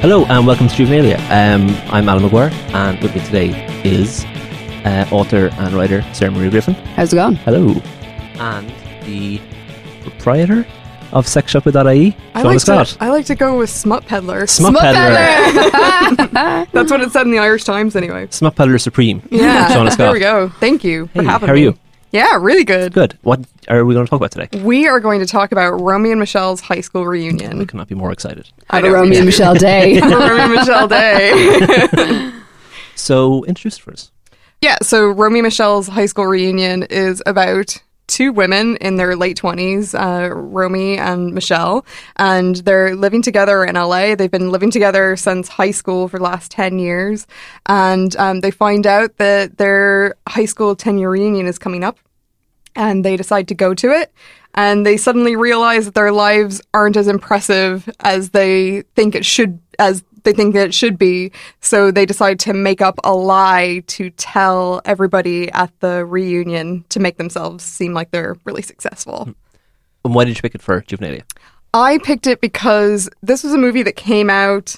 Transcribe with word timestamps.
Hello 0.00 0.24
and 0.26 0.46
welcome 0.46 0.68
to 0.68 0.74
Juvenalia. 0.74 1.18
Um, 1.30 1.68
I'm 1.92 2.08
Alan 2.08 2.22
McGuire, 2.28 2.52
and 2.72 3.00
with 3.02 3.14
me 3.14 3.24
today 3.24 3.82
is 3.84 4.24
uh, 4.84 5.06
author 5.10 5.48
and 5.58 5.74
writer 5.74 6.02
Sarah 6.14 6.30
Marie 6.30 6.50
Griffin. 6.50 6.74
How's 6.74 7.12
it 7.12 7.16
going? 7.16 7.34
Hello. 7.36 7.74
And 8.38 8.68
the 9.04 9.40
proprietor 10.02 10.66
of 11.12 11.26
sexshopper.ie, 11.26 12.16
I 12.34 12.42
like, 12.42 12.60
Scott. 12.60 12.86
to, 12.88 13.02
I 13.02 13.08
like 13.08 13.26
to 13.26 13.34
go 13.34 13.58
with 13.58 13.70
smut 13.70 14.04
peddler. 14.06 14.46
Smut 14.46 14.76
peddler. 14.76 15.66
That's 16.72 16.90
what 16.90 17.00
it 17.00 17.10
said 17.10 17.22
in 17.22 17.32
the 17.32 17.38
Irish 17.40 17.64
Times, 17.64 17.96
anyway. 17.96 18.28
Smut 18.30 18.54
Peddler 18.54 18.78
Supreme. 18.78 19.26
Yeah, 19.30 19.68
Shauna 19.68 19.86
Scott. 19.88 19.98
there 19.98 20.12
we 20.12 20.20
go. 20.20 20.48
Thank 20.60 20.84
you 20.84 21.06
for 21.08 21.22
Hey, 21.22 21.28
having 21.28 21.46
how 21.48 21.52
are 21.52 21.56
me. 21.56 21.62
you? 21.62 21.78
Yeah, 22.10 22.36
really 22.40 22.64
good. 22.64 22.92
Good. 22.94 23.18
What 23.22 23.40
are 23.68 23.84
we 23.84 23.94
going 23.94 24.06
to 24.06 24.10
talk 24.10 24.18
about 24.20 24.30
today? 24.30 24.48
We 24.64 24.86
are 24.88 24.98
going 25.00 25.20
to 25.20 25.26
talk 25.26 25.52
about 25.52 25.72
Romy 25.80 26.10
and 26.10 26.18
Michelle's 26.20 26.60
high 26.60 26.80
school 26.80 27.06
reunion. 27.06 27.58
could 27.58 27.68
cannot 27.68 27.88
be 27.88 27.94
more 27.94 28.12
excited. 28.12 28.48
I 28.70 28.80
The 28.80 28.88
know, 28.88 28.94
Romy 28.94 29.16
and. 29.16 29.26
Michelle 29.26 29.54
Day. 29.70 30.00
Romy 30.00 30.40
and 30.40 30.52
Michelle 30.54 30.88
Day. 30.88 32.32
So, 32.94 33.44
introduce 33.44 33.78
it 33.78 33.82
for 33.82 33.92
us. 33.92 34.10
yeah, 34.60 34.76
so 34.82 35.06
Romy 35.10 35.38
and 35.38 35.46
Michelle's 35.46 35.86
high 35.86 36.06
school 36.06 36.26
reunion 36.26 36.82
is 36.84 37.22
about 37.26 37.80
two 38.08 38.32
women 38.32 38.76
in 38.78 38.96
their 38.96 39.14
late 39.14 39.36
20s, 39.36 39.94
uh, 39.94 40.34
Romy 40.34 40.98
and 40.98 41.32
Michelle, 41.32 41.86
and 42.16 42.56
they're 42.56 42.96
living 42.96 43.22
together 43.22 43.64
in 43.64 43.76
LA. 43.76 44.16
They've 44.16 44.30
been 44.30 44.50
living 44.50 44.70
together 44.70 45.14
since 45.14 45.46
high 45.46 45.70
school 45.70 46.08
for 46.08 46.18
the 46.18 46.24
last 46.24 46.50
10 46.50 46.78
years, 46.78 47.26
and 47.66 48.16
um, 48.16 48.40
they 48.40 48.50
find 48.50 48.86
out 48.86 49.16
that 49.18 49.58
their 49.58 50.16
high 50.26 50.46
school 50.46 50.74
10 50.74 50.98
year 50.98 51.10
reunion 51.10 51.46
is 51.46 51.58
coming 51.58 51.84
up, 51.84 51.98
and 52.74 53.04
they 53.04 53.16
decide 53.16 53.46
to 53.48 53.54
go 53.54 53.74
to 53.74 53.90
it. 53.90 54.12
And 54.54 54.84
they 54.84 54.96
suddenly 54.96 55.36
realize 55.36 55.84
that 55.84 55.94
their 55.94 56.10
lives 56.10 56.60
aren't 56.74 56.96
as 56.96 57.06
impressive 57.06 57.88
as 58.00 58.30
they 58.30 58.82
think 58.96 59.14
it 59.14 59.24
should, 59.24 59.60
as 59.78 60.02
they 60.24 60.32
think 60.32 60.54
that 60.54 60.66
it 60.66 60.74
should 60.74 60.98
be. 60.98 61.32
So 61.60 61.90
they 61.90 62.06
decide 62.06 62.38
to 62.40 62.52
make 62.52 62.80
up 62.80 62.98
a 63.04 63.14
lie 63.14 63.82
to 63.88 64.10
tell 64.10 64.80
everybody 64.84 65.50
at 65.52 65.72
the 65.80 66.04
reunion 66.04 66.84
to 66.90 67.00
make 67.00 67.16
themselves 67.16 67.64
seem 67.64 67.94
like 67.94 68.10
they're 68.10 68.36
really 68.44 68.62
successful. 68.62 69.34
And 70.04 70.14
why 70.14 70.24
did 70.24 70.36
you 70.36 70.42
pick 70.42 70.54
it 70.54 70.62
for 70.62 70.80
Juvenalia? 70.82 71.22
I 71.74 71.98
picked 71.98 72.26
it 72.26 72.40
because 72.40 73.08
this 73.22 73.44
was 73.44 73.52
a 73.52 73.58
movie 73.58 73.82
that 73.82 73.96
came 73.96 74.30
out 74.30 74.76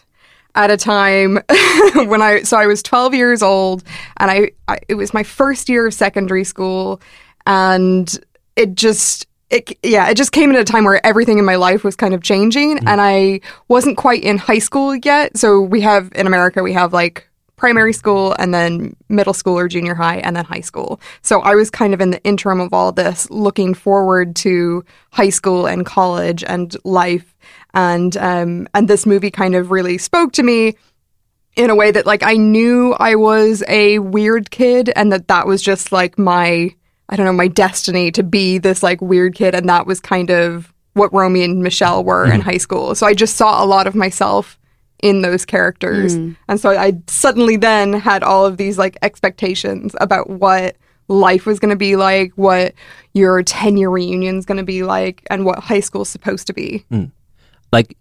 at 0.55 0.71
a 0.71 0.77
time 0.77 1.35
when 1.95 2.23
I 2.23 2.43
so 2.43 2.57
I 2.57 2.67
was 2.67 2.83
12 2.83 3.15
years 3.15 3.43
old 3.43 3.85
and 4.17 4.31
I, 4.31 4.51
I 4.67 4.81
it 4.89 4.95
was 4.95 5.15
my 5.15 5.23
first 5.23 5.69
year 5.69 5.87
of 5.87 5.95
secondary 5.95 6.43
school 6.43 7.01
and 7.47 8.19
it 8.57 8.75
just 8.75 9.27
it 9.51 9.79
yeah 9.83 10.09
it 10.09 10.17
just 10.17 10.33
came 10.33 10.51
at 10.51 10.61
a 10.61 10.65
time 10.65 10.85
where 10.85 11.05
everything 11.05 11.39
in 11.39 11.45
my 11.45 11.57
life 11.57 11.85
was 11.85 11.97
kind 11.97 12.15
of 12.15 12.23
changing 12.23 12.79
and 12.87 13.01
I 13.01 13.41
wasn't 13.69 13.97
quite 13.97 14.23
in 14.23 14.39
high 14.39 14.59
school 14.59 14.95
yet 14.95 15.37
so 15.37 15.61
we 15.61 15.81
have 15.81 16.11
in 16.15 16.27
America 16.27 16.63
we 16.63 16.73
have 16.73 16.93
like 16.93 17.31
primary 17.61 17.93
school 17.93 18.35
and 18.39 18.55
then 18.55 18.97
middle 19.11 19.35
school 19.35 19.57
or 19.57 19.69
junior 19.69 19.95
high 19.95 20.17
and 20.17 20.35
then 20.35 20.47
high 20.47 20.63
school. 20.63 20.99
So 21.21 21.41
I 21.43 21.55
was 21.55 21.69
kind 21.69 21.93
of 21.93 22.01
in 22.01 22.11
the 22.11 22.23
interim 22.25 22.59
of 22.59 22.73
all 22.73 22.91
this, 22.91 23.31
looking 23.31 23.75
forward 23.75 24.35
to 24.37 24.83
high 25.13 25.29
school 25.29 25.67
and 25.67 25.85
college 25.85 26.43
and 26.43 26.75
life. 26.85 27.37
And 27.75 28.17
um, 28.17 28.67
and 28.75 28.89
this 28.89 29.05
movie 29.05 29.31
kind 29.31 29.55
of 29.55 29.71
really 29.71 29.99
spoke 29.99 30.33
to 30.33 30.43
me 30.43 30.75
in 31.55 31.69
a 31.69 31.75
way 31.75 31.91
that 31.91 32.07
like 32.07 32.23
I 32.23 32.35
knew 32.35 32.95
I 32.99 33.17
was 33.17 33.63
a 33.69 33.99
weird 33.99 34.51
kid 34.51 34.91
and 34.97 35.13
that 35.13 35.29
that 35.29 35.47
was 35.47 35.63
just 35.63 35.93
like 35.93 36.19
my 36.19 36.75
I 37.11 37.17
don't 37.17 37.27
know 37.27 37.33
my 37.33 37.49
destiny 37.49 38.11
to 38.13 38.23
be 38.23 38.59
this 38.59 38.83
like 38.83 39.01
weird 39.01 39.35
kid 39.35 39.55
and 39.55 39.69
that 39.69 39.87
was 39.87 40.01
kind 40.01 40.31
of 40.31 40.73
what 40.95 41.13
Romy 41.13 41.43
and 41.43 41.63
Michelle 41.63 42.03
were 42.03 42.25
in 42.25 42.33
mm-hmm. 42.33 42.41
high 42.41 42.57
school. 42.57 42.95
So 42.95 43.07
I 43.07 43.15
just 43.15 43.37
saw 43.37 43.63
a 43.63 43.67
lot 43.67 43.87
of 43.87 43.95
myself 43.95 44.59
in 45.03 45.23
those 45.23 45.45
characters. 45.45 46.17
Mm. 46.17 46.37
And 46.49 46.61
so 46.61 46.71
I 46.71 46.95
suddenly 47.07 47.57
then 47.57 47.93
had 47.93 48.23
all 48.23 48.45
of 48.47 48.57
these 48.57 48.79
like 48.79 48.99
expectations 49.03 49.95
about 50.01 50.29
what 50.29 50.77
life 51.09 51.47
was 51.47 51.59
going 51.59 51.71
to 51.71 51.77
be 51.77 51.97
like, 51.97 52.33
what 52.35 52.75
your 53.15 53.43
10 53.43 53.77
year 53.77 53.91
reunion 53.91 54.37
is 54.37 54.47
going 54.47 54.59
to 54.59 54.65
be 54.65 54.83
like, 54.83 55.27
and 55.31 55.45
what 55.45 55.59
high 55.59 55.81
school 55.81 56.03
is 56.03 56.09
supposed 56.09 56.47
to 56.47 56.53
be. 56.53 56.85
Mm. 56.91 57.11
Like, 57.73 57.97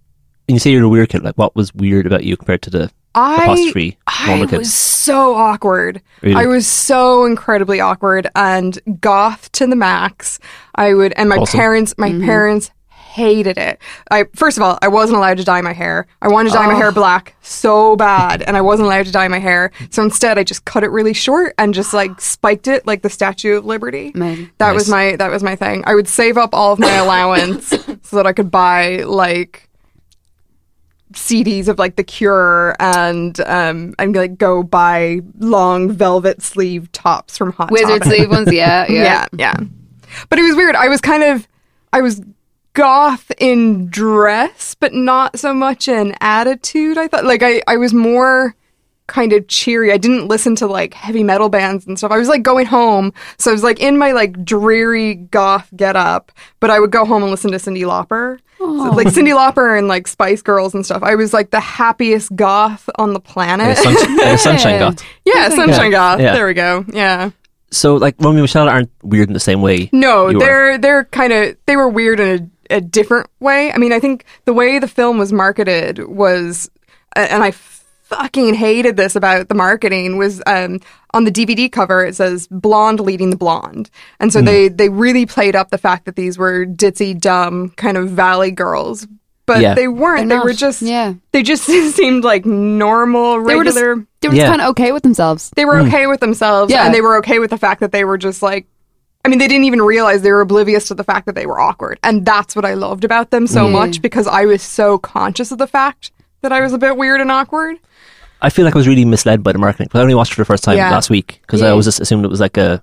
when 0.50 0.56
you 0.56 0.60
say 0.60 0.72
you're 0.72 0.84
a 0.84 0.90
weird 0.90 1.10
kid, 1.10 1.24
like, 1.24 1.38
what 1.38 1.56
was 1.56 1.76
weird 1.76 2.08
about 2.08 2.24
you 2.24 2.36
compared 2.36 2.64
to 2.64 2.72
the 2.72 2.92
I, 3.14 3.44
apostrophe 3.44 4.00
I 4.08 4.36
normal 4.36 4.58
was 4.58 4.74
so 4.74 5.36
awkward. 5.36 6.02
Really? 6.22 6.36
I 6.36 6.48
was 6.48 6.66
so 6.66 7.26
incredibly 7.26 7.80
awkward 7.80 8.28
and 8.36 8.80
goth 9.00 9.52
to 9.54 9.68
the 9.68 9.76
max. 9.76 10.40
I 10.74 10.96
would, 10.96 11.14
and 11.18 11.30
my 11.30 11.38
Awesome. 11.38 11.60
parents, 11.60 11.94
my 12.00 12.10
mm-hmm. 12.10 12.26
parents 12.26 12.72
hated 12.88 13.60
it. 13.60 13.80
I 14.10 14.26
first 14.34 14.58
of 14.58 14.64
all, 14.64 14.80
I 14.82 14.88
wasn't 14.88 15.18
allowed 15.18 15.38
to 15.38 15.44
dye 15.44 15.62
my 15.62 15.74
hair. 15.74 16.08
I 16.20 16.30
wanted 16.30 16.50
to 16.50 16.56
dye 16.56 16.66
my 16.66 16.74
hair 16.74 16.92
black 16.92 17.36
so 17.42 17.96
bad, 17.96 18.42
and 18.42 18.58
I 18.58 18.62
wasn't 18.62 18.88
allowed 18.88 19.06
to 19.06 19.12
dye 19.12 19.28
my 19.28 19.40
hair. 19.40 19.72
So 19.92 20.02
instead, 20.02 20.40
I 20.40 20.44
just 20.44 20.66
cut 20.66 20.84
it 20.84 20.90
really 20.90 21.14
short 21.14 21.54
and 21.60 21.76
just 21.76 21.94
like 21.94 22.20
spiked 22.22 22.68
it 22.68 22.88
like 22.88 23.04
the 23.04 23.10
Statue 23.10 23.58
of 23.58 23.66
Liberty. 23.66 24.14
Amazing. 24.16 24.50
That 24.58 24.74
was 24.74 24.90
my 24.90 25.16
that 25.18 25.30
was 25.30 25.44
my 25.44 25.56
thing. 25.56 25.84
I 25.86 25.94
would 25.94 26.08
save 26.08 26.38
up 26.38 26.54
all 26.54 26.74
of 26.74 26.80
my 26.80 26.94
allowance 26.96 27.68
so 28.02 28.16
that 28.16 28.26
I 28.26 28.34
could 28.34 28.50
buy 28.50 29.04
like 29.04 29.69
CDs 31.14 31.68
of 31.68 31.80
like 31.80 31.96
The 31.96 32.03
Cure 32.03 32.75
and 32.80 33.40
um 33.42 33.96
and 33.97 34.16
like 34.16 34.38
go 34.38 34.64
buy 34.64 35.22
long 35.40 35.92
velvet 35.92 36.42
sleeve 36.42 36.92
tops 36.92 37.38
from 37.38 37.52
Hot 37.53 37.72
Wizard 37.72 38.03
Topic. 38.03 38.03
sleeve 38.03 38.30
ones, 38.30 38.52
yeah, 38.52 38.86
yeah. 38.90 39.03
Yeah, 39.03 39.28
yeah. 39.34 39.59
But 40.30 40.40
it 40.40 40.44
was 40.44 40.56
weird. 40.56 40.75
I 40.75 40.88
was 40.88 41.02
kind 41.02 41.24
of 41.24 41.48
I 41.92 42.02
was 42.02 42.22
goth 42.74 43.31
in 43.40 43.88
dress, 43.90 44.75
but 44.75 44.94
not 44.94 45.40
so 45.40 45.53
much 45.53 45.88
in 45.88 46.16
attitude. 46.22 46.98
I 46.98 47.08
thought 47.08 47.25
like 47.25 47.42
I 47.44 47.62
I 47.68 47.78
was 47.78 47.94
more 47.94 48.56
kind 49.09 49.34
of 49.34 49.46
cheery. 49.47 49.92
I 49.92 49.97
didn't 49.97 50.28
listen 50.28 50.56
to 50.58 50.68
like 50.68 50.94
heavy 50.94 51.24
metal 51.24 51.50
bands 51.50 51.86
and 51.86 51.97
stuff. 51.97 52.12
I 52.12 52.18
was 52.18 52.30
like 52.30 52.44
going 52.44 52.66
home, 52.68 53.12
so 53.38 53.52
I 53.52 53.53
was 53.53 53.64
like 53.64 53.80
in 53.81 53.97
my 53.97 54.12
like 54.14 54.46
dreary 54.46 55.16
goth 55.16 55.68
get 55.75 55.96
up, 55.97 56.31
but 56.62 56.70
I 56.70 56.80
would 56.80 56.92
go 56.92 57.03
home 57.03 57.24
and 57.24 57.31
listen 57.31 57.52
to 57.52 57.58
Cyndi 57.58 57.81
Lauper. 57.84 58.40
So, 58.59 58.66
like 58.66 59.08
Cyndi 59.08 59.34
Lauper 59.34 59.78
and 59.78 59.88
like 59.88 60.06
Spice 60.08 60.42
Girls 60.42 60.74
and 60.74 60.86
stuff. 60.86 61.02
I 61.02 61.16
was 61.16 61.34
like 61.34 61.52
the 61.52 61.59
happiest 61.62 62.36
goth 62.36 62.90
on 62.96 63.14
the 63.14 63.19
planet. 63.19 63.78
sun- 63.78 64.18
like 64.18 64.38
sunshine 64.40 64.80
goth. 64.80 65.03
yeah, 65.25 65.50
Sunshine 65.50 65.86
Yeah, 65.86 65.98
Goth. 65.98 66.19
yeah. 66.19 66.34
There 66.34 66.46
we 66.46 66.53
go. 66.53 66.86
Yeah. 66.92 67.31
So, 67.72 67.96
like, 67.96 68.16
Romy 68.19 68.38
and 68.38 68.42
Michelle 68.44 68.68
aren't 68.68 68.90
weird 69.03 69.30
in 69.30 69.34
the 69.34 69.40
same 69.40 69.62
way. 69.62 69.90
No, 69.94 70.28
you 70.28 70.38
are. 70.38 70.40
they're 70.40 70.78
they're 70.78 71.03
kind 71.06 71.31
of 71.31 71.56
they 71.68 71.75
were 71.78 71.88
weird 71.88 72.19
in 72.19 72.50
a, 72.72 72.75
a 72.78 72.81
different 72.81 73.30
way. 73.40 73.72
I 73.72 73.78
mean, 73.78 73.94
I 73.94 74.00
think 74.00 74.25
the 74.46 74.53
way 74.53 74.78
the 74.80 74.88
film 74.88 75.18
was 75.19 75.31
marketed 75.31 76.00
was, 76.08 76.69
and 77.16 77.42
I 77.44 77.52
fucking 78.09 78.56
hated 78.56 78.97
this 78.97 79.16
about 79.16 79.47
the 79.50 79.56
marketing 79.56 80.18
was 80.18 80.42
um, 80.47 80.80
on 81.14 81.24
the 81.25 81.31
DVD 81.31 81.72
cover 81.72 82.03
it 82.06 82.16
says 82.16 82.47
blonde 82.52 83.00
leading 83.00 83.30
the 83.30 83.38
blonde, 83.38 83.90
and 84.20 84.34
so 84.34 84.42
they 84.42 84.68
they 84.68 84.90
really 84.90 85.25
played 85.25 85.56
up 85.56 85.70
the 85.70 85.78
fact 85.78 86.06
that 86.06 86.16
these 86.16 86.38
were 86.38 86.66
ditzy, 86.66 87.19
dumb 87.19 87.69
kind 87.78 87.98
of 87.98 88.09
valley 88.09 88.52
girls. 88.52 89.08
But 89.46 89.62
Yeah. 89.62 89.74
they 89.74 89.88
weren't. 89.88 90.30
They're 90.30 90.40
they 90.40 90.44
were 90.46 90.53
just 90.53 90.81
Yeah. 90.84 91.14
They 91.31 91.42
just 91.42 91.64
seemed 91.96 92.24
like 92.24 92.46
normal, 92.46 93.44
They 93.44 93.56
were 93.56 93.64
just, 93.64 93.78
regular 93.78 94.06
they 94.22 94.28
were 94.28 94.36
Yeah. 94.36 94.42
just 94.44 94.50
kind 94.52 94.62
of 94.62 94.68
okay 94.69 94.92
with 94.92 95.02
themselves. 95.03 95.52
they 95.56 95.66
were 95.66 95.80
okay 95.80 96.06
with 96.08 96.19
themselves 96.19 96.72
Yeah. 96.72 96.86
and 96.86 96.94
they 96.94 97.02
were 97.02 97.18
okay 97.18 97.40
with 97.40 97.50
the 97.50 97.58
fact 97.58 97.80
that 97.81 97.92
they 97.92 98.06
were 98.06 98.18
just 98.19 98.42
like 98.44 98.68
I 99.25 99.28
mean 99.30 99.40
they 99.40 99.48
didn't 99.48 99.66
even 99.66 99.81
realize 99.81 100.22
they 100.22 100.31
were 100.31 100.42
oblivious 100.42 100.88
to 100.90 100.94
the 100.94 101.03
fact 101.03 101.25
that 101.25 101.34
they 101.36 101.48
were 101.48 101.59
awkward 101.59 102.00
and 102.03 102.25
that's 102.25 102.56
what 102.56 102.64
I 102.64 102.75
loved 102.75 103.03
about 103.03 103.31
them 103.31 103.48
so 103.48 103.68
much 103.68 104.02
because 104.03 104.28
I 104.28 104.46
was 104.46 104.62
so 104.62 104.98
conscious 105.00 105.52
of 105.52 105.58
the 105.58 105.68
fact 105.68 106.12
that 106.42 106.52
I 106.53 106.62
was 106.62 106.72
a 106.72 106.78
bit 106.78 106.96
weird 106.96 107.19
and 107.19 107.31
awkward. 107.31 107.78
I 108.41 108.50
feel 108.50 108.66
like 108.66 108.75
I 108.75 108.77
was 108.77 108.88
really 108.88 109.05
misled 109.05 109.44
by 109.44 109.51
the 109.51 109.59
marketing. 109.59 109.88
'cause 109.89 110.00
I 110.00 110.01
only 110.03 110.16
watched 110.16 110.31
it 110.31 110.35
for 110.35 110.41
the 110.41 110.45
first 110.45 110.63
time 110.63 110.77
Yeah. 110.77 110.91
last 110.91 111.09
week 111.09 111.39
because 111.41 111.61
I 111.61 111.66
Yeah. 111.66 111.72
always 111.72 111.85
just 111.85 112.00
assumed 112.00 112.23
it 112.25 112.29
was 112.31 112.39
like 112.39 112.57
a 112.57 112.81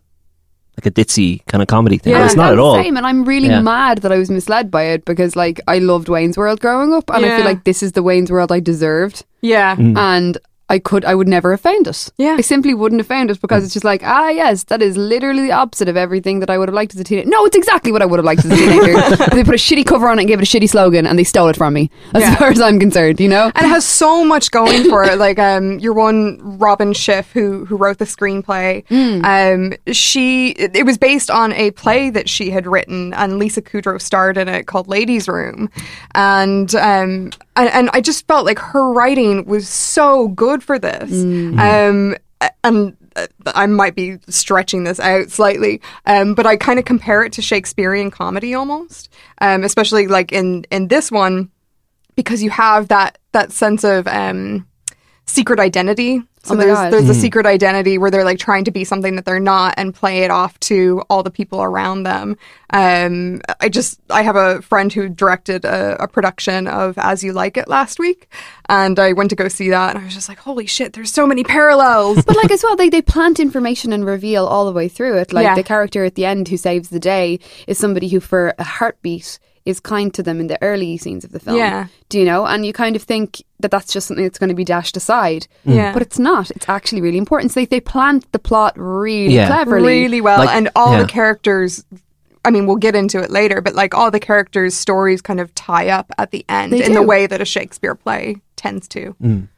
like 0.78 0.84
a 0.84 0.90
ditzy 0.90 1.40
kind 1.46 1.62
of 1.62 1.68
comedy 1.68 1.96
thing. 1.96 2.12
Yeah, 2.12 2.18
but 2.20 2.26
it's 2.26 2.36
not 2.36 2.48
I'm 2.48 2.52
at 2.52 2.56
the 2.56 2.62
all. 2.62 2.74
Same, 2.74 2.98
and 2.98 3.06
I'm 3.06 3.24
really 3.24 3.48
Yeah. 3.48 3.62
mad 3.62 4.02
that 4.02 4.12
I 4.12 4.18
was 4.18 4.28
misled 4.30 4.70
by 4.70 4.82
it 4.82 5.06
because, 5.06 5.34
like, 5.34 5.58
I 5.66 5.78
loved 5.78 6.10
Wayne's 6.10 6.36
World 6.36 6.60
growing 6.60 6.92
up, 6.92 7.08
and 7.08 7.24
I 7.24 7.28
Yeah. 7.28 7.36
feel 7.38 7.46
like 7.46 7.64
this 7.64 7.82
is 7.82 7.92
the 7.92 8.02
Wayne's 8.02 8.30
World 8.30 8.52
I 8.52 8.60
deserved, 8.60 9.24
Yeah. 9.40 9.74
Mm. 9.76 9.96
and 9.96 10.36
I 10.68 10.78
could, 10.80 11.04
I 11.04 11.14
would 11.14 11.28
never 11.28 11.52
have 11.52 11.60
found 11.60 11.86
it. 11.86 12.10
Yeah. 12.18 12.34
I 12.36 12.40
simply 12.40 12.74
wouldn't 12.74 12.98
have 13.00 13.06
found 13.06 13.30
it 13.30 13.40
because 13.40 13.62
it's 13.64 13.72
just 13.72 13.84
like, 13.84 14.02
ah, 14.04 14.28
yes, 14.30 14.64
that 14.64 14.82
is 14.82 14.96
literally 14.96 15.42
the 15.42 15.52
opposite 15.52 15.88
of 15.88 15.96
everything 15.96 16.40
that 16.40 16.50
I 16.50 16.58
would 16.58 16.68
have 16.68 16.74
liked 16.74 16.92
as 16.94 17.00
a 17.00 17.04
teenager. 17.04 17.28
No, 17.28 17.44
it's 17.46 17.54
exactly 17.56 17.92
what 17.92 18.02
I 18.02 18.04
would 18.04 18.18
have 18.18 18.24
liked 18.24 18.44
as 18.44 18.50
a 18.50 18.56
teenager. 18.56 18.94
they 19.34 19.44
put 19.44 19.54
a 19.54 19.58
shitty 19.58 19.86
cover 19.86 20.08
on 20.08 20.18
it 20.18 20.22
and 20.22 20.28
gave 20.28 20.40
it 20.40 20.42
a 20.42 20.58
shitty 20.58 20.68
slogan, 20.68 21.06
and 21.06 21.16
they 21.18 21.22
stole 21.24 21.48
it 21.48 21.56
from 21.56 21.74
me. 21.74 21.88
As 22.14 22.22
Yeah. 22.22 22.34
far 22.34 22.48
as 22.48 22.60
I'm 22.60 22.80
concerned, 22.80 23.20
you 23.20 23.28
know. 23.28 23.52
And 23.54 23.64
it 23.64 23.68
has 23.68 23.84
so 23.84 24.24
much 24.24 24.50
going 24.50 24.88
for 24.90 25.04
it. 25.04 25.16
Like 25.26 25.38
um, 25.38 25.78
your 25.78 25.92
one 25.94 26.38
Robin 26.58 26.92
Schiff, 26.92 27.30
who 27.32 27.64
who 27.64 27.76
wrote 27.76 27.98
the 27.98 28.04
screenplay. 28.04 28.84
Um, 29.24 29.72
she 29.92 30.50
it, 30.50 30.76
it 30.76 30.84
was 30.84 30.98
based 30.98 31.30
on 31.30 31.52
a 31.54 31.70
play 31.70 32.10
that 32.10 32.28
she 32.28 32.50
had 32.50 32.66
written, 32.66 33.14
and 33.14 33.38
Lisa 33.38 33.62
Kudrow 33.62 34.00
starred 34.00 34.36
in 34.36 34.48
it 34.48 34.66
called 34.66 34.88
Ladies' 34.88 35.26
Room. 35.28 35.70
And 36.14 36.74
um, 36.74 37.30
and, 37.56 37.68
and 37.70 37.90
I 37.92 38.00
just 38.00 38.26
felt 38.26 38.46
like 38.46 38.58
her 38.58 38.92
writing 38.92 39.46
was 39.46 39.68
so 39.68 40.28
good 40.28 40.62
for 40.62 40.78
this. 40.78 41.10
Um, 41.58 42.16
and 42.62 42.96
uh, 43.16 43.26
I 43.46 43.66
might 43.66 43.94
be 43.94 44.18
stretching 44.28 44.84
this 44.84 45.00
out 45.00 45.30
slightly, 45.30 45.80
um, 46.04 46.34
but 46.34 46.46
I 46.46 46.56
kind 46.56 46.78
of 46.78 46.84
compare 46.84 47.24
it 47.24 47.32
to 47.34 47.42
Shakespearean 47.42 48.10
comedy 48.10 48.54
almost, 48.54 49.08
um, 49.40 49.64
especially 49.64 50.06
like 50.06 50.32
in 50.32 50.64
in 50.70 50.88
this 50.88 51.10
one 51.10 51.50
because 52.14 52.42
you 52.42 52.50
have 52.50 52.88
that 52.88 53.18
that 53.32 53.52
sense 53.52 53.84
of 53.84 54.06
um, 54.06 54.66
secret 55.26 55.58
identity. 55.60 56.22
So 56.44 56.54
Oh 56.54 56.56
my 56.58 56.64
there's 56.64 56.78
God. 56.78 56.92
there's 56.92 57.08
a 57.08 57.14
secret 57.14 57.44
identity 57.44 57.98
where 57.98 58.08
they're 58.12 58.22
like 58.24 58.38
trying 58.38 58.64
to 58.66 58.70
be 58.70 58.84
something 58.84 59.16
that 59.16 59.24
they're 59.24 59.40
not 59.40 59.74
and 59.76 59.92
play 59.92 60.20
it 60.22 60.30
off 60.30 60.58
to 60.60 61.02
all 61.10 61.24
the 61.24 61.30
people 61.30 61.60
around 61.60 62.04
them. 62.04 62.36
Um, 62.70 63.40
I 63.60 63.68
just 63.68 63.98
I 64.10 64.22
have 64.22 64.36
a 64.36 64.62
friend 64.62 64.92
who 64.92 65.08
directed 65.08 65.64
a, 65.64 66.00
a 66.04 66.06
production 66.06 66.68
of 66.68 66.96
As 66.98 67.24
You 67.24 67.32
Like 67.32 67.56
It 67.56 67.66
last 67.66 67.98
week, 67.98 68.32
and 68.68 68.96
I 69.00 69.12
went 69.12 69.30
to 69.30 69.36
go 69.36 69.48
see 69.48 69.70
that, 69.70 69.90
and 69.96 69.98
I 69.98 70.04
was 70.04 70.14
just 70.14 70.28
like, 70.28 70.38
holy 70.38 70.66
shit, 70.66 70.92
there's 70.92 71.12
so 71.12 71.26
many 71.26 71.42
parallels. 71.42 72.24
But 72.24 72.36
like 72.36 72.50
as 72.52 72.62
well, 72.62 72.76
they, 72.76 72.88
they 72.88 73.02
plant 73.02 73.40
information 73.40 73.92
and 73.92 74.06
reveal 74.06 74.46
all 74.46 74.66
the 74.66 74.72
way 74.72 74.88
through 74.88 75.18
it. 75.18 75.32
Like 75.32 75.42
Yeah. 75.44 75.56
the 75.56 75.64
character 75.64 76.04
at 76.04 76.14
the 76.14 76.26
end 76.26 76.46
who 76.46 76.56
saves 76.56 76.90
the 76.90 77.00
day 77.00 77.40
is 77.66 77.76
somebody 77.76 78.06
who, 78.08 78.20
for 78.20 78.54
a 78.58 78.64
heartbeat, 78.64 79.40
is 79.66 79.80
kind 79.80 80.14
to 80.14 80.22
them 80.22 80.40
in 80.40 80.46
the 80.46 80.62
early 80.62 80.96
scenes 80.96 81.24
of 81.24 81.32
the 81.32 81.40
film. 81.40 81.58
Yeah. 81.58 81.88
Do 82.08 82.18
you 82.18 82.24
know? 82.24 82.46
And 82.46 82.64
you 82.64 82.72
kind 82.72 82.96
of 82.96 83.02
think 83.02 83.42
that 83.60 83.70
that's 83.70 83.92
just 83.92 84.06
something 84.06 84.24
that's 84.24 84.38
going 84.38 84.48
to 84.48 84.54
be 84.54 84.64
dashed 84.64 84.96
aside. 84.96 85.48
Mm. 85.66 85.74
Yeah. 85.74 85.92
But 85.92 86.02
it's 86.02 86.18
not. 86.18 86.50
It's 86.52 86.68
actually 86.68 87.00
really 87.02 87.18
important. 87.18 87.52
So 87.52 87.60
they, 87.60 87.66
they 87.66 87.80
plant 87.80 88.30
the 88.32 88.38
plot 88.38 88.72
really 88.76 89.34
Yeah. 89.34 89.48
cleverly. 89.48 90.02
really 90.02 90.20
well 90.20 90.38
Like- 90.38 90.56
and 90.56 90.70
all 90.76 90.92
yeah. 90.92 91.02
the 91.02 91.08
characters 91.08 91.84
i 92.44 92.50
mean 92.50 92.64
we'll 92.64 92.76
get 92.76 92.94
into 92.94 93.18
it 93.20 93.28
later 93.28 93.60
but 93.60 93.74
like 93.74 93.92
all 93.92 94.08
the 94.08 94.20
characters 94.20 94.72
stories 94.76 95.20
kind 95.20 95.40
of 95.40 95.52
tie 95.56 95.88
up 95.88 96.12
at 96.16 96.30
the 96.30 96.44
end 96.48 96.72
They 96.72 96.84
in 96.84 96.94
the 96.94 97.02
way 97.02 97.26
that 97.26 97.40
a 97.40 97.44
shakespeare 97.44 97.96
play 97.96 98.36
tends 98.54 98.86
to 98.88 99.16
mm. 99.20 99.48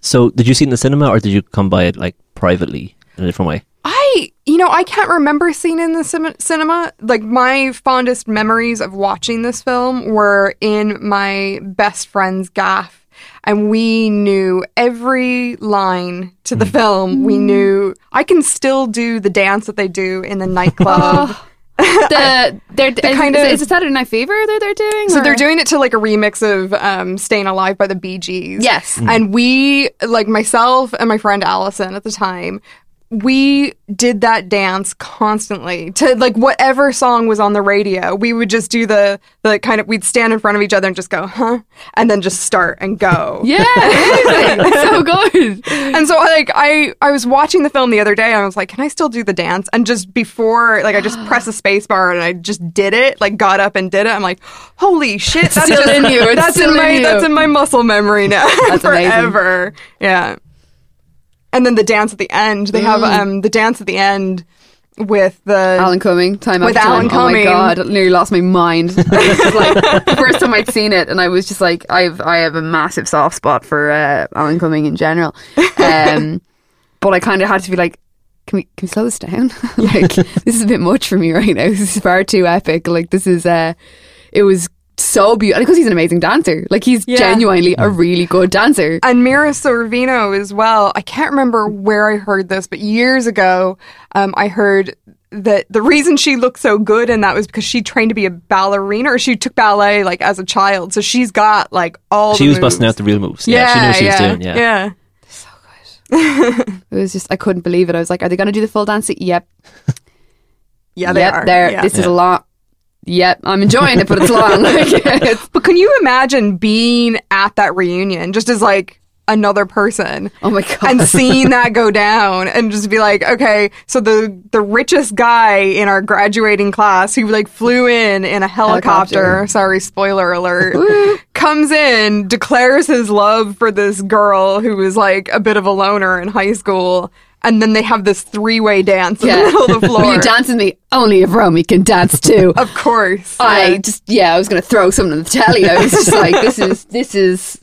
So, 0.00 0.28
did 0.30 0.46
you 0.46 0.52
see 0.52 0.64
it 0.64 0.66
in 0.66 0.70
the 0.70 0.76
cinema, 0.76 1.08
or 1.08 1.18
did 1.18 1.32
you 1.32 1.40
come 1.40 1.70
by 1.70 1.84
it 1.84 1.96
like 1.96 2.14
privately 2.34 2.94
in 3.16 3.24
a 3.24 3.26
different 3.26 3.48
way? 3.48 3.62
i 3.84 4.32
you 4.46 4.56
know 4.56 4.68
i 4.68 4.82
can't 4.84 5.08
remember 5.08 5.52
seeing 5.52 5.78
it 5.78 5.84
in 5.84 5.92
the 5.92 6.04
cin- 6.04 6.38
cinema 6.38 6.92
like 7.00 7.22
my 7.22 7.70
fondest 7.72 8.26
memories 8.26 8.80
of 8.80 8.94
watching 8.94 9.42
this 9.42 9.62
film 9.62 10.06
were 10.06 10.54
in 10.60 10.96
my 11.06 11.60
best 11.62 12.08
friend's 12.08 12.48
gaff 12.48 13.06
and 13.44 13.70
we 13.70 14.10
knew 14.10 14.64
every 14.76 15.56
line 15.56 16.32
to 16.44 16.56
the 16.56 16.64
hmm. 16.64 16.72
film 16.72 17.24
we 17.24 17.36
hmm. 17.36 17.46
knew 17.46 17.94
i 18.12 18.24
can 18.24 18.42
still 18.42 18.86
do 18.86 19.20
the 19.20 19.30
dance 19.30 19.66
that 19.66 19.76
they 19.76 19.88
do 19.88 20.22
in 20.22 20.38
the 20.38 20.46
nightclub 20.46 21.30
oh. 21.30 21.48
The, 21.76 22.60
they're, 22.70 22.90
is, 22.90 23.16
kind 23.16 23.34
is, 23.34 23.42
of- 23.42 23.48
is 23.48 23.62
it 23.62 23.68
Saturday 23.68 23.90
Night 23.90 24.06
Fever 24.06 24.32
that 24.32 24.58
they're 24.60 24.74
doing? 24.74 25.08
So 25.08 25.18
or- 25.18 25.24
they're 25.24 25.34
doing 25.34 25.58
it 25.58 25.66
to 25.68 25.78
like 25.78 25.92
a 25.92 25.96
remix 25.96 26.40
of 26.40 26.72
um, 26.74 27.18
"Staying 27.18 27.46
Alive" 27.46 27.76
by 27.76 27.88
the 27.88 27.96
Bee 27.96 28.18
Gees. 28.18 28.62
Yes. 28.62 28.96
Hmm. 28.96 29.08
and 29.08 29.34
we, 29.34 29.90
like 30.06 30.28
myself 30.28 30.94
and 30.96 31.08
my 31.08 31.18
friend 31.18 31.42
Allison 31.42 31.96
at 31.96 32.04
the 32.04 32.12
time, 32.12 32.60
we 33.10 33.74
did 33.94 34.22
that 34.22 34.48
dance 34.48 34.94
constantly 34.94 35.92
to 35.92 36.16
like 36.16 36.36
whatever 36.36 36.92
song 36.92 37.26
was 37.26 37.38
on 37.38 37.52
the 37.52 37.62
radio. 37.62 38.14
We 38.14 38.32
would 38.32 38.50
just 38.50 38.70
do 38.70 38.86
the 38.86 39.20
the 39.42 39.58
kind 39.58 39.80
of 39.80 39.86
we'd 39.86 40.04
stand 40.04 40.32
in 40.32 40.38
front 40.38 40.56
of 40.56 40.62
each 40.62 40.72
other 40.72 40.86
and 40.86 40.96
just 40.96 41.10
go, 41.10 41.26
huh, 41.26 41.60
and 41.94 42.10
then 42.10 42.20
just 42.20 42.40
start 42.40 42.78
and 42.80 42.98
go. 42.98 43.42
Yeah, 43.54 43.64
so 44.82 45.02
good. 45.02 45.62
And 45.94 46.08
so 46.08 46.16
like 46.16 46.50
I 46.54 46.94
I 47.00 47.10
was 47.10 47.26
watching 47.26 47.62
the 47.62 47.70
film 47.70 47.90
the 47.90 48.00
other 48.00 48.14
day 48.14 48.32
and 48.32 48.36
I 48.36 48.44
was 48.44 48.56
like, 48.56 48.68
can 48.68 48.80
I 48.80 48.88
still 48.88 49.08
do 49.08 49.22
the 49.22 49.32
dance? 49.32 49.68
And 49.72 49.86
just 49.86 50.12
before 50.12 50.82
like 50.82 50.96
I 50.96 51.00
just 51.00 51.18
pressed 51.26 51.46
the 51.46 51.52
space 51.52 51.86
bar 51.86 52.10
and 52.10 52.22
I 52.22 52.32
just 52.32 52.74
did 52.74 52.94
it, 52.94 53.20
like 53.20 53.36
got 53.36 53.60
up 53.60 53.76
and 53.76 53.90
did 53.90 54.06
it. 54.06 54.10
I'm 54.10 54.22
like, 54.22 54.40
holy 54.76 55.18
shit, 55.18 55.50
that's 55.52 55.66
still 55.66 55.82
just, 55.82 55.90
in 55.90 56.04
you. 56.10 56.22
It's 56.22 56.34
that's 56.40 56.58
in 56.58 56.70
in 56.70 56.76
my 56.76 56.90
you. 56.90 57.02
that's 57.02 57.24
in 57.24 57.32
my 57.32 57.46
muscle 57.46 57.82
memory 57.84 58.26
now 58.28 58.46
That's 58.68 58.84
amazing. 58.84 59.10
forever. 59.10 59.72
Yeah. 60.00 60.36
And 61.54 61.64
then 61.64 61.74
the 61.76 61.82
dance 61.84 62.12
at 62.12 62.18
the 62.18 62.30
end. 62.30 62.68
They 62.68 62.82
have 62.82 63.00
Mm. 63.00 63.18
um 63.18 63.40
the 63.40 63.48
dance 63.48 63.80
at 63.80 63.86
the 63.86 63.96
end 63.96 64.44
with 64.98 65.40
the 65.44 65.56
Alan 65.80 65.98
Cumming, 65.98 66.38
time 66.38 66.60
With 66.60 66.76
after 66.76 66.88
Alan 66.88 67.08
time. 67.08 67.18
Oh 67.20 67.30
my 67.32 67.42
god, 67.44 67.78
I 67.80 67.82
nearly 67.84 68.10
lost 68.10 68.30
my 68.30 68.40
mind. 68.40 68.88
Was 68.96 69.06
like 69.06 69.74
the 70.04 70.14
first 70.16 70.40
time 70.40 70.54
I'd 70.54 70.68
seen 70.72 70.92
it, 70.92 71.08
and 71.08 71.20
I 71.20 71.28
was 71.28 71.46
just 71.48 71.60
like, 71.60 71.84
I've 71.90 72.20
I 72.20 72.38
have 72.38 72.54
a 72.54 72.62
massive 72.62 73.08
soft 73.08 73.34
spot 73.36 73.64
for 73.64 73.90
uh, 73.90 74.26
Alan 74.36 74.58
Cumming 74.58 74.86
in 74.86 74.94
general. 74.96 75.34
Um, 75.78 76.40
but 77.00 77.12
I 77.14 77.20
kind 77.20 77.42
of 77.42 77.48
had 77.48 77.62
to 77.64 77.70
be 77.70 77.76
like, 77.76 77.98
can 78.46 78.58
we 78.58 78.62
can 78.76 78.86
we 78.86 78.88
slow 78.88 79.04
this 79.04 79.18
down? 79.18 79.48
like 79.76 80.12
this 80.14 80.54
is 80.54 80.62
a 80.62 80.66
bit 80.66 80.80
much 80.80 81.08
for 81.08 81.18
me 81.18 81.32
right 81.32 81.54
now. 81.54 81.68
This 81.68 81.96
is 81.96 82.02
far 82.02 82.22
too 82.24 82.46
epic. 82.46 82.86
Like 82.86 83.10
this 83.10 83.26
is 83.26 83.46
uh, 83.46 83.74
it 84.32 84.42
was 84.44 84.68
so 84.96 85.36
beautiful 85.36 85.62
because 85.62 85.76
he's 85.76 85.86
an 85.86 85.92
amazing 85.92 86.20
dancer. 86.20 86.66
Like 86.70 86.84
he's 86.84 87.04
Yeah. 87.06 87.18
genuinely 87.18 87.74
a 87.78 87.88
really 87.88 88.26
good 88.26 88.50
dancer. 88.50 88.98
and 89.02 89.24
Mira 89.24 89.50
Sorvino 89.50 90.38
as 90.38 90.52
well. 90.54 90.92
I 90.94 91.00
can't 91.00 91.30
remember 91.30 91.68
where 91.68 92.10
I 92.10 92.16
heard 92.16 92.48
this, 92.48 92.66
but 92.66 92.78
years 92.78 93.26
ago, 93.26 93.76
um, 94.14 94.32
I 94.36 94.48
heard 94.48 94.94
that 95.30 95.66
the 95.68 95.82
reason 95.82 96.16
she 96.16 96.36
looked 96.36 96.60
so 96.60 96.78
good 96.78 97.10
in 97.10 97.22
that 97.22 97.34
was 97.34 97.46
because 97.48 97.64
she 97.64 97.82
trained 97.82 98.10
to 98.10 98.14
be 98.14 98.24
a 98.26 98.30
ballerina, 98.30 99.10
or 99.10 99.18
she 99.18 99.34
took 99.34 99.54
ballet 99.56 100.04
like 100.04 100.20
as 100.22 100.38
a 100.38 100.44
child. 100.44 100.92
So 100.92 101.00
she's 101.00 101.32
got 101.32 101.72
like 101.72 101.96
all. 102.12 102.36
She 102.36 102.44
the 102.44 102.50
was 102.50 102.58
busting 102.60 102.86
out 102.86 102.96
the 102.96 103.02
real 103.02 103.18
moves. 103.18 103.48
Yeah, 103.48 103.72
she 103.72 103.80
knew 103.80 103.86
what 103.86 103.96
she 103.96 104.06
was 104.06 104.16
doing. 104.16 104.42
Yeah. 104.42 104.56
yeah. 104.56 104.90
So 105.28 105.48
good. 106.10 106.82
it 106.92 106.94
was 106.94 107.12
just 107.12 107.32
I 107.32 107.36
couldn't 107.36 107.62
believe 107.62 107.88
it. 107.88 107.96
I 107.96 107.98
was 107.98 108.10
like, 108.10 108.22
are 108.22 108.28
they 108.28 108.36
going 108.36 108.46
to 108.46 108.52
do 108.52 108.60
the 108.60 108.68
full 108.68 108.84
dance? 108.84 109.10
Yep, 109.10 109.48
Yeah, 110.94 111.12
they 111.12 111.20
yep, 111.20 111.34
are. 111.34 111.44
there. 111.44 111.70
Yeah. 111.72 111.82
This 111.82 111.98
is 111.98 112.04
a 112.06 112.10
lot. 112.10 112.46
Yep, 113.06 113.40
I'm 113.44 113.62
enjoying 113.62 114.00
it, 114.00 114.08
but 114.08 114.18
it's 114.22 114.30
long. 114.30 114.62
Like, 114.62 114.92
it's- 114.92 115.48
But 115.52 115.64
can 115.64 115.76
you 115.76 115.94
imagine 116.00 116.56
being 116.56 117.18
at 117.30 117.56
that 117.56 117.74
reunion 117.76 118.32
just 118.32 118.48
as 118.48 118.62
like 118.62 119.00
another 119.28 119.64
person? 119.66 120.30
oh 120.42 120.50
my 120.50 120.60
god! 120.62 120.78
and 120.84 121.00
seeing 121.02 121.50
that 121.50 121.72
go 121.72 121.90
down 121.90 122.48
and 122.48 122.70
just 122.70 122.88
be 122.90 122.98
like, 122.98 123.22
okay, 123.22 123.70
so 123.86 124.00
the 124.00 124.38
the 124.52 124.60
richest 124.60 125.14
guy 125.14 125.56
in 125.58 125.88
our 125.88 126.00
graduating 126.02 126.72
class 126.72 127.14
who 127.14 127.26
like 127.26 127.48
flew 127.48 127.86
in 127.86 128.24
in 128.24 128.42
a 128.42 128.48
helicopter, 128.48 129.22
Helicopter. 129.22 129.46
sorry, 129.48 129.80
spoiler 129.80 130.32
alert, 130.32 130.76
comes 131.34 131.70
in, 131.70 132.26
declares 132.28 132.86
his 132.86 133.10
love 133.10 133.56
for 133.58 133.70
this 133.70 134.00
girl 134.02 134.60
who 134.60 134.76
was 134.76 134.96
like 134.96 135.28
a 135.32 135.40
bit 135.40 135.56
of 135.56 135.66
a 135.66 135.70
loner 135.70 136.20
in 136.20 136.28
high 136.28 136.52
school. 136.54 137.12
And 137.44 137.60
then 137.62 137.72
they 137.74 137.82
have 137.82 138.04
this 138.04 138.22
three-way 138.22 138.82
dance 138.82 139.22
in 139.22 139.28
the 139.28 139.36
middle 139.36 139.64
of 139.76 139.80
the 139.80 139.86
floor. 139.88 140.04
you 140.14 140.20
dance 140.20 140.48
with 140.48 140.56
me? 140.56 140.78
Only 140.90 141.22
if 141.22 141.32
Romy 141.34 141.62
can 141.62 141.82
dance 141.82 142.18
too. 142.18 142.52
Of 142.56 142.72
course. 142.74 143.36
I 143.38 143.66
Yeah. 143.72 143.78
just 143.78 144.02
yeah, 144.06 144.34
I 144.34 144.38
was 144.38 144.48
gonna 144.48 144.62
throw 144.62 144.90
something 144.90 145.12
on 145.12 145.22
the 145.24 145.30
telly. 145.30 145.68
I 145.68 145.76
was 145.76 145.92
just 145.92 146.12
like, 146.12 146.34
this 146.40 146.58
is 146.58 146.84
this 146.86 147.14
is 147.14 147.60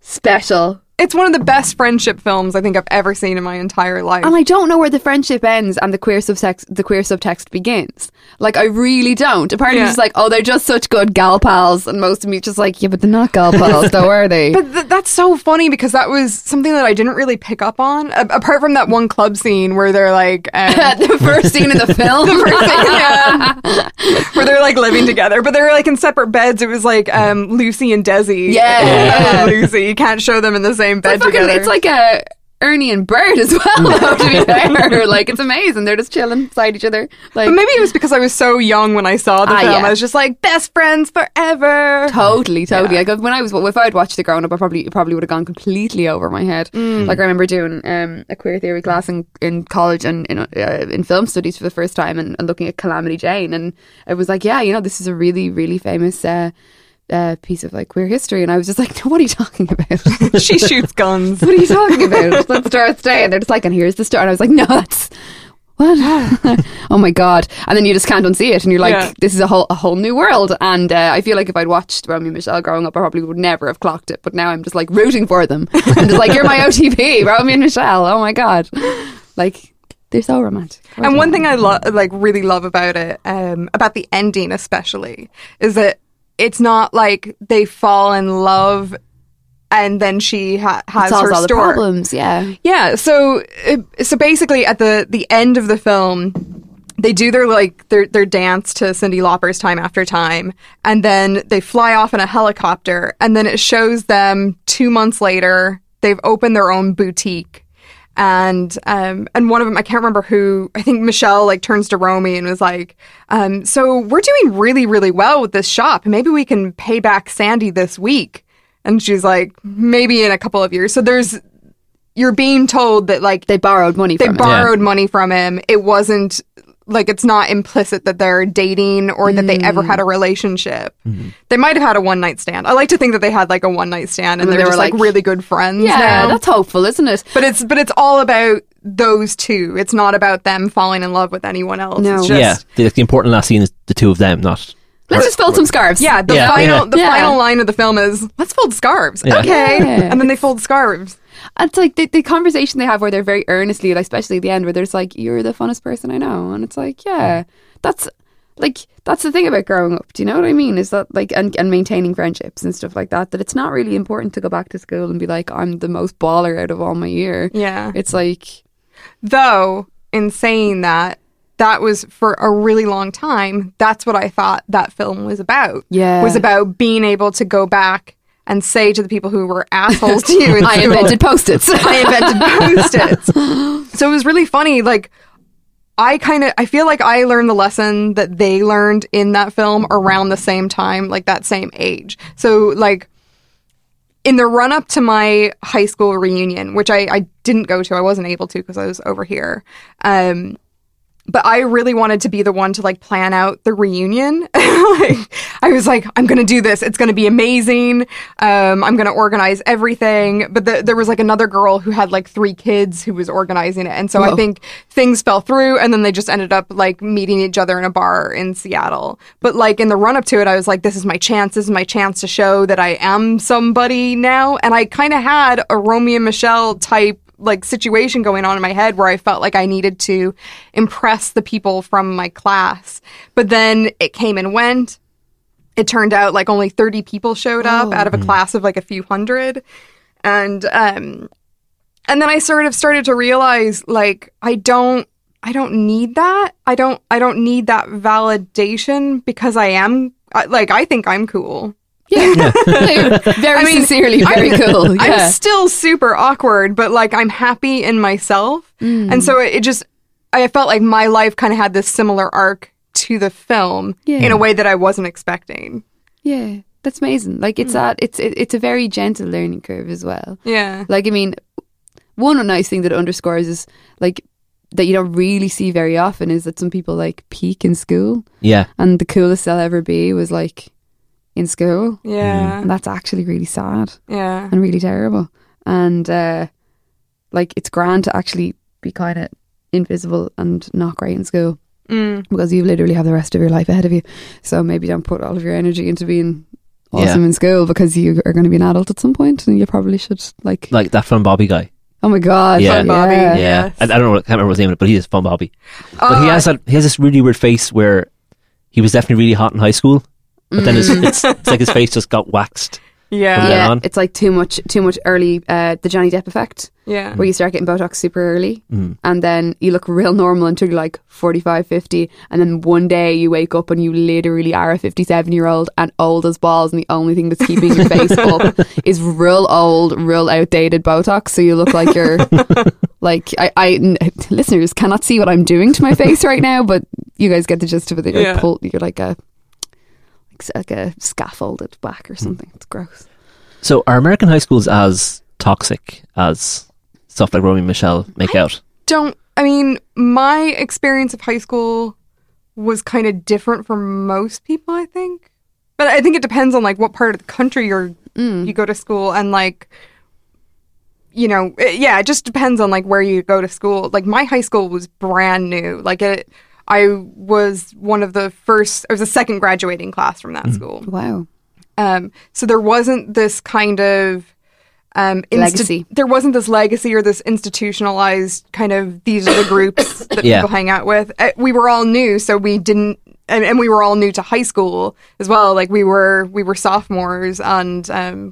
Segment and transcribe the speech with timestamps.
[0.00, 0.80] special.
[0.96, 4.02] It's one of the best friendship films I think I've ever seen in my entire
[4.04, 4.24] life.
[4.24, 7.50] And I don't know where the friendship ends and the queer subtext the queer subtext
[7.50, 8.12] begins.
[8.38, 9.52] Like I really don't.
[9.52, 9.86] Apparently part of me Yeah.
[9.86, 12.80] just like, oh, they're just such good gal pals, and most of me just like,
[12.80, 14.52] yeah, but they're not gal pals, though, are they?
[14.52, 17.80] But th- that's so funny because that was something that I didn't really pick up
[17.80, 18.10] on.
[18.12, 21.78] A- apart from that one club scene where they're like, um, the first scene in
[21.78, 22.28] the film.
[22.28, 23.90] yeah,
[24.34, 26.62] where they're like living together, but they were like in separate beds.
[26.62, 28.52] It was like um, Lucy and Desi.
[28.52, 29.20] Yeah.
[29.34, 29.84] I love Lucy.
[29.86, 31.52] You can't show them in the same bed Fucking- together.
[31.52, 32.22] it's like a
[32.62, 33.98] Ernie and Bert as well.
[34.00, 35.84] though, to be fair, like it's amazing.
[35.84, 37.02] They're just chilling beside each other.
[37.34, 39.60] Like but maybe it was because I was so young when I saw the Ah,
[39.60, 39.72] film.
[39.72, 39.86] yeah.
[39.86, 42.08] I was just like best friends forever.
[42.10, 42.94] Totally, totally.
[42.96, 43.02] Yeah.
[43.06, 45.28] Like when I was, if I'd watched it growing up, I probably probably would have
[45.28, 46.70] gone completely over my head.
[46.72, 47.06] Mm.
[47.06, 50.46] Like I remember doing um, a queer theory class in, in college and in, uh,
[50.90, 53.74] in film studies for the first time, and, and looking at Calamity Jane, and
[54.06, 56.24] it was like, yeah, you know, this is a really, really famous.
[56.24, 56.50] Uh,
[57.10, 59.28] uh, piece of like queer history, and I was just like, no, "What are you
[59.28, 60.40] talking about?
[60.42, 61.40] she shoots guns.
[61.40, 64.04] what are you talking about?" Let's start stay, and they're just like, "And here's the
[64.04, 65.10] story." And I was like, "No, that's
[65.76, 66.64] what?
[66.90, 69.12] oh my god!" And then you just can't unsee it, and you're like, Yeah.
[69.20, 71.66] "This is a whole a whole new world." And uh, I feel like if I'd
[71.68, 74.20] watched Romy and Michelle growing up, I probably would never have clocked it.
[74.22, 77.54] But now I'm just like rooting for them, and just like, "You're my OTP, Romy
[77.54, 78.70] and Michelle." Oh my god!
[79.36, 79.74] Like
[80.10, 80.80] they're so romantic.
[80.96, 85.28] And one thing I lo- like really love about it, um, about the ending especially,
[85.58, 85.98] is that
[86.38, 88.94] it's not like they fall in love
[89.70, 92.12] and then she ha- has her all the problems.
[92.12, 93.42] Yeah, Yeah, so
[94.02, 96.32] so basically at the the end of the film,
[96.98, 100.52] they do their like their their dance to Cyndi Lauper's time after time
[100.84, 105.20] and then they fly off in a helicopter and then it shows them 2 months
[105.20, 107.63] later they've opened their own boutique
[108.16, 111.88] and um and one of them I can't remember who I think Michelle like turns
[111.88, 112.96] to Romy and was like
[113.28, 117.28] um so we're doing really really well with this shop maybe we can pay back
[117.28, 118.44] Sandy this week
[118.84, 121.38] and she's like maybe in a couple of years so there's
[122.16, 124.38] you're being told that like They borrowed money they from it.
[124.38, 125.60] borrowed money from him.
[125.66, 126.40] It wasn't
[126.86, 129.86] like it's not implicit that they're dating or that they ever Mm.
[129.86, 130.94] had a relationship.
[131.06, 131.30] Mm-hmm.
[131.48, 132.66] They might have had a one night stand.
[132.66, 134.58] I like to think that they had like a one night stand and And they're
[134.58, 136.28] they were just like, like- really good friends Yeah, now.
[136.28, 137.24] that's hopeful, isn't it?
[137.32, 139.76] but it's but it's all about those two.
[139.78, 142.00] It's not about them falling in love with anyone else.
[142.00, 142.16] No.
[142.18, 144.74] It's just yeah, the, the important last scene is the two of them, not.
[145.10, 146.00] Let's just fold some scarves.
[146.00, 146.84] yeah, the Yeah, final yeah.
[146.86, 147.10] the Yeah.
[147.10, 149.22] final line of the film is let's fold scarves.
[149.24, 149.38] Yeah.
[149.40, 149.78] Okay.
[149.78, 150.08] Yeah.
[150.10, 151.18] And then they fold scarves.
[151.60, 154.50] It's like the, the conversation they have where they're very earnestly, like, especially at the
[154.50, 157.44] end, where there's like, "You're the funnest person I know," and it's like, yeah,
[157.82, 158.08] that's
[158.56, 160.10] like that's the thing about growing up.
[160.14, 160.78] Do you know what I mean?
[160.78, 163.30] Is that like and, and maintaining friendships and stuff like that?
[163.32, 165.88] That it's not really important to go back to school and be like, "I'm the
[165.88, 167.92] most baller out of all my year." Yeah.
[167.94, 168.46] It's like,
[169.22, 171.18] Though, in saying that,
[171.64, 173.72] that was for a really long time.
[173.78, 175.86] That's what I thought that film was about.
[175.88, 176.22] Yeah.
[176.22, 178.16] Was about being able to go back
[178.46, 181.70] and say to the people who were assholes to you I invented post-its.
[181.70, 183.98] I invented post-its.
[183.98, 184.82] so it was really funny.
[184.82, 185.10] Like,
[185.96, 189.54] I kind of, I feel like I learned the lesson that they learned in that
[189.54, 192.18] film around the same time, like that same age.
[192.36, 193.08] So, like,
[194.24, 197.94] in the run up to my high school reunion, which I, I didn't go to,
[197.94, 199.64] I wasn't able to because I was over here.
[200.02, 200.58] Um,
[201.26, 204.42] but I really wanted to be the one to like plan out the reunion.
[204.54, 206.82] like, I was like, I'm gonna do this.
[206.82, 208.02] It's gonna be amazing.
[208.40, 210.46] Um, I'm gonna organize everything.
[210.50, 213.86] But the, there was like another girl who had like three kids who was organizing
[213.86, 217.00] it, and so I think things fell through, and then they just ended up like
[217.00, 219.18] meeting each other in a bar in Seattle.
[219.40, 221.54] But like in the run up to it, I was like, this is my chance.
[221.54, 224.56] This is my chance to show that I am somebody now.
[224.58, 228.62] And I kind of had a Romy and Michelle type like situation going on in
[228.62, 230.34] my head where I felt like I needed to
[230.72, 233.00] impress the people from my class.
[233.34, 234.98] But then it came and went.
[235.76, 238.76] It turned out like only 30 people showed up out of a class of like
[238.76, 239.62] a few hundred.
[240.22, 241.28] And um
[242.06, 245.08] and then I sort of started to realize like I don't
[245.42, 246.52] I don't need that.
[246.66, 250.12] I don't I don't need that validation because I am
[250.48, 251.74] like I think I'm cool.
[252.08, 252.50] Yeah,
[253.40, 254.94] very I mean, sincerely, very cool.
[254.94, 255.02] Yeah.
[255.02, 258.72] I'm still super awkward, but like I'm happy in myself.
[258.80, 259.12] Mm.
[259.12, 259.84] And so it, it just,
[260.32, 264.18] I felt like my life kind of had this similar arc to the film Yeah.
[264.18, 265.82] in a way that I wasn't expecting.
[266.22, 267.40] Yeah, that's amazing.
[267.40, 267.74] Like it's mm.
[267.74, 270.38] that it's it, it's a very gentle learning curve as well.
[270.44, 270.84] Yeah.
[270.88, 271.34] Like I mean,
[272.14, 273.66] one nice thing that it underscores is
[274.00, 274.24] like
[274.72, 278.24] that you don't really see very often is that some people like peak in school,
[278.40, 280.72] Yeah, and the coolest they'll ever be was like
[281.36, 282.60] in school, Yeah.
[282.60, 284.48] and that's actually really sad Yeah.
[284.50, 285.28] and really terrible.
[285.66, 286.46] And uh,
[287.32, 289.28] like it's grand to actually be kind of
[289.72, 291.58] invisible and not great in school
[291.90, 292.26] Mm.
[292.30, 294.00] because you literally have the rest of your life ahead of you.
[294.42, 296.46] So maybe don't put all of your energy into being
[296.92, 297.26] awesome Yeah.
[297.26, 299.66] in school because you are going to be an adult at some point and you
[299.66, 300.68] probably should like.
[300.70, 301.70] like that Fun Bobby guy.
[302.02, 302.60] Oh my god!
[302.62, 302.76] Yeah.
[302.78, 303.14] Fun Bobby.
[303.14, 303.74] Yeah, Yes.
[303.80, 305.52] I, I don't know, I can't remember his name, but he is Fun Bobby.
[305.98, 308.10] But he Oh, has that, he has this really weird face where
[308.70, 310.02] he was definitely really hot in high school,
[310.54, 312.80] but then his, it's, it's like his face just got waxed.
[313.10, 313.42] Yeah.
[313.42, 313.80] From Yeah, on.
[313.84, 315.40] it's like too much, too much early.
[315.48, 317.14] Uh, the Johnny Depp effect, Yeah.
[317.14, 318.96] where you start getting Botox super early, Mm.
[319.04, 323.14] and then you look real normal until you're like 45, 50, and then one day
[323.14, 326.72] you wake up and you literally are a 57 year old and old as balls,
[326.72, 331.28] and the only thing that's keeping your face up is real old, real outdated Botox.
[331.28, 332.18] So you look like you're
[333.00, 333.98] like I, I n-
[334.30, 336.82] listeners cannot see what I'm doing to my face right now, but
[337.16, 338.06] you guys get the gist of it.
[338.06, 338.32] You're, Yeah.
[338.32, 339.16] like, pull, you're like a
[340.54, 342.24] like a scaffolded back or hmm.
[342.24, 342.50] something.
[342.54, 343.06] It's gross.
[343.60, 346.70] So are American high schools as toxic as
[347.08, 348.60] stuff like Romy and Michelle make out?
[348.86, 351.96] don't I mean, my experience of high school
[352.54, 355.30] was kind of different from most people, I think.
[355.76, 358.46] But I think it depends on like what part of the country you're mm.
[358.46, 359.68] you go to school and like
[361.16, 363.90] you know, it- yeah, it just depends on like where you go to school.
[363.92, 365.80] Like my high school was brand new.
[365.82, 366.28] Like it
[366.66, 370.82] I was one of the first I was the second graduating class from that school.
[370.86, 371.26] Wow.
[371.76, 374.24] Um, so there wasn't this kind of
[374.96, 375.86] um, insti- Legacy.
[375.90, 380.40] There wasn't this legacy or this institutionalized kind of these are the groups that Yeah.
[380.42, 381.10] people hang out with.
[381.18, 384.22] Uh, we were all new, so we didn't and, and we were all new to
[384.22, 385.54] high school as well.
[385.54, 387.84] Like we were we were sophomores, and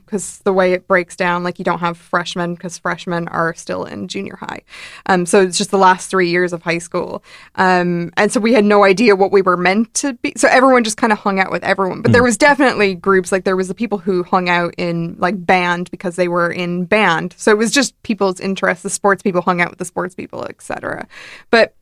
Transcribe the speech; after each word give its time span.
because 0.04 0.38
the 0.40 0.52
way 0.52 0.72
it 0.72 0.86
breaks 0.86 1.16
down, 1.16 1.44
like 1.44 1.58
you 1.58 1.64
don't 1.64 1.78
have 1.78 1.96
freshmen 1.96 2.54
because 2.54 2.78
freshmen 2.78 3.28
are 3.28 3.54
still 3.54 3.84
in 3.84 4.08
junior 4.08 4.36
high. 4.36 4.62
Um, 5.06 5.24
so 5.24 5.40
it's 5.40 5.56
just 5.56 5.70
the 5.70 5.78
last 5.78 6.10
three 6.10 6.28
years 6.28 6.52
of 6.52 6.62
high 6.62 6.78
school. 6.78 7.24
Um, 7.54 8.12
and 8.16 8.30
so 8.30 8.40
we 8.40 8.52
had 8.52 8.64
no 8.64 8.84
idea 8.84 9.16
what 9.16 9.32
we 9.32 9.42
were 9.42 9.56
meant 9.56 9.94
to 9.94 10.14
be. 10.14 10.34
So 10.36 10.48
everyone 10.48 10.84
just 10.84 10.98
kind 10.98 11.12
of 11.12 11.18
hung 11.18 11.40
out 11.40 11.50
with 11.50 11.64
everyone. 11.64 12.02
But 12.02 12.12
there 12.12 12.22
was 12.22 12.36
definitely 12.36 12.94
groups 12.94 13.32
like 13.32 13.44
there 13.44 13.56
was 13.56 13.68
the 13.68 13.74
people 13.74 13.98
who 13.98 14.22
hung 14.22 14.48
out 14.48 14.74
in 14.76 15.16
like 15.18 15.44
band 15.44 15.90
because 15.90 16.16
they 16.16 16.28
were 16.28 16.50
in 16.50 16.84
band. 16.84 17.34
So 17.38 17.50
it 17.50 17.58
was 17.58 17.70
just 17.70 18.00
people's 18.02 18.40
interests. 18.40 18.82
The 18.82 18.90
sports 18.90 19.22
people 19.22 19.40
hung 19.40 19.60
out 19.60 19.70
with 19.70 19.78
the 19.78 19.84
sports 19.84 20.14
people, 20.14 20.44
etc. 20.44 21.06
But 21.50 21.74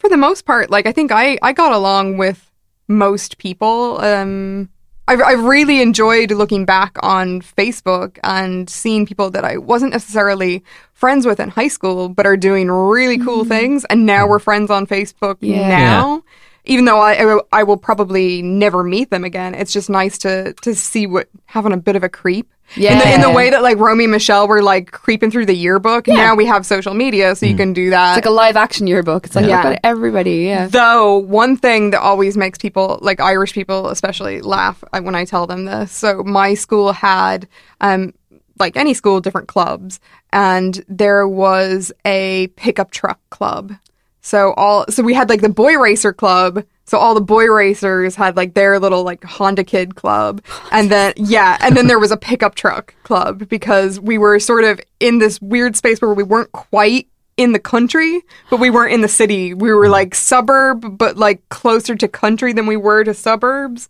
for 0.00 0.08
the 0.08 0.16
most 0.16 0.44
part, 0.44 0.70
like 0.70 0.86
I 0.86 0.92
think 0.92 1.12
I 1.12 1.38
I 1.42 1.52
got 1.52 1.72
along 1.72 2.16
with 2.18 2.50
most 2.88 3.38
people. 3.38 4.00
Um, 4.00 4.68
I've 5.06 5.20
I've 5.22 5.44
really 5.44 5.80
enjoyed 5.80 6.30
looking 6.32 6.64
back 6.64 6.96
on 7.02 7.40
Facebook 7.42 8.18
and 8.24 8.68
seeing 8.68 9.06
people 9.06 9.30
that 9.30 9.44
I 9.44 9.56
wasn't 9.58 9.92
necessarily 9.92 10.64
friends 10.92 11.26
with 11.26 11.38
in 11.40 11.48
high 11.50 11.68
school, 11.68 12.08
but 12.08 12.26
are 12.26 12.36
doing 12.36 12.68
really 12.70 13.18
cool 13.18 13.44
things, 13.44 13.84
and 13.86 14.06
now 14.06 14.26
we're 14.26 14.38
friends 14.40 14.70
on 14.70 14.86
Facebook 14.86 15.36
Yeah. 15.40 15.68
now. 15.68 16.22
Even 16.66 16.84
though 16.84 17.00
I, 17.00 17.14
I 17.14 17.24
will- 17.24 17.48
I 17.52 17.62
will 17.62 17.78
probably 17.78 18.42
never 18.42 18.84
meet 18.84 19.10
them 19.10 19.24
again, 19.24 19.54
it's 19.54 19.72
just 19.72 19.88
nice 19.90 20.18
to 20.18 20.52
to 20.62 20.74
see 20.74 21.06
what 21.06 21.28
having 21.46 21.72
a 21.72 21.76
bit 21.78 21.96
of 21.96 22.02
a 22.04 22.08
creep. 22.08 22.52
In 22.76 22.98
the, 22.98 23.14
in 23.14 23.20
the 23.20 23.30
way 23.30 23.50
that 23.50 23.62
like 23.62 23.78
Romy 23.78 24.04
and 24.04 24.12
Michelle 24.12 24.46
were 24.46 24.62
like 24.62 24.90
creeping 24.92 25.30
through 25.30 25.46
the 25.46 25.54
yearbook. 25.54 26.06
Now 26.06 26.34
we 26.34 26.46
have 26.46 26.64
social 26.64 26.94
media, 26.94 27.34
so 27.34 27.46
you 27.46 27.56
can 27.56 27.72
do 27.72 27.90
that. 27.90 28.16
It's 28.16 28.26
like 28.26 28.30
a 28.30 28.34
live 28.34 28.56
action 28.56 28.86
yearbook. 28.86 29.26
It's 29.26 29.34
like 29.34 29.46
Yeah. 29.46 29.62
look 29.62 29.74
at 29.74 29.80
everybody. 29.84 30.42
Yeah. 30.44 30.68
Though 30.68 31.16
one 31.18 31.56
thing 31.56 31.90
that 31.90 32.00
always 32.00 32.36
makes 32.36 32.58
people, 32.58 32.98
like 33.02 33.20
Irish 33.20 33.52
people 33.52 33.88
especially, 33.88 34.40
laugh 34.40 34.82
uh, 34.92 35.00
when 35.00 35.14
I 35.14 35.24
tell 35.24 35.46
them 35.46 35.64
this. 35.64 35.90
So 35.92 36.22
my 36.22 36.54
school 36.54 36.92
had, 36.92 37.48
um, 37.80 38.14
like 38.58 38.76
any 38.76 38.94
school, 38.94 39.20
different 39.20 39.48
clubs, 39.48 39.98
and 40.32 40.84
there 40.88 41.26
was 41.26 41.92
a 42.04 42.48
pickup 42.56 42.90
truck 42.90 43.18
club. 43.30 43.72
So 44.20 44.52
all, 44.52 44.84
so 44.90 45.02
we 45.02 45.14
had 45.14 45.28
like 45.30 45.40
the 45.40 45.48
boy 45.48 45.76
racer 45.78 46.12
club. 46.12 46.62
So 46.90 46.98
all 46.98 47.14
the 47.14 47.20
boy 47.20 47.44
racers 47.44 48.16
had 48.16 48.36
like 48.36 48.54
their 48.54 48.80
little 48.80 49.04
like 49.04 49.22
Honda 49.22 49.62
Kid 49.62 49.94
club, 49.94 50.42
and 50.72 50.90
then 50.90 51.12
yeah, 51.14 51.56
and 51.60 51.76
then 51.76 51.86
there 51.86 52.00
was 52.00 52.10
a 52.10 52.16
pickup 52.16 52.56
truck 52.56 52.96
club 53.04 53.48
because 53.48 54.00
we 54.00 54.18
were 54.18 54.40
sort 54.40 54.64
of 54.64 54.80
in 54.98 55.20
this 55.20 55.40
weird 55.40 55.76
space 55.76 56.02
where 56.02 56.12
we 56.12 56.24
weren't 56.24 56.50
quite 56.50 57.06
in 57.36 57.52
the 57.52 57.60
country, 57.60 58.22
but 58.50 58.58
we 58.58 58.70
weren't 58.70 58.92
in 58.92 59.02
the 59.02 59.08
city. 59.08 59.54
We 59.54 59.72
were 59.72 59.88
like 59.88 60.16
suburb, 60.16 60.98
but 60.98 61.16
like 61.16 61.48
closer 61.48 61.94
to 61.94 62.08
country 62.08 62.52
than 62.52 62.66
we 62.66 62.76
were 62.76 63.04
to 63.04 63.14
suburbs. 63.14 63.88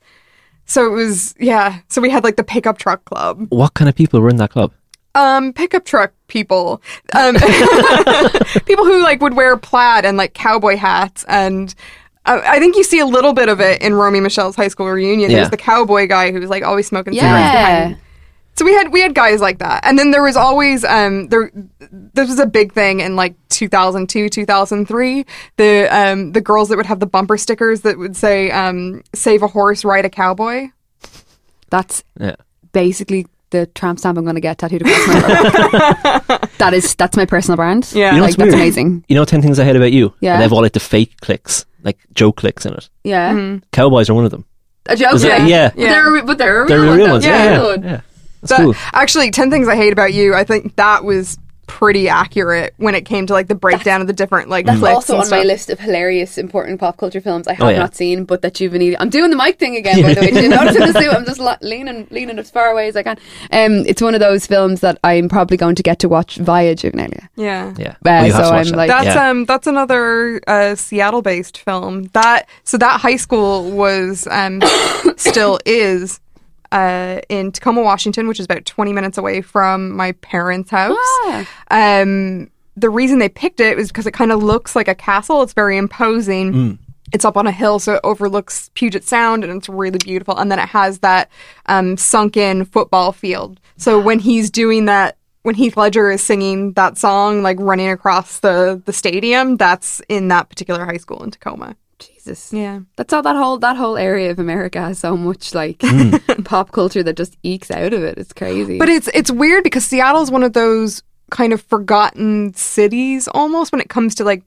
So 0.67 0.85
it 0.85 0.95
was 0.95 1.35
yeah. 1.41 1.79
So 1.89 2.03
we 2.03 2.11
had 2.11 2.23
like 2.23 2.37
the 2.37 2.45
pickup 2.45 2.77
truck 2.77 3.07
club. 3.07 3.47
What 3.49 3.73
kind 3.73 3.89
of 3.89 3.95
people 3.95 4.21
were 4.21 4.29
in 4.29 4.37
that 4.37 4.51
club? 4.51 4.75
Um, 5.15 5.55
pickup 5.55 5.87
truck 5.87 6.13
people. 6.29 6.83
Um, 7.15 7.35
people 8.67 8.85
who 8.85 9.03
like 9.03 9.23
would 9.23 9.37
wear 9.37 9.57
plaid 9.57 10.05
and 10.05 10.19
like 10.19 10.35
cowboy 10.35 10.77
hats 10.77 11.25
and. 11.29 11.75
Uh, 12.27 12.41
I 12.45 12.59
think 12.59 12.77
you 12.77 12.85
see 12.85 12.99
a 13.01 13.07
little 13.07 13.33
bit 13.33 13.49
of 13.49 13.61
it 13.61 13.81
in 13.83 13.95
Romy 13.95 14.21
Michelle's 14.21 14.55
high 14.57 14.69
school 14.69 14.87
reunion. 14.89 15.31
Yeah. 15.31 15.39
There's 15.39 15.51
the 15.51 15.57
cowboy 15.57 16.07
guy 16.07 16.33
who's 16.33 16.49
like 16.51 16.63
always 16.63 16.87
smoking 16.87 17.15
cigarettes 17.15 17.33
Yeah. 17.55 17.79
behind 17.89 18.01
so 18.57 18.65
we 18.67 18.75
had 18.75 18.93
we 18.93 19.01
had 19.01 19.15
guys 19.15 19.41
like 19.41 19.59
that, 19.61 19.87
and 19.87 19.99
then 19.99 20.11
there 20.11 20.23
was 20.23 20.37
always 20.37 20.85
um 20.85 21.29
there 21.29 21.51
this 21.91 22.29
was 22.29 22.39
a 22.39 22.45
big 22.47 22.75
thing 22.75 23.01
in 23.01 23.17
like 23.17 23.35
2002 23.49 24.29
2003 24.29 25.25
the 25.57 25.87
um 25.91 26.33
the 26.33 26.43
girls 26.43 26.69
that 26.69 26.77
would 26.77 26.85
have 26.85 27.01
the 27.01 27.07
bumper 27.07 27.39
stickers 27.39 27.83
that 27.83 27.97
would 27.97 28.15
say 28.17 28.51
um 28.51 29.03
save 29.15 29.43
a 29.43 29.47
horse 29.47 29.83
ride 29.83 30.05
a 30.05 30.11
cowboy 30.11 30.67
That's 31.71 32.05
Yeah. 32.21 32.37
basically 32.73 33.27
the 33.51 33.67
tramp 33.67 33.99
stamp 33.99 34.19
I'm 34.19 34.25
going 34.25 34.35
to 34.35 34.41
get 34.41 34.59
tattooed 34.59 34.83
across 34.83 35.07
my 35.09 35.15
arm. 36.39 36.49
that 36.59 36.75
is 36.75 36.95
that's 36.97 37.17
my 37.17 37.25
personal 37.25 37.57
brand. 37.57 37.91
Yeah. 37.95 38.11
You 38.11 38.17
know 38.19 38.23
like 38.27 38.37
that's 38.37 38.47
weird? 38.49 38.55
amazing. 38.55 39.05
You 39.09 39.15
know 39.17 39.25
10 39.25 39.41
things 39.43 39.59
I 39.59 39.65
hate 39.65 39.77
about 39.77 39.93
you? 39.93 40.13
Yeah. 40.21 40.33
And 40.35 40.41
they 40.41 40.45
have 40.45 40.53
all 40.53 40.63
like 40.63 40.73
the 40.73 40.81
fake 40.81 41.15
clicks, 41.21 41.65
like 41.83 41.99
joke 42.15 42.37
clicks 42.37 42.67
in 42.67 42.75
it. 42.75 42.89
Yeah, 43.05 43.33
mm-hmm. 43.33 43.65
Cowboys 43.73 44.09
are 44.11 44.15
one 44.15 44.25
of 44.25 44.31
them. 44.31 44.45
a 44.87 44.97
joke. 44.97 45.15
Is 45.15 45.25
it- 45.25 45.29
yeah, 45.29 45.45
yeah. 45.47 45.69
But 45.69 45.77
they're 45.77 46.23
but 46.25 46.39
they're 46.39 46.65
a 46.65 46.69
They're 46.69 46.81
real 46.81 46.93
the 46.93 46.97
real 46.97 47.21
though. 47.21 47.27
Yeah. 47.27 47.45
Yeah. 47.45 47.53
Yeah. 47.53 47.77
Yeah. 47.91 48.01
That's 48.43 48.51
That- 48.51 48.59
cool. 48.61 48.75
actually 48.95 49.31
10 49.31 49.51
things 49.51 49.69
i 49.69 49.77
hate 49.77 49.93
about 49.93 50.15
you 50.15 50.35
i 50.35 50.45
think 50.45 50.75
that 50.77 51.05
was 51.05 51.37
pretty 51.79 52.09
accurate 52.09 52.75
when 52.79 52.95
it 52.97 53.03
came 53.05 53.27
to 53.27 53.33
like 53.33 53.47
the 53.47 53.55
breakdown 53.55 54.01
of 54.01 54.07
the 54.09 54.13
different 54.13 54.49
like 54.49 54.67
That's 54.67 54.81
flicks 54.81 54.95
also 54.95 55.15
and 55.15 55.25
on 55.25 55.31
my 55.31 55.43
list 55.45 55.71
of 55.71 55.79
hilarious, 55.79 56.37
important 56.37 56.81
pop 56.81 56.97
culture 56.97 57.21
films 57.21 57.47
I 57.47 57.55
have 57.55 57.67
Oh, 57.67 57.71
yeah. 57.71 57.79
not 57.79 57.95
seen, 57.95 58.25
but 58.25 58.43
that 58.43 58.55
Juvenile. 58.55 58.97
I'm 58.99 59.09
doing 59.11 59.31
the 59.31 59.37
mic 59.37 59.59
thing 59.59 59.77
again, 59.77 60.03
by 60.03 60.15
the 60.15 60.21
way. 60.21 60.33
You 60.43 60.49
notice 60.59 60.75
in 60.77 60.93
the 60.93 61.01
suit? 61.01 61.13
I'm 61.13 61.25
just 61.25 61.39
lo- 61.41 61.57
leaning, 61.63 62.09
leaning 62.11 62.39
as 62.39 62.51
far 62.51 62.67
away 62.73 62.89
as 62.89 62.97
I 62.97 63.03
can. 63.05 63.17
Um, 63.53 63.85
it's 63.87 64.03
one 64.03 64.15
of 64.15 64.21
those 64.21 64.47
films 64.47 64.81
that 64.81 64.99
I'm 65.05 65.29
probably 65.29 65.57
going 65.57 65.77
to 65.77 65.83
get 65.83 66.01
to 66.01 66.09
watch 66.09 66.37
via 66.37 66.75
Juvenilia. 66.75 67.29
yeah 67.37 67.73
Yeah. 67.79 67.91
Uh, 67.93 67.95
Well, 68.03 68.27
you 68.27 68.33
so 68.33 68.39
I'm 68.43 68.65
that. 68.67 68.77
like- 68.77 68.89
That's 68.89 69.15
yeah. 69.15 69.31
um 69.31 69.45
that's 69.45 69.67
another 69.69 70.41
uh, 70.47 70.75
Seattle 70.75 71.23
based 71.23 71.59
film. 71.59 72.05
That 72.15 72.49
so 72.65 72.77
that 72.79 73.01
high 73.01 73.17
school 73.17 73.71
was 73.71 74.27
um 74.31 74.61
still 75.17 75.59
is 75.65 76.21
uh 76.73 77.21
in 77.29 77.53
Tacoma, 77.53 77.83
Washington, 77.83 78.29
which 78.29 78.39
is 78.41 78.45
about 78.47 78.65
20 78.65 78.93
minutes 78.93 79.19
away 79.19 79.41
from 79.43 79.95
my 79.97 80.13
parents' 80.13 80.71
house. 80.71 80.97
Ah. 80.99 81.47
Um 81.71 82.51
the 82.77 82.91
reason 82.91 83.19
they 83.19 83.29
picked 83.29 83.61
it 83.61 83.77
was 83.77 83.89
because 83.89 84.07
it 84.07 84.13
kind 84.13 84.33
of 84.33 84.43
looks 84.43 84.75
like 84.75 84.89
a 84.89 84.95
castle. 84.95 85.43
It's 85.43 85.53
very 85.53 85.77
imposing. 85.77 86.79
It's 87.13 87.25
up 87.25 87.37
on 87.37 87.47
a 87.49 87.53
hill, 87.53 87.81
so 87.81 87.95
it 87.95 88.01
overlooks 88.05 88.71
Puget 88.75 89.03
Sound, 89.05 89.43
and 89.43 89.53
it's 89.53 89.69
really 89.69 89.99
beautiful. 89.99 90.39
And 90.39 90.51
then 90.51 90.61
it 90.61 90.69
has 90.69 91.01
that 91.01 91.29
um, 91.67 91.97
sunken 91.97 92.65
football 92.65 93.11
field. 93.13 93.59
So 93.77 93.99
when 93.99 94.21
he's 94.21 94.49
doing 94.49 94.85
that, 94.85 95.17
when 95.43 95.57
Heath 95.57 95.77
Ledger 95.77 96.11
is 96.11 96.23
singing 96.23 96.73
that 96.75 96.97
song, 96.99 97.43
like 97.43 97.57
running 97.59 97.89
across 97.89 98.39
the 98.41 98.81
the 98.85 98.93
stadium, 98.93 99.57
that's 99.57 100.01
in 100.09 100.29
that 100.29 100.49
particular 100.51 100.85
high 100.85 100.99
school 100.99 101.23
in 101.25 101.33
Tacoma. 101.33 101.77
Jesus. 102.01 102.53
Yeah, 102.53 102.81
That's 102.97 103.13
all 103.13 103.23
that 103.23 103.37
whole 103.37 103.59
that 103.59 103.77
whole 103.77 103.97
area 103.97 104.31
of 104.31 104.39
America 104.39 104.81
has 104.81 104.99
so 104.99 105.17
much 105.17 105.55
like 105.55 105.77
hmm. 105.81 106.17
pop 106.45 106.73
culture 106.73 107.03
that 107.03 107.17
just 107.17 107.37
ekes 107.43 107.71
out 107.71 107.93
of 107.93 108.03
it. 108.03 108.19
It's 108.19 108.33
crazy. 108.33 108.79
but 108.79 108.89
it's 108.89 109.09
it's 109.15 109.31
weird 109.31 109.65
because 109.65 109.85
Seattle's 109.85 110.31
one 110.31 110.43
of 110.43 110.53
those 110.53 111.03
kind 111.31 111.53
of 111.53 111.63
forgotten 111.63 112.53
cities 112.55 113.29
almost 113.29 113.73
when 113.73 113.81
it 113.81 113.89
comes 113.89 114.17
to 114.17 114.25
like 114.25 114.43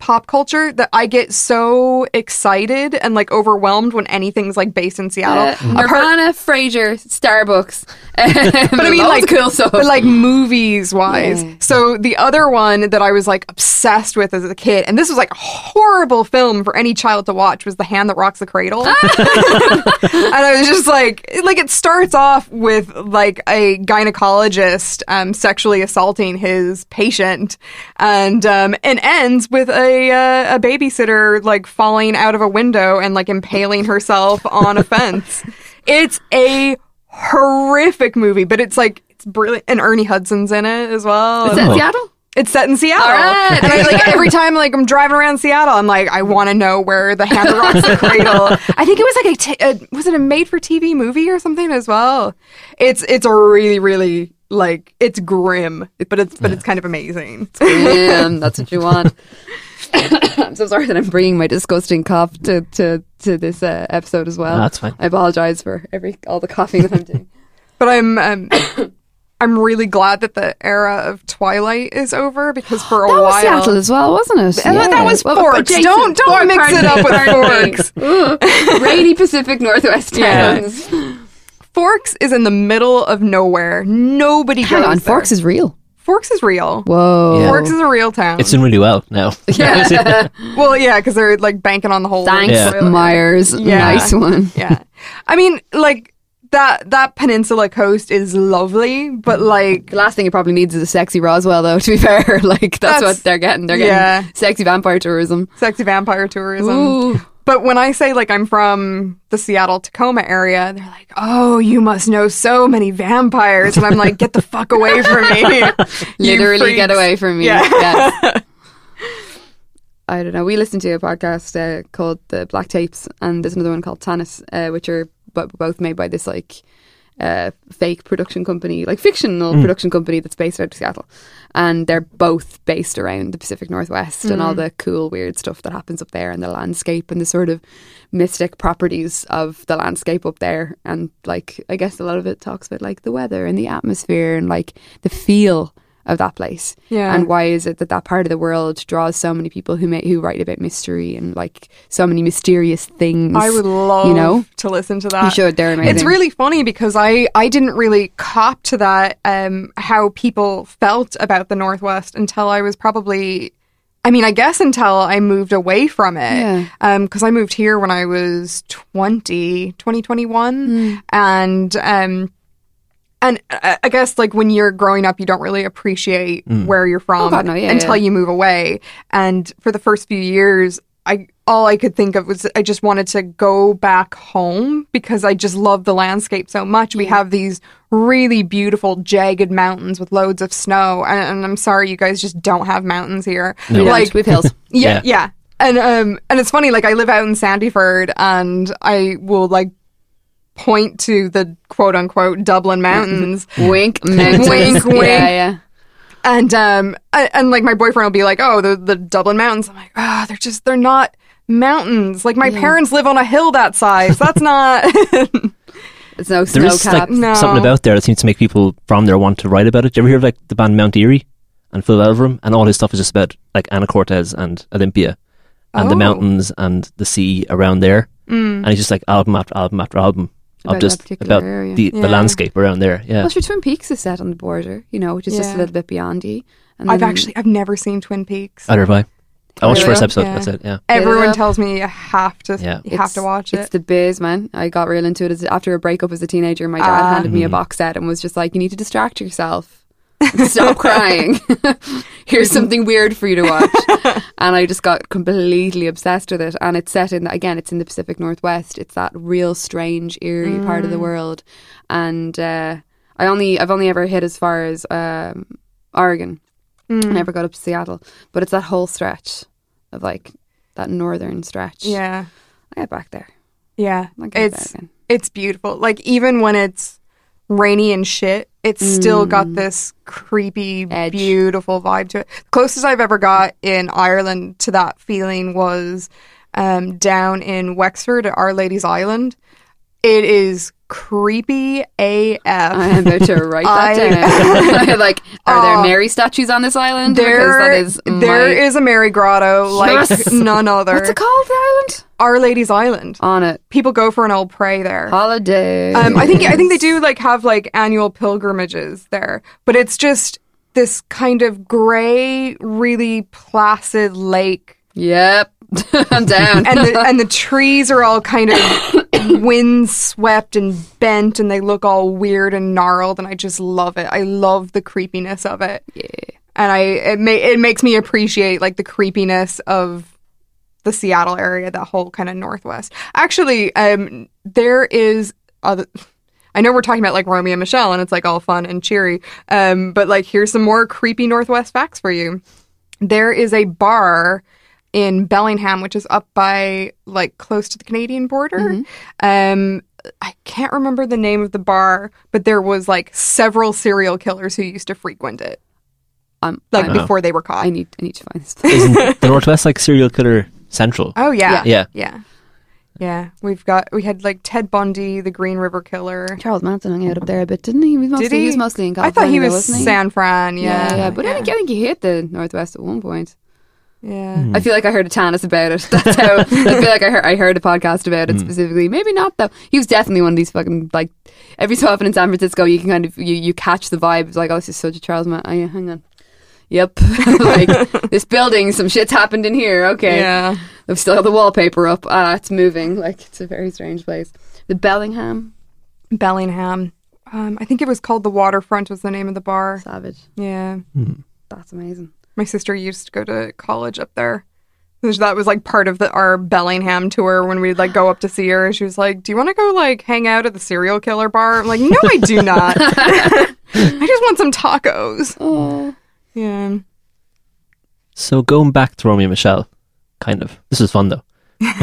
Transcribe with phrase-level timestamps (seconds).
[0.00, 5.10] pop culture that I get so excited and like overwhelmed when anything's like based in
[5.10, 5.44] Seattle.
[5.44, 7.86] uh, Apart- Nirvana, Frasier, Starbucks.
[8.70, 9.72] but I mean, like, cool stuff.
[9.72, 11.42] but like movies wise.
[11.44, 11.54] Yeah.
[11.60, 15.08] So the other one that I was like obsessed with as a kid, and this
[15.08, 18.40] was like a horrible film for any child to watch, was The Hand That Rocks
[18.40, 18.84] the Cradle.
[18.86, 18.94] and
[20.34, 26.36] I was just like, like it starts off with like a gynecologist um, sexually assaulting
[26.36, 27.56] his patient,
[27.96, 32.98] and um, and ends with a uh, a babysitter like falling out of a window
[33.00, 35.42] and like impaling herself on a fence.
[35.86, 36.76] It's a
[37.06, 41.50] horrific movie, but it's like it's brilliant, and Ernie Hudson's in it as well.
[41.50, 41.74] Is that Oh.
[41.74, 42.12] Seattle?
[42.36, 43.58] it's set in Seattle, All right.
[43.64, 46.54] and I like every time like I'm driving around Seattle, I'm like I want to
[46.54, 48.48] know where the hammer that rocks the cradle.
[48.76, 49.56] I think it was like a, t-
[49.90, 52.34] a was it a made for TV movie or something as well.
[52.78, 57.48] It's it's a really really like it's grim, but it's but it's kind of amazing.
[57.54, 59.14] Damn, that's what you want.
[60.38, 64.28] I'm so sorry that I'm bringing my disgusting cough to to, to this uh, episode
[64.28, 64.56] as well.
[64.56, 64.94] No, that's fine.
[64.98, 67.28] I apologize for every all the coughing that I'm doing.
[67.78, 68.50] But I'm um,
[69.40, 73.22] I'm really glad that the era of Twilight is over because for a That while
[73.22, 74.66] was Seattle as well, wasn't it?
[74.66, 75.60] Uh, that was Well, Forks.
[75.60, 77.72] adjacent- Don't- don't Fork- mix it up with pardon.
[77.72, 78.82] Forks.
[78.82, 80.60] Rainy Pacific Northwest Yeah.
[80.60, 80.90] towns.
[81.72, 83.82] Forks is in the middle of nowhere.
[83.86, 85.00] Nobody Hang goes on, there.
[85.06, 85.74] Forks is real.
[86.00, 86.82] Forks is real.
[86.82, 87.40] Whoa.
[87.40, 87.48] Yeah.
[87.48, 88.40] Forks is a real town.
[88.40, 89.32] It's doing really well now.
[89.56, 90.28] Yeah.
[90.56, 92.24] well, yeah, because they're like banking on the whole.
[92.24, 92.80] Thanks, Yeah.
[92.80, 93.52] Myers.
[93.52, 93.78] Yeah.
[93.78, 94.50] Nice one.
[94.56, 94.82] yeah.
[95.26, 96.14] I mean, like
[96.50, 99.46] that that peninsula coast is lovely, but mm.
[99.46, 101.78] like The last thing it probably needs is a sexy Roswell, though.
[101.78, 103.66] To be fair, like that's, That's- what they're getting.
[103.66, 104.24] They're getting yeah.
[104.34, 105.48] sexy vampire tourism.
[105.56, 106.74] sexy vampire tourism.
[106.74, 107.20] Ooh.
[107.50, 111.80] But when I say like I'm from the Seattle Tacoma area, they're like, "Oh, you
[111.80, 115.64] must know so many vampires," and I'm like, "Get the fuck away from me!"
[116.20, 117.46] Literally get away from me.
[117.46, 117.62] Yeah.
[117.64, 118.42] Yes.
[120.08, 120.44] I don't know.
[120.44, 123.98] We listened to a podcast uh, called the Black Tapes, and there's another one called
[123.98, 126.62] Tanis, uh, which are bo- both made by this like
[127.20, 131.06] uh, fake production company, like fictional production company that's based out of Seattle,
[131.54, 135.72] and they're both based around the Pacific Northwest and all the cool, weird stuff that
[135.72, 137.60] happens up there, and the landscape and the sort of
[138.12, 142.40] mystic properties of the landscape up there, and like I guess a lot of it
[142.40, 145.74] talks about like the weather and the atmosphere and like the feel
[146.06, 146.76] of that place.
[146.88, 147.14] Yeah.
[147.14, 149.86] And why is it that that part of the world draws so many people who
[149.86, 153.36] may, who write about mystery and like so many mysterious things?
[153.36, 155.24] I would love you know to listen to that.
[155.24, 155.56] you should.
[155.56, 155.94] They're amazing.
[155.94, 161.16] It's really funny because I, I didn't really cop to that um, how people felt
[161.20, 163.52] about the Northwest until I was probably
[164.02, 166.98] I mean I guess until I moved away from it Yeah.
[167.00, 170.94] because I moved here when I was 20 2021 Hmm.
[171.10, 172.32] and um
[173.22, 177.00] and I I guess like when you're growing up you don't really appreciate where you're
[177.00, 178.04] from Oh, God, no, yeah, until yeah.
[178.04, 178.80] you move away
[179.10, 182.82] and for the first few years I all I could think of was I just
[182.82, 186.94] wanted to go back home because I just love the landscape so much.
[186.94, 191.90] We have these really beautiful jagged mountains with loads of snow, and, and I'm sorry
[191.90, 193.56] you guys just don't have mountains here.
[193.70, 193.86] We don't.
[193.86, 194.46] Like we've hills.
[194.70, 195.00] yeah, Yeah.
[195.04, 195.30] yeah.
[195.58, 199.70] And um and it's funny, like I live out in Sandyford and I will like
[200.64, 204.48] point to the quote unquote Dublin mountains wink, mountains.
[204.48, 205.02] Wink, wink.
[205.04, 205.58] Yeah, yeah.
[206.24, 209.68] and um and, and, like my boyfriend will be like, Oh, the the Dublin mountains.
[209.68, 211.16] I'm like, ah, they're just they're not
[211.48, 212.24] mountains.
[212.24, 214.18] Like my parents live on a hill that size.
[214.18, 214.84] That's not
[216.18, 217.08] It's no There snow is like.
[217.10, 217.34] No.
[217.34, 219.94] something about there that seems to make people from there want to write about it.
[219.94, 221.24] Do you ever hear of like the band Mount Eerie
[221.72, 222.38] and Phil Elverum?
[222.42, 225.16] And all his stuff is just about like Anacortes and Olympia
[225.72, 225.98] and the Oh.
[225.98, 228.08] mountains and the sea around there.
[228.28, 228.58] Mm.
[228.58, 230.30] And it's just like album after album after album
[230.64, 231.74] About of that just particular about area.
[231.74, 233.02] the, the landscape around there.
[233.06, 233.20] Yeah.
[233.20, 235.56] Well, sure, Twin Peaks is set on the border, you know, which is just a
[235.56, 236.42] little bit beyond you.
[236.78, 238.68] And I've actually I've never seen Twin Peaks.
[238.68, 239.04] Either have I.
[239.62, 240.22] I watched the first episode.
[240.22, 240.34] Yeah.
[240.34, 240.60] That's it.
[240.64, 240.78] Yeah.
[240.88, 241.36] Everyone up.
[241.36, 242.80] tells me you have to Yeah.
[242.84, 243.60] you have to watch it.
[243.60, 244.48] It's the biz, man.
[244.54, 246.66] I got real into it as, after a breakup as a teenager.
[246.68, 247.14] My dad Ah.
[247.14, 249.84] handed me a box set and was just like, "You need to distract yourself.
[250.44, 251.40] Stop crying.
[252.26, 253.70] Here's something weird for you to watch."
[254.38, 256.56] and I just got completely obsessed with it.
[256.60, 257.58] And it's set in again.
[257.58, 258.78] It's in the Pacific Northwest.
[258.78, 261.42] It's that real strange, eerie part of the world.
[261.88, 262.76] And uh,
[263.16, 265.46] I only I've only ever hit as far as um,
[265.94, 266.40] Oregon.
[266.88, 269.44] I never got up to Seattle, but it's that whole stretch
[269.92, 270.32] of like
[270.74, 271.84] that northern stretch.
[271.84, 272.26] yeah.
[272.76, 273.28] I get back there.
[273.76, 274.08] Yeah.
[274.20, 274.90] I'll get It's there again.
[275.08, 275.76] it's beautiful.
[275.76, 276.99] Like even when it's
[277.50, 280.92] rainy and shit, it's still got this creepy, Mm.
[280.92, 281.12] Edge.
[281.12, 282.28] beautiful vibe to it.
[282.52, 286.08] Closest I've ever got in Ireland to that feeling was
[286.54, 289.36] um, down in Wexford at Our Lady's Island.
[290.02, 292.40] It is creepy AF.
[292.46, 294.98] I am about to write that I- down.
[294.98, 295.82] like, are there Oh.
[295.82, 297.16] Mary statues on this island?
[297.16, 300.32] there, because that is there my- is a Mary Grotto like Yes!
[300.32, 300.94] none other.
[300.94, 301.46] What's it called?
[301.46, 303.18] The island Our Lady's Island.
[303.20, 303.60] on it.
[303.68, 305.08] People go for an old pray there.
[305.08, 305.92] Holiday.
[305.92, 309.96] Um, I think I think they do like have like annual pilgrimages there, but it's
[309.96, 310.38] just
[310.74, 315.52] this kind of gray, really placid lake, Yep,
[316.10, 316.66] I'm down.
[316.66, 318.58] and the and the trees are all kind of
[319.40, 324.06] windswept and bent, and they look all weird and gnarled, and I just love it.
[324.10, 325.82] I love the creepiness of it.
[325.94, 326.04] yeah.
[326.56, 330.16] and I it ma- it makes me appreciate like the creepiness of
[330.84, 332.92] the Seattle area, that whole kind of northwest.
[333.14, 335.86] Actually, um, there is other.
[336.54, 338.82] I know we're talking about like Romy and Michelle, and it's like all fun and
[338.82, 339.22] cheery.
[339.48, 342.42] Um, but like here's some more creepy northwest facts for you.
[343.00, 344.42] There is a bar
[344.92, 348.82] in Bellingham, which is up by like close to the Canadian border.
[349.20, 349.82] Um,
[350.22, 354.56] I can't remember the name of the bar, but there was like several serial killers
[354.56, 355.60] who used to frequent it
[356.42, 357.64] Um, like I, before they were caught.
[357.66, 358.54] I need, I need to find this.
[358.54, 358.72] place.
[358.74, 361.12] Isn't the Northwest like serial killer central?
[361.16, 361.62] oh yeah.
[361.66, 361.84] Yeah.
[361.92, 362.20] yeah,
[362.98, 363.30] yeah.
[363.42, 366.36] We've got we had like Ted Bundy, the Green River Killer.
[366.40, 367.90] Charles Manson hung out up there a bit, didn't he?
[367.90, 368.40] He was mostly, Did he?
[368.40, 369.20] he was mostly in California.
[369.20, 369.84] I thought he was wasn't he?
[369.84, 370.56] San Fran.
[370.56, 373.36] Yeah, Yeah, yeah, But I think I think he hit the northwest at one point.
[374.02, 374.52] Yeah.
[374.54, 375.82] I feel like I heard a Tanis about it.
[375.90, 378.88] That's how I feel like I heard I heard a podcast about it specifically.
[378.88, 379.50] Maybe not though.
[379.70, 381.10] He was definitely one of these fucking like
[381.58, 384.28] every so often in San Francisco you can kind of you, you catch the vibe.
[384.28, 385.42] It's like, oh this is such a Charles man.
[385.44, 386.02] Oh, yeah, hang on.
[386.70, 386.98] Yep.
[387.40, 387.68] like
[388.10, 389.84] this building, some shit's happened in here.
[389.86, 390.18] Okay.
[390.18, 390.56] Yeah.
[390.86, 392.06] They've still got the wallpaper up.
[392.08, 392.96] Ah, it's moving.
[392.96, 394.32] Like it's a very strange place.
[394.68, 395.52] The Bellingham
[396.10, 396.92] Bellingham.
[397.32, 399.80] Um, I think it was called the Waterfront was the name of the bar.
[399.84, 400.18] Savage.
[400.36, 400.80] Yeah.
[401.48, 402.12] That's amazing.
[402.40, 404.46] My sister used to go to college up there.
[405.02, 408.30] That was like part of the our Bellingham tour when we'd like go up to
[408.30, 408.72] see her.
[408.72, 411.28] She was like, "Do you want to go like hang out at the serial killer
[411.28, 412.76] bar?" I'm like, "No, I do not.
[412.80, 413.54] I
[414.06, 415.94] just want some tacos." Oh.
[416.32, 416.78] Yeah.
[418.14, 419.68] So going back to Romy and Michelle,
[420.20, 420.58] kind of.
[420.70, 421.22] This is fun though.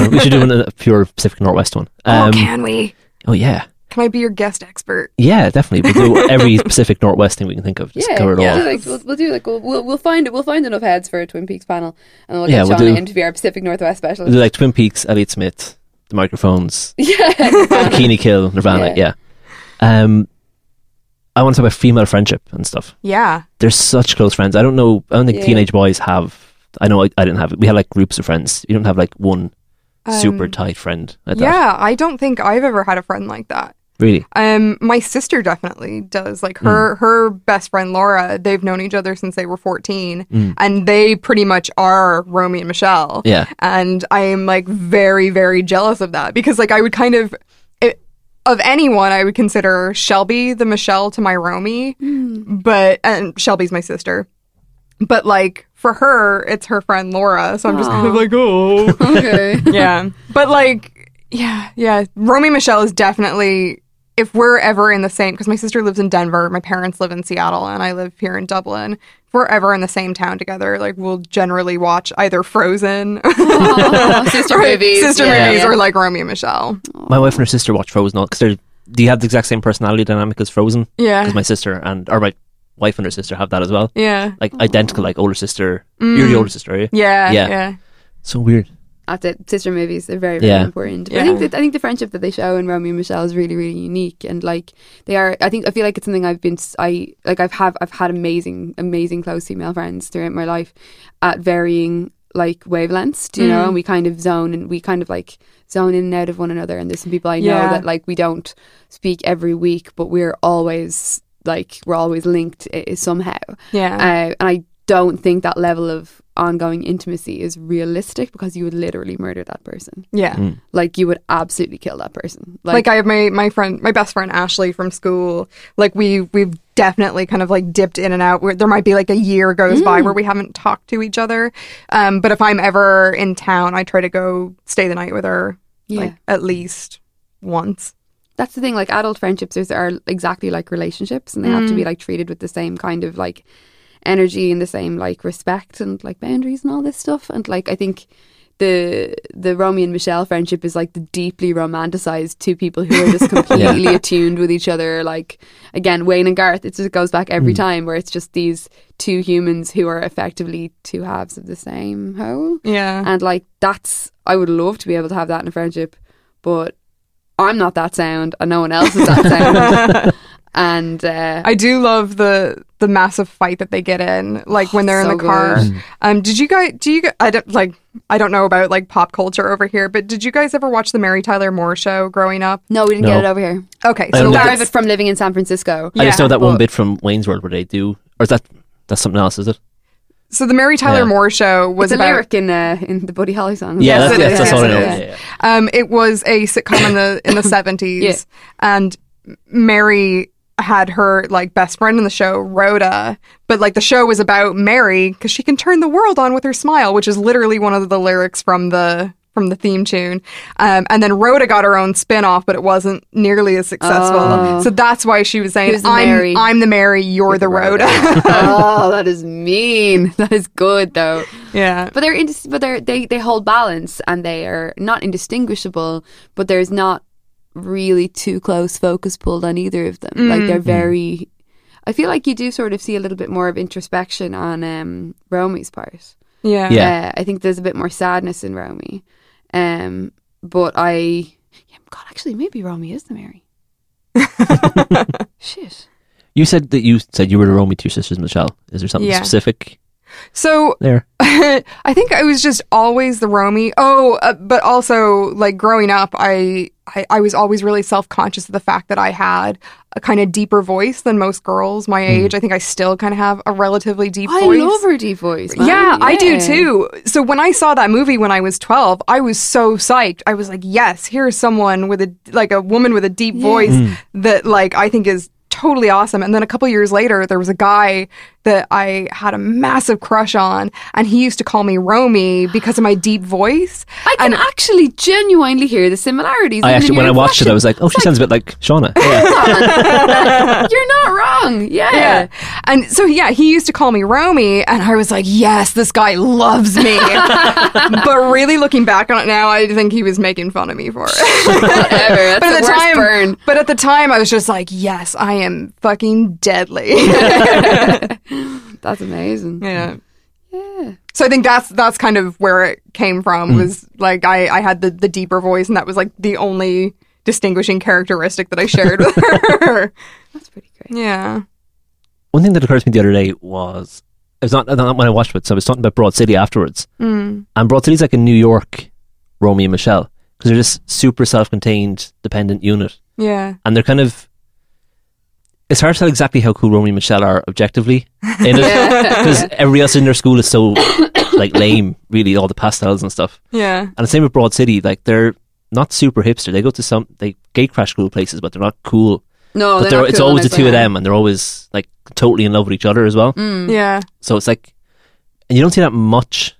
[0.09, 1.87] We should do an- a pure Pacific Northwest one.
[2.05, 2.95] oh, Um, can we?
[3.27, 3.65] oh yeah,
[3.99, 5.11] I be your guest expert?
[5.17, 5.91] yeah, definitely.
[5.91, 7.91] We'll do every Pacific Northwest thing we can think of.
[7.93, 8.57] Just Yeah, cover it we'll all.
[8.57, 11.19] do like we'll, we'll do like we'll, we'll we'll find we'll find enough heads for
[11.21, 11.95] a Twin Peaks panel,
[12.27, 14.33] and we'll Yeah, get we'll Sean do- to interview our Pacific Northwest We'll specialist.
[14.33, 15.77] do like Twin Peaks, Elliott Smith,
[16.09, 18.93] the microphones, yeah, Bikini Kill, Nirvana.
[18.95, 19.13] Yeah.
[19.79, 20.27] Um,
[21.35, 22.95] I want to talk about female friendship and stuff.
[23.03, 23.43] Yeah.
[23.59, 24.55] They're such close friends.
[24.55, 25.03] I don't know.
[25.11, 25.45] I don't think Yeah.
[25.45, 26.35] teenage boys have.
[26.81, 27.59] I know I, I didn't have it.
[27.59, 28.65] We had like groups of friends.
[28.67, 29.53] You don't have like one
[30.19, 31.15] super Um, tight friend.
[31.27, 31.43] Like that.
[31.43, 33.75] Yeah, I don't think I've ever had a friend like that.
[33.99, 34.25] Really.
[34.35, 36.43] Um, my sister definitely does.
[36.43, 36.99] Like her, Mm.
[36.99, 38.37] her best friend Laura.
[38.39, 40.53] They've known each other since they were fourteen, Mm.
[40.57, 43.21] and they pretty much are Romy and Michelle.
[43.25, 43.45] Yeah.
[43.59, 47.33] and I am like very, very jealous of that because like I would kind of.
[47.81, 47.99] It,
[48.45, 53.81] of anyone, I would consider Shelby the Michelle to my Romy, but and Shelby's my
[53.81, 54.27] sister.
[54.99, 58.89] But like for her, it's her friend Laura, so I'm just kind of like, oh,
[59.17, 59.59] okay.
[59.65, 60.09] yeah.
[60.33, 62.05] But like, yeah, yeah.
[62.15, 63.81] Romy Michelle is definitely
[64.17, 67.11] if we're ever in the same because my sister lives in Denver, my parents live
[67.11, 68.93] in Seattle, and I live here in Dublin.
[68.93, 74.29] If we're ever in the same town together, like we'll generally watch either Frozen, Aw,
[74.31, 75.67] sister or movies, sister yeah, movies, yeah.
[75.69, 76.79] or like Romy and Michelle.
[77.09, 78.55] My wife and her sister watch Frozen because they're.
[78.89, 80.87] Do you have the exact same personality dynamic as Frozen?
[80.97, 82.33] Yeah, Because my sister and or my
[82.77, 83.91] wife and her sister have that as well.
[83.95, 85.83] yeah, Like identical, like older sister.
[85.99, 86.17] Mm.
[86.17, 86.89] You're the older sister, are you?
[86.93, 87.47] yeah, Yeah.
[87.49, 87.75] yeah,
[88.21, 88.69] So weird.
[89.07, 89.49] That's it.
[89.49, 90.65] Sister movies, they're very, very Yeah.
[90.65, 91.09] important.
[91.11, 91.21] Yeah.
[91.21, 93.35] I think that I think the friendship that they show in Romy and Michelle is
[93.35, 94.73] really, really unique, and like
[95.05, 95.37] they are.
[95.41, 96.57] I think I feel like it's something I've been.
[96.79, 100.73] i like I've have I've had amazing, amazing close female friends throughout my life,
[101.21, 103.31] at varying like wavelengths.
[103.31, 103.63] Do you know?
[103.63, 103.65] Mm.
[103.67, 105.37] And we kind of zone and we kind of like
[105.71, 106.77] zone in and out of one another.
[106.77, 107.69] And there's some people I know Yeah.
[107.71, 108.53] that like we don't
[108.89, 113.39] speak every week, but we're always like we're always linked uh, somehow.
[113.71, 113.95] yeah.
[113.95, 118.73] Uh, and I don't think that level of ongoing intimacy is realistic because you would
[118.73, 120.05] literally murder that person.
[120.11, 120.35] yeah.
[120.35, 120.59] Mm.
[120.71, 122.57] Like you would absolutely kill that person.
[122.63, 125.49] like, Like, I have my my friend, my best friend Ashley from school.
[125.77, 128.41] Like we we've definitely kind of like dipped in and out.
[128.41, 129.85] Where there might be like a year goes Mm.
[129.85, 131.51] by where we haven't talked to each other.
[131.89, 135.25] Um, but if I'm ever in town, I try to go stay the night with
[135.25, 135.57] her.
[135.87, 136.99] yeah, Like at least
[137.41, 137.93] once.
[138.37, 138.75] that's the thing.
[138.75, 141.77] Like adult friendships is, are exactly like relationships, and they have to Mm.
[141.77, 143.43] be like treated with the same kind of like
[144.07, 147.29] energy and the same like respect and like boundaries and all this stuff.
[147.29, 148.07] And like I think
[148.59, 153.11] the the Romy and Michelle friendship is like the deeply romanticized two people who are
[153.11, 155.03] just completely attuned with each other.
[155.03, 155.39] Like
[155.73, 157.57] again, Wayne and Garth, it just goes back every hmm.
[157.57, 162.15] time where it's just these two humans who are effectively two halves of the same
[162.15, 162.59] whole.
[162.63, 163.03] Yeah.
[163.05, 165.95] And like that's I would love to be able to have that in a friendship,
[166.41, 166.75] but
[167.37, 170.13] I'm not that sound and no one else is that sound.
[170.55, 174.85] And uh I do love the the massive fight that they get in, like when
[174.85, 175.55] they're in the car.
[175.55, 175.83] good.
[176.01, 176.73] Um, did you guys?
[176.77, 177.01] Do you?
[177.01, 177.73] gu- I don't like.
[178.09, 180.91] I don't know about like pop culture over here, but did you guys ever watch
[180.91, 182.61] the Mary Tyler Moore show growing up?
[182.69, 183.09] no, we didn't No.
[183.15, 183.63] get it over here.
[183.83, 185.91] Okay, so don't Part think of it from living in San Francisco.
[185.97, 188.29] I just know that one but- bit from Wayne's World where they do, or is
[188.29, 188.43] that
[188.87, 189.39] that's something else?
[189.39, 189.59] Is it?
[190.29, 191.05] So the Mary Tyler Yeah.
[191.05, 192.11] Moore show was It's a about.
[192.11, 193.81] lyric in uh, in the Buddy Holly song.
[193.81, 194.79] Yeah, Yes, that's, it that's, is, that's all I know.
[194.79, 195.57] it Yeah, yeah.
[195.57, 198.15] Um, it was a sitcom in the in the seventies, Yeah.
[198.75, 198.95] and
[199.47, 203.17] Mary had her like best friend in the show, Rhoda.
[203.47, 206.43] But like the show was about Mary because she can turn the world on with
[206.43, 210.19] her smile, which is literally one of the lyrics from the from the theme tune.
[210.57, 214.17] Um, and then Rhoda got her own spin off, but it wasn't nearly as successful.
[214.19, 214.63] Oh.
[214.63, 216.33] So that's why she was saying, "I'm Mary?
[216.35, 220.07] I'm the Mary, you're the Rhoda." oh, that is mean.
[220.17, 221.23] That is good though.
[221.53, 221.91] yeah.
[221.93, 226.03] But they're indis- but they're, they they hold balance and they are not indistinguishable.
[226.33, 227.03] But there's not
[227.65, 230.29] really too close focus pulled on either of them.
[230.29, 231.29] Like they're very.
[231.85, 234.63] I feel like you do sort of see a little bit more of introspection on
[234.63, 236.15] um, Romy's part.
[236.43, 236.69] Yeah.
[236.69, 237.11] Yeah.
[237.15, 239.03] Uh, I think there's a bit more sadness in Romy.
[239.53, 240.11] Um,
[240.43, 240.93] but I,
[241.69, 243.43] yeah, God, actually, maybe Romy is the Mary.
[245.39, 245.87] Shit.
[246.35, 248.55] You said that you said you were the Romy to your sisters, Michelle.
[248.71, 249.17] Is there something Yeah.
[249.17, 249.79] specific?
[250.33, 251.05] So There.
[251.19, 253.73] I think I was just always the Romy.
[253.77, 258.47] Oh, uh, but also like growing up, I, I I was always really self conscious
[258.47, 259.57] of the fact that I had
[259.95, 262.35] a kind of deeper voice than most girls my age.
[262.35, 264.61] I think I still kind of have a relatively deep I voice.
[264.61, 265.57] love her deep voice.
[265.57, 265.67] man.
[265.67, 266.89] Yeah, I do too.
[267.05, 270.21] So when I saw that movie when I was 12, I was so psyched.
[270.27, 273.75] I was like, yes, here's someone with a like a woman with a deep voice
[274.13, 275.29] that like I think is
[275.59, 276.21] totally awesome.
[276.21, 278.07] And then a couple years later, there was a guy
[278.43, 282.77] that I had a massive crush on, and he used to call me Romy because
[282.77, 283.85] of my deep voice.
[284.05, 286.63] I can actually genuinely hear the similarities.
[286.63, 288.59] I actually, when I watched it, I was like, oh, she sounds a bit like
[288.59, 288.93] Shauna.
[289.07, 290.67] Yeah.
[290.71, 291.67] You're not wrong.
[291.69, 291.91] Yeah.
[291.91, 292.27] Yeah.
[292.65, 295.91] And so, yeah, he used to call me Romy, and I was like, yes, this
[295.91, 296.97] guy loves me.
[298.05, 300.89] but really looking back on it now, I think he was making fun of me
[300.89, 301.17] for it.
[301.47, 302.15] Whatever.
[302.15, 303.37] That's but at the worst time, burn.
[303.45, 305.46] but at the time, I was just like, yes, I am
[305.81, 306.93] fucking deadly.
[308.81, 309.63] That's amazing.
[309.63, 309.97] yeah.
[310.51, 310.93] Yeah.
[311.13, 313.55] So I think that's that's kind of where it came from.
[313.55, 316.93] Was like I I had the the deeper voice, and that was like the only
[317.25, 319.15] distinguishing characteristic that I shared with
[319.61, 319.91] her.
[320.33, 320.97] That's pretty great.
[321.01, 321.41] yeah.
[322.31, 324.03] One thing that occurred to me the other day was,
[324.41, 326.35] it was not, not when I watched it, so I was talking about Broad City
[326.35, 326.87] afterwards.
[326.99, 327.45] Mm.
[327.55, 328.89] And Broad City's like a New York
[329.41, 333.55] Romy and Michelle because they're this super self-contained, dependent unit, Yeah.
[333.65, 334.29] and they're kind of.
[335.69, 338.07] It's hard to tell exactly how cool Romy and Michelle are objectively
[338.39, 340.75] in it because everybody else in their school is so
[341.33, 343.41] like lame, really, all the pastels and stuff.
[343.51, 343.81] Yeah.
[343.81, 345.35] And the same with Broad City, like they're
[345.71, 346.51] not super hipster.
[346.51, 349.23] They go to some they gate crash cool places, but they're not cool.
[349.53, 351.69] No, but they're they're, not it's cool always the two of them, and they're always
[351.73, 353.33] like totally in love with each other as well.
[353.33, 353.69] Mm.
[353.69, 354.01] Yeah.
[354.21, 354.73] So it's like,
[355.49, 356.55] and you don't see that much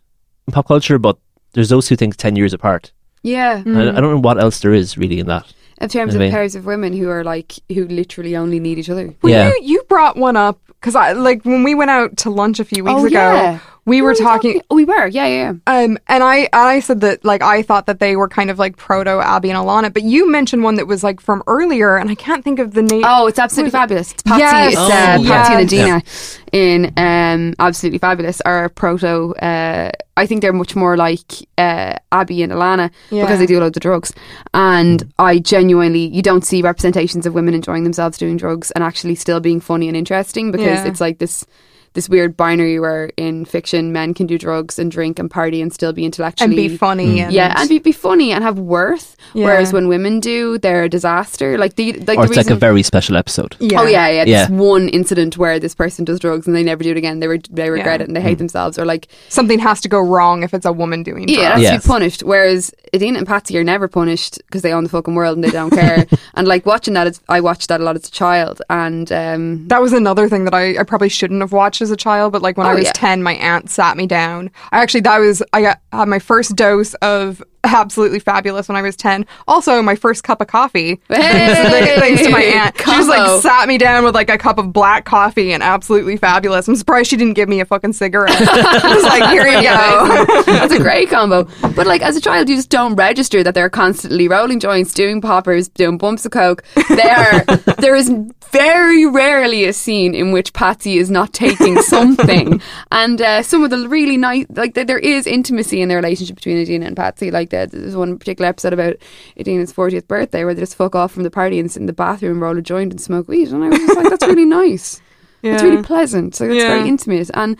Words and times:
in 0.48 0.54
pop 0.54 0.68
culture, 0.68 0.98
but 1.00 1.18
there's 1.54 1.70
those 1.70 1.88
two 1.88 1.96
things 1.96 2.18
ten 2.18 2.36
years 2.36 2.54
apart. 2.54 2.92
Yeah. 3.24 3.58
And 3.58 3.78
I, 3.78 3.98
I 3.98 4.02
don't 4.02 4.16
know 4.16 4.20
what 4.20 4.40
else 4.42 4.60
there 4.60 4.74
is 4.74 4.98
really 4.98 5.20
in 5.20 5.28
that. 5.28 5.52
In 5.80 5.90
terms 5.90 6.14
I 6.14 6.18
of 6.18 6.20
mean- 6.22 6.32
pairs 6.32 6.56
of 6.56 6.66
women 6.66 6.94
who 6.94 7.10
are 7.10 7.24
like 7.24 7.54
who 7.70 7.88
literally 7.88 8.36
only 8.36 8.60
need 8.60 8.78
each 8.80 8.90
other. 8.90 9.14
Well, 9.22 9.32
Yeah. 9.32 9.50
you, 9.50 9.60
you 9.64 9.84
brought 9.88 10.18
one 10.18 10.36
up 10.36 10.60
because 10.68 10.96
I 10.96 11.12
like 11.14 11.44
when 11.46 11.64
we 11.64 11.76
went 11.76 11.92
out 11.92 12.18
to 12.18 12.30
lunch 12.30 12.60
a 12.60 12.66
few 12.66 12.84
weeks 12.84 13.00
Oh, 13.00 13.06
ago. 13.06 13.12
yeah. 13.34 13.60
We 13.88 14.02
were 14.02 14.10
What 14.12 14.18
talking, 14.20 14.62
Oh, 14.70 14.76
we 14.76 14.86
were. 14.86 15.08
Yeah, 15.08 15.26
yeah. 15.28 15.54
yeah. 15.66 15.84
um, 15.84 15.98
and 16.08 16.22
I 16.24 16.36
and 16.40 16.50
I 16.54 16.80
said 16.82 17.00
that 17.02 17.24
like 17.24 17.42
I 17.42 17.64
thought 17.64 17.86
that 17.88 18.00
they 18.00 18.16
were 18.18 18.28
kind 18.28 18.50
of 18.52 18.60
like 18.60 18.76
proto 18.78 19.20
Abby 19.22 19.50
and 19.50 19.58
Ilana, 19.58 19.92
but 19.94 20.04
you 20.04 20.30
mentioned 20.30 20.62
one 20.64 20.76
that 20.76 20.88
was 20.88 21.04
like 21.04 21.22
from 21.22 21.42
earlier, 21.48 21.96
and 21.96 22.10
I 22.10 22.16
can't 22.16 22.44
think 22.44 22.60
of 22.60 22.74
the 22.74 22.84
name. 22.84 23.04
Oh, 23.06 23.28
it's 23.28 23.40
absolutely 23.40 23.72
fabulous. 23.72 24.12
It's 24.12 24.24
Patsy. 24.24 24.40
Yes. 24.42 24.74
It's 24.74 24.78
uh, 24.82 25.18
Oh, 25.20 25.24
Patsy 25.26 25.54
and 25.54 25.72
yes. 25.72 26.40
Edina 26.54 26.92
in 26.92 26.94
um, 26.98 27.54
Absolutely 27.60 28.00
Fabulous 28.00 28.42
are 28.42 28.68
proto. 28.70 29.34
Uh, 29.36 29.92
I 30.18 30.26
think 30.26 30.42
they're 30.42 30.52
much 30.54 30.76
more 30.76 30.98
like 30.98 31.32
uh, 31.58 31.94
Abby 32.12 32.44
and 32.44 32.52
Ilana 32.52 32.92
Yeah. 33.10 33.24
because 33.24 33.40
they 33.40 33.46
do 33.46 33.60
loads 33.60 33.78
of 33.78 33.82
drugs. 33.82 34.12
And 34.54 35.14
I 35.20 35.40
genuinely, 35.40 36.08
you 36.08 36.22
don't 36.22 36.44
see 36.44 36.62
representations 36.62 37.26
of 37.26 37.34
women 37.34 37.54
enjoying 37.54 37.84
themselves 37.84 38.18
doing 38.18 38.36
drugs 38.36 38.72
and 38.72 38.84
actually 38.84 39.16
still 39.16 39.40
being 39.40 39.62
funny 39.62 39.88
and 39.88 39.96
interesting 39.96 40.52
because 40.52 40.66
Yeah. 40.66 40.88
it's 40.88 41.00
like 41.00 41.20
this. 41.20 41.46
This 41.94 42.08
weird 42.10 42.38
binary 42.38 42.80
where 42.80 43.10
in 43.18 43.44
fiction 43.46 43.92
men 43.92 44.14
can 44.14 44.28
do 44.28 44.38
drugs 44.38 44.78
and 44.78 44.92
drink 44.92 45.18
and 45.18 45.32
party 45.32 45.62
and 45.62 45.74
still 45.74 45.94
be 45.94 46.06
intellectually 46.06 46.46
and 46.46 46.56
be 46.72 46.78
funny. 46.78 47.22
And, 47.22 47.34
yeah, 47.34 47.56
and 47.58 47.68
be, 47.68 47.80
be 47.80 47.92
funny 47.92 48.32
and 48.32 48.44
have 48.44 48.60
worth. 48.60 49.16
Yeah. 49.34 49.46
Whereas 49.46 49.74
when 49.74 49.88
women 49.88 50.20
do, 50.20 50.58
they're 50.60 50.84
a 50.84 50.90
disaster. 50.90 51.58
Like 51.58 51.76
the 51.76 51.94
like 51.94 52.20
or 52.20 52.26
the 52.28 52.34
it's 52.34 52.38
like 52.38 52.50
a 52.50 52.56
very 52.56 52.84
special 52.84 53.18
episode. 53.18 53.56
yeah. 53.60 53.82
Oh 53.82 53.86
yeah, 53.86 54.08
yeah. 54.10 54.24
Yeah. 54.26 54.42
This 54.46 54.50
one 54.52 54.90
incident 54.90 55.38
where 55.38 55.60
this 55.60 55.74
person 55.74 56.06
does 56.06 56.20
drugs 56.20 56.46
and 56.46 56.56
they 56.56 56.64
never 56.64 56.84
do 56.84 56.92
it 56.92 56.98
again. 56.98 57.20
They 57.20 57.28
re- 57.28 57.42
they 57.50 57.70
regret 57.70 58.00
Yeah. 58.00 58.04
it 58.04 58.08
and 58.10 58.16
they 58.16 58.22
hate 58.22 58.38
themselves, 58.38 58.78
or 58.78 58.86
like 58.86 59.08
something 59.30 59.58
has 59.60 59.82
to 59.82 59.90
go 59.90 60.00
wrong 60.00 60.44
if 60.44 60.54
it's 60.54 60.66
a 60.66 60.72
woman 60.72 61.02
doing 61.04 61.26
drugs. 61.26 61.40
yeah, 61.40 61.50
it 61.50 61.54
has 61.54 61.62
Yes. 61.62 61.82
to 61.82 61.88
be 61.88 61.92
punished. 61.92 62.22
Whereas 62.24 62.72
Edina 62.94 63.18
and 63.18 63.28
Patsy 63.28 63.58
are 63.58 63.64
never 63.64 63.88
punished 63.88 64.40
because 64.46 64.62
they 64.62 64.72
own 64.72 64.84
the 64.84 64.90
fucking 64.90 65.16
world 65.16 65.36
and 65.38 65.44
they 65.44 65.50
don't 65.52 65.72
care. 65.72 66.06
and 66.36 66.48
like 66.48 66.66
watching 66.66 66.94
that, 66.94 67.08
as, 67.08 67.22
I 67.28 67.42
watched 67.42 67.70
that 67.70 67.82
a 67.82 67.84
lot 67.84 67.96
as 67.96 68.08
a 68.08 68.12
child, 68.12 68.62
and 68.70 69.12
um, 69.12 69.68
That 69.68 69.82
was 69.82 69.94
another 69.94 70.30
thing 70.30 70.46
that 70.46 70.54
I, 70.54 70.78
I 70.80 70.84
probably 70.84 71.10
shouldn't 71.10 71.42
have 71.42 71.52
watched 71.52 71.77
as 71.82 71.92
a 71.92 71.98
child, 71.98 72.34
but 72.34 72.42
like 72.42 72.58
when 72.58 72.68
Oh, 72.68 72.72
I 72.72 72.76
was 72.76 72.86
yeah. 72.86 72.92
10, 72.94 73.24
my 73.24 73.34
aunt 73.34 73.70
sat 73.70 73.98
me 73.98 74.08
down. 74.08 74.52
I 74.72 74.82
actually, 74.82 75.02
that 75.02 75.18
was, 75.20 75.42
I 75.54 75.62
got, 75.62 75.80
had 75.92 76.08
my 76.08 76.20
first 76.20 76.56
dose 76.56 76.94
of 76.96 77.44
Absolutely 77.68 78.20
Fabulous 78.20 78.68
when 78.68 78.76
I 78.76 78.82
was 78.82 78.96
10. 78.96 79.26
Also, 79.48 79.82
my 79.82 79.96
first 79.96 80.24
cup 80.24 80.42
of 80.42 80.48
coffee. 80.48 81.00
Hey! 81.10 81.98
Thanks 82.00 82.22
to 82.24 82.30
my 82.30 82.42
aunt. 82.44 82.78
She 82.78 82.84
just 82.86 83.10
like 83.10 83.42
sat 83.42 83.68
me 83.68 83.78
down 83.78 84.04
with 84.04 84.14
like 84.16 84.30
a 84.30 84.38
cup 84.38 84.58
of 84.58 84.72
black 84.72 85.06
coffee 85.06 85.52
and 85.52 85.62
Absolutely 85.64 86.16
Fabulous. 86.18 86.68
I'm 86.68 86.76
surprised 86.76 87.10
she 87.10 87.18
didn't 87.18 87.34
give 87.34 87.50
me 87.50 87.60
a 87.60 87.66
fucking 87.66 87.94
cigarette. 87.94 88.32
I 88.40 88.96
was 88.96 89.04
like, 89.04 89.30
here 89.30 89.48
you 89.48 89.62
go. 89.64 90.44
That's 90.46 90.74
a 90.74 90.80
great 90.88 91.10
combo. 91.10 91.46
But 91.76 91.88
like 91.88 92.02
as 92.02 92.16
a 92.16 92.22
child, 92.22 92.50
you 92.50 92.56
just 92.56 92.70
don't 92.70 92.96
register 92.96 93.44
that 93.44 93.54
they're 93.56 93.70
constantly 93.70 94.28
rolling 94.28 94.60
joints, 94.60 94.94
doing 94.94 95.22
poppers, 95.22 95.68
doing 95.70 95.98
bumps 95.98 96.26
of 96.26 96.32
coke. 96.32 96.64
They 96.90 97.10
are. 97.10 97.44
there 97.80 97.96
is 97.96 98.12
very 98.52 99.06
rarely 99.06 99.66
a 99.66 99.74
scene 99.74 100.16
in 100.16 100.32
which 100.32 100.54
Patsy 100.54 100.98
is 100.98 101.10
not 101.12 101.34
taking 101.34 101.82
something. 101.82 102.62
and 102.92 103.22
uh, 103.22 103.44
some 103.44 103.64
of 103.64 103.70
the 103.70 103.88
really 103.90 104.18
nice, 104.18 104.46
like 104.50 104.74
there 104.74 105.00
is 105.00 105.28
intimacy 105.28 105.82
in 105.82 105.90
the 105.90 105.96
relationship 105.96 106.36
between 106.36 106.58
Edina 106.58 106.86
and 106.86 106.96
Patsy. 106.96 107.32
Like 107.32 107.50
there- 107.66 107.82
there's 107.82 107.96
one 107.96 108.18
particular 108.18 108.48
episode 108.50 108.74
about 108.74 108.96
Edina's 109.40 109.74
40th 109.74 110.08
birthday 110.08 110.44
where 110.46 110.54
they 110.54 110.62
just 110.62 110.76
fuck 110.76 110.96
off 110.96 111.12
from 111.12 111.24
the 111.24 111.32
party 111.32 111.60
and 111.60 111.72
sit 111.72 111.80
in 111.80 111.86
the 111.88 111.94
bathroom, 111.94 112.42
roll 112.42 112.58
a 112.58 112.62
joint, 112.62 112.92
and 112.94 113.02
smoke 113.02 113.28
weed. 113.28 113.50
And 113.50 113.64
I 113.64 113.70
was 113.70 113.80
just 113.80 113.96
like, 113.98 114.10
that's 114.10 114.26
really 114.28 114.46
nice. 114.46 115.02
It's 115.44 115.64
really 115.64 115.82
pleasant. 115.84 116.36
So 116.36 116.46
it's 116.46 116.56
Yeah. 116.56 116.70
very 116.76 116.88
intimate. 116.90 117.30
And 117.34 117.58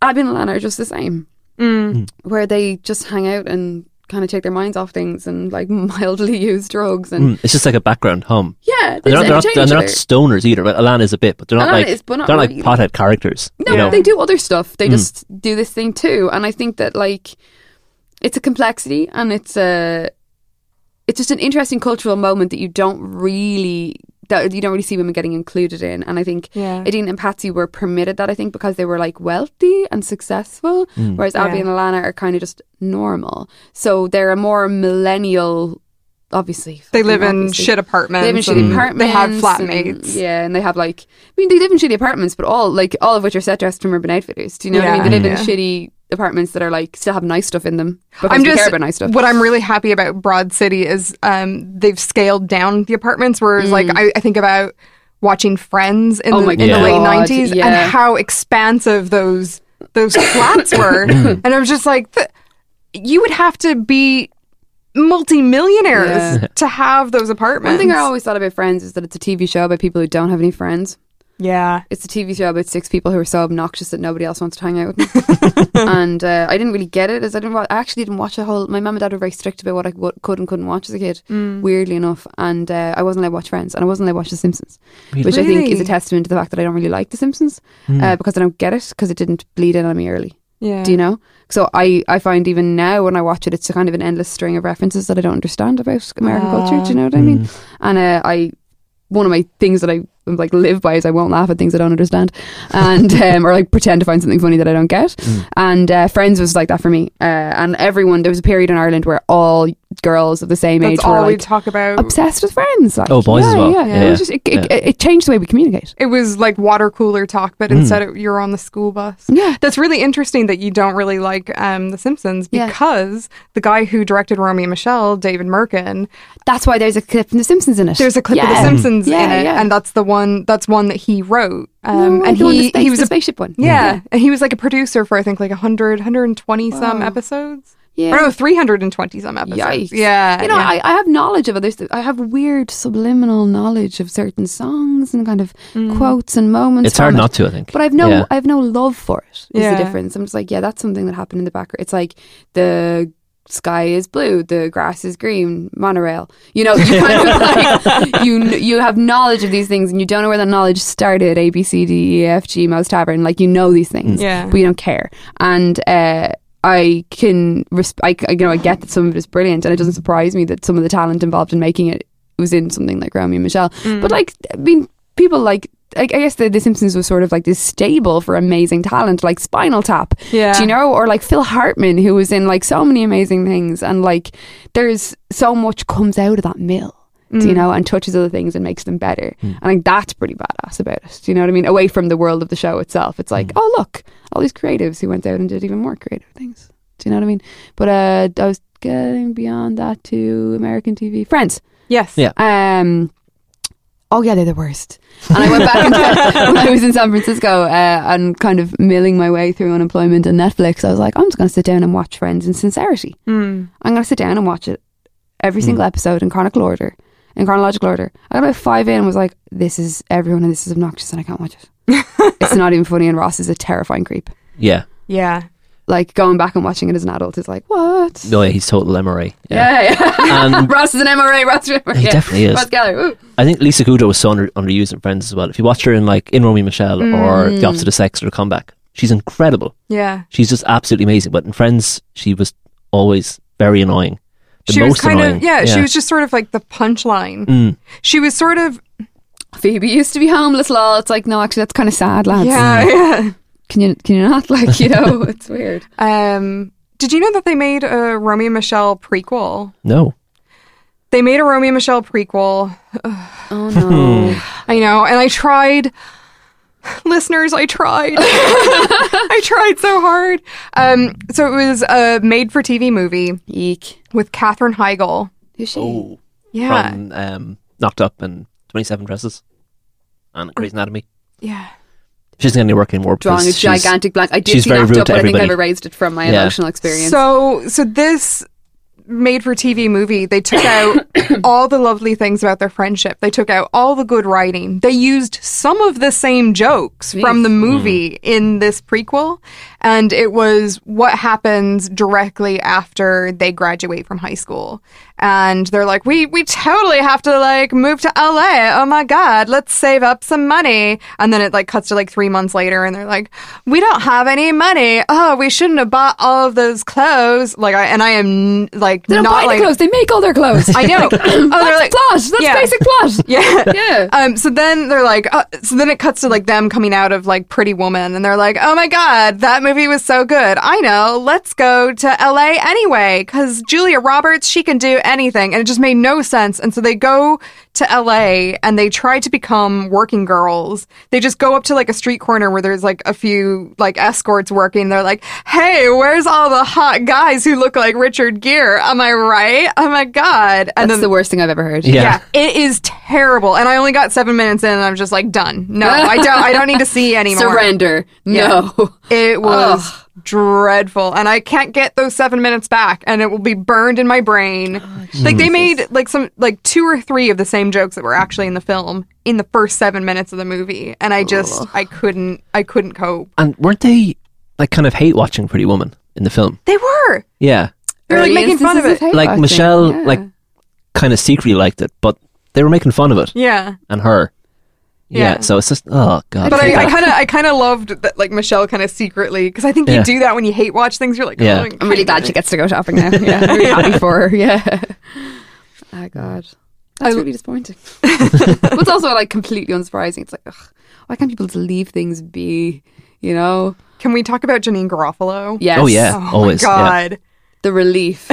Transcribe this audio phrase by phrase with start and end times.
[0.00, 1.26] Abby and Ilana are just the same
[1.58, 2.08] Mm.
[2.22, 5.68] where they just hang out and kind of take their minds off things and like
[5.70, 8.56] mildly use drugs and Mm, it's just like a background hum.
[8.62, 10.62] yeah, And they they're not, they're not, and they're not stoners either.
[10.62, 12.48] But Ilana is a bit, but they're not Ilana like is, but not they're not
[12.48, 12.62] really.
[12.62, 13.50] like pothead characters.
[13.64, 13.90] No, you know?
[13.90, 14.76] they do other stuff.
[14.76, 14.92] They Mm.
[14.92, 17.34] just do this thing too, and I think that like
[18.22, 20.08] it's a complexity and it's a
[21.08, 23.96] it's just an interesting cultural moment that you don't really
[24.28, 26.02] that you don't really see women getting included in.
[26.04, 26.84] And I think Yeah.
[26.86, 30.86] Edina and Patsy were permitted that I think because they were like wealthy and successful,
[30.96, 31.16] Mm.
[31.16, 31.62] whereas Abby Yeah.
[31.62, 33.50] and Ilana are kind of just normal.
[33.74, 35.80] So they're a more millennial.
[36.34, 38.24] Obviously, They fucking live in shit apartments.
[38.24, 39.04] They live in shitty apartments.
[39.04, 40.16] They have and- flatmates.
[40.16, 42.96] yeah, and they have like, I mean, they live in shitty apartments, but all like
[43.02, 44.56] all of which are set dressed from Urban Outfitters.
[44.56, 45.02] Do you know what I mean?
[45.10, 45.38] They live Yeah.
[45.40, 48.68] in shitty apartments that are like still have nice stuff in them I'm just care
[48.68, 49.12] about nice stuff.
[49.12, 53.40] what I'm really happy about Broad City is um, they've scaled down the apartments.
[53.40, 54.74] Whereas, like I, I think about
[55.20, 56.36] watching Friends in, Mm.
[56.36, 56.92] Oh the, in the late
[57.28, 57.66] '90s yeah.
[57.66, 59.60] and how expansive those
[59.94, 62.14] those flats were, and I was just like,
[62.92, 64.30] you would have to be
[64.94, 66.46] multimillionaires Yeah.
[66.56, 67.72] to have those apartments.
[67.72, 70.00] One thing I always thought about Friends is that it's a TV show about people
[70.00, 70.98] who don't have any friends.
[71.42, 71.82] Yeah.
[71.90, 74.56] It's a TV show about six people who are so obnoxious that nobody else wants
[74.58, 75.68] to hang out with them.
[75.88, 77.22] and uh, I didn't really get it.
[77.24, 77.54] As I didn't.
[77.54, 78.66] Wa- I actually didn't watch the whole.
[78.68, 80.88] My mum and dad were very strict about what I w- could and couldn't watch
[80.88, 81.22] as a kid.
[81.62, 84.16] Weirdly enough, and uh, I wasn't allowed to watch Friends, and I wasn't allowed to
[84.18, 84.78] watch The Simpsons,
[85.14, 87.16] which I think is a testament to the fact that I don't really like The
[87.16, 90.34] Simpsons uh, because I don't get it because it didn't bleed in on me early.
[90.60, 90.84] Yeah.
[90.84, 91.18] Do you know?
[91.50, 94.00] So I, I find even now when I watch it, it's a kind of an
[94.02, 96.80] endless string of references that I don't understand about American culture.
[96.84, 97.48] Do you know what I mean?
[97.80, 98.52] And uh, I,
[99.08, 101.74] one of my things that I like live by is I won't laugh at things
[101.74, 102.32] I don't understand,
[102.70, 105.16] and um, or like pretend to find something funny that I don't get.
[105.56, 107.10] And uh, Friends was like that for me.
[107.20, 107.24] Uh,
[107.56, 109.68] and everyone there was a period in Ireland where all
[110.00, 111.98] girls of the same age That's were all we like talk about.
[111.98, 112.96] obsessed with Friends.
[112.96, 113.70] Like, Oh, boys yeah, as well.
[113.72, 115.94] Yeah, Yeah, It, was just, it, it, it changed the way we communicate.
[115.98, 119.26] It was like water cooler talk, but instead it, you're on the school bus.
[119.28, 119.56] Yeah.
[119.60, 122.66] That's really interesting that you don't really like um, The Simpsons Yeah.
[122.68, 126.08] because the guy who directed Romy and Michelle, David Mirkin,
[126.46, 127.98] That's why there's a clip from The Simpsons in it.
[127.98, 128.64] there's a clip of The Yeah.
[128.64, 129.60] Simpsons Yeah, in it, yeah.
[129.60, 130.44] and that's the one.
[130.44, 131.68] That's one that he wrote.
[131.84, 133.54] No Um, way, and the one he that space- he was the a spaceship one.
[133.58, 137.06] yeah, and he was like a producer for I think like 100, 120 some Wow.
[137.06, 137.74] episodes.
[137.94, 138.14] Yeah.
[138.16, 139.60] Or no, 320 some episodes.
[139.60, 139.90] Yikes.
[139.92, 140.40] Yeah.
[140.40, 140.66] You know, yeah.
[140.66, 141.76] I, I have knowledge of others.
[141.90, 145.96] I have weird subliminal knowledge of certain songs and kind of Mm.
[145.98, 146.88] quotes and moments.
[146.88, 147.18] It's hard it.
[147.18, 147.70] not to, I think.
[147.72, 148.24] But I've no, Yeah.
[148.30, 149.46] I have no love for it.
[149.54, 149.76] Is Yeah.
[149.76, 150.16] the difference?
[150.16, 151.80] I'm just like, yeah, that's something that happened in the background.
[151.82, 152.14] It's like
[152.54, 153.12] the
[153.48, 156.30] sky is blue, the grass is green, monorail.
[156.54, 160.06] You know, you kind of like you you have knowledge of these things, and you
[160.06, 161.36] don't know where that knowledge started.
[161.36, 163.22] A B C D E F G Moe's Tavern.
[163.22, 164.46] Like you know these things, Yeah.
[164.46, 165.10] but you don't care.
[165.40, 166.28] And uh,
[166.64, 169.72] I can, resp- I, you know, I get that some of it is brilliant, and
[169.72, 172.06] it doesn't surprise me that some of the talent involved in making it
[172.38, 173.70] was in something like Romy and Michelle.
[173.70, 174.00] Mm.
[174.00, 175.70] But like, I mean, people like.
[175.94, 179.22] I I guess the, the Simpsons was sort of like this stable for amazing talent,
[179.22, 180.54] like Spinal Tap, Yeah.
[180.54, 183.82] do you know, or like Phil Hartman, who was in like so many amazing things,
[183.82, 184.34] and like
[184.72, 186.96] there's so much comes out of that mill,
[187.40, 190.34] do you know, and touches other things and makes them better, and like that's pretty
[190.34, 191.20] badass about it.
[191.22, 191.66] Do you know what I mean?
[191.66, 194.02] Away from the world of the show itself, it's like, oh look,
[194.32, 196.70] all these creatives who went out and did even more creative things.
[196.98, 197.40] Do you know what I mean?
[197.76, 201.60] But uh, I was getting beyond that to American TV, Friends.
[201.88, 202.16] yes.
[202.16, 202.32] Yeah.
[202.36, 203.10] Um,
[204.10, 204.98] oh yeah, they're the worst.
[205.28, 205.98] And I went back into
[206.52, 210.26] when I was in San Francisco uh, and kind of milling my way through unemployment
[210.26, 210.84] and Netflix.
[210.84, 213.16] I was like, I'm just going to sit down and watch Friends in sincerity.
[213.26, 213.68] Mm.
[213.82, 214.82] I'm going to sit down and watch it
[215.42, 216.94] every single episode in chronological order.
[217.36, 220.52] In chronological order, I got about five in and was like, "This is everyone, and
[220.52, 221.68] this is obnoxious, and I can't watch it.
[222.40, 224.28] it's not even funny." And Ross is a terrifying creep.
[224.58, 224.84] Yeah.
[225.06, 225.44] Yeah.
[225.88, 228.24] Like going back and watching it as an adult is like, what?
[228.30, 229.34] No, yeah, he's total MRA.
[229.50, 230.46] Yeah, yeah.
[230.46, 231.44] And Ross is an MRA.
[231.44, 231.96] Ross, is an MRA.
[231.96, 232.10] He yeah.
[232.12, 232.54] definitely is.
[232.54, 232.94] Ross Geller.
[232.94, 233.18] Ooh.
[233.36, 235.50] I think Lisa Kudrow was so under, underused in Friends as well.
[235.50, 237.60] If you watch her in like in Romy and Michelle or Mm.
[237.60, 239.74] The Opposite of Sex or The Comeback, she's incredible.
[239.88, 240.22] Yeah.
[240.28, 241.32] She's just absolutely amazing.
[241.32, 242.54] But in Friends, she was
[242.92, 244.20] always very annoying.
[244.66, 245.36] The she most was kind annoying.
[245.36, 247.46] of yeah, she was just sort of like the punchline.
[247.46, 247.76] Mm.
[248.02, 248.80] She was sort of
[249.56, 250.96] Phoebe used to be homeless, lol.
[250.98, 252.46] It's like, no, actually, that's kind of sad, lads.
[252.46, 253.30] yeah, yeah.
[253.68, 255.22] Can you can you not like you know?
[255.28, 255.84] It's weird.
[255.98, 259.74] Um, did you know that they made a Romy and Michelle prequel?
[259.82, 260.14] No.
[261.10, 262.76] They made a Romy and Michelle prequel.
[263.04, 264.40] Oh no.
[264.68, 265.92] I know, and I tried.
[267.04, 268.14] Listeners, I tried.
[268.18, 270.42] I tried so hard.
[270.74, 274.02] Um, so it was a made-for-TV movie Eek.
[274.12, 275.30] with Katherine Heigl.
[275.56, 275.80] Who's she?
[275.80, 276.18] Oh.
[276.52, 279.42] Yeah, From um, Knocked Up and 27 Dresses
[280.34, 281.06] and Grey's Anatomy.
[281.40, 281.68] yeah.
[282.38, 283.16] She's doesn't get any work anymore.
[283.16, 284.32] Drawing a gigantic blank.
[284.32, 285.94] I did she's see very knocked rude up, to but I think I've erased it
[285.94, 286.40] from my Yeah.
[286.40, 287.10] emotional experience.
[287.12, 288.44] So, so this
[289.06, 291.06] made-for-TV movie, they took out
[291.44, 293.18] all the lovely things about their friendship.
[293.20, 294.80] They took out all the good writing.
[294.80, 297.58] They used some of the same jokes from the mm-hmm.
[297.58, 299.38] movie in this prequel,
[299.80, 304.82] and it was what happens directly after they graduate from high school.
[305.22, 308.72] And they're like, we we totally have to like move to LA.
[308.82, 310.98] Oh my god, let's save up some money.
[311.20, 313.30] And then it like cuts to like three months later, and they're like,
[313.64, 315.02] we don't have any money.
[315.08, 317.56] Oh, we shouldn't have bought all of those clothes.
[317.56, 320.10] Like, I and I am like they don't not buy like the clothes; they make
[320.10, 320.70] all their clothes.
[320.76, 321.08] I know.
[321.12, 322.20] Like, Oh, they're that's like- plot.
[322.20, 322.54] That's Yeah.
[322.54, 323.10] basic plot.
[323.28, 323.72] yeah.
[323.72, 324.08] Yeah.
[324.12, 327.12] Um, so then they're like, uh, so then it cuts to like them coming out
[327.12, 330.58] of like Pretty Woman, and they're like, oh my god, that movie was so good.
[330.60, 335.60] I know, let's go to LA anyway, because Julia Roberts, she can do anything, and
[335.60, 336.58] it just made no sense.
[336.58, 337.40] And so they go
[337.74, 340.86] to LA and they try to become working girls.
[341.10, 343.98] They just go up to like a street corner where there's like a few like
[343.98, 344.88] escorts working.
[344.88, 348.78] They're like, hey, where's all the hot guys who look like Richard Gere?
[348.80, 349.68] Am I right?
[349.76, 350.70] Oh my god!
[350.76, 351.84] And That's the worst thing I've ever heard.
[351.84, 352.02] Yeah.
[352.02, 353.56] yeah, it is terrible.
[353.56, 355.66] And I only got seven minutes in, and I'm just like done.
[355.68, 356.28] No, I don't.
[356.38, 357.50] I don't need to see anymore.
[357.50, 358.06] Surrender.
[358.24, 358.92] No.
[359.10, 363.54] It was dreadful, and I can't get those seven minutes back, and it will be
[363.54, 364.80] burned in my brain.
[364.82, 368.04] Oh, like they made like some like two or three of the same jokes that
[368.04, 371.24] were actually in the film in the first seven minutes of the movie, and I
[371.24, 373.30] just I couldn't I couldn't cope.
[373.38, 374.16] And weren't they
[374.58, 376.58] like kind of hate watching Pretty Woman in the film?
[376.64, 377.70] They were Yeah,
[378.08, 379.00] they were like making fun of it.
[379.14, 380.02] like watching, Michelle, yeah.
[380.02, 380.20] like
[380.94, 382.16] kind of secretly liked it, but
[382.52, 383.74] they were making fun of it Yeah.
[383.88, 384.30] and her.
[385.12, 385.40] Yeah, Yeah.
[385.40, 386.50] so it's just oh god.
[386.50, 389.48] But I, I kind of, I kind of loved that, like Michelle, kind of secretly,
[389.48, 390.02] because I think you Yeah.
[390.04, 391.18] do that when you hate watch things.
[391.18, 391.66] You're like, Yeah.
[391.70, 393.10] oh, I'm really glad she gets to go shopping now.
[393.20, 394.34] Yeah, I'm really happy for her.
[394.36, 394.80] Yeah.
[395.94, 396.44] Oh God,
[396.98, 397.76] that's I- really disappointing.
[398.00, 400.22] but it's also like completely unsurprising.
[400.22, 400.54] It's like, ugh,
[401.06, 402.82] why can't people just leave things be?
[403.20, 403.76] You know?
[403.98, 405.58] Can we talk about Janeane Garofalo?
[405.60, 405.78] Yes.
[405.82, 406.12] Oh, yeah.
[406.16, 407.08] Oh Always, my yeah.
[407.10, 407.18] god.
[407.60, 408.26] The relief.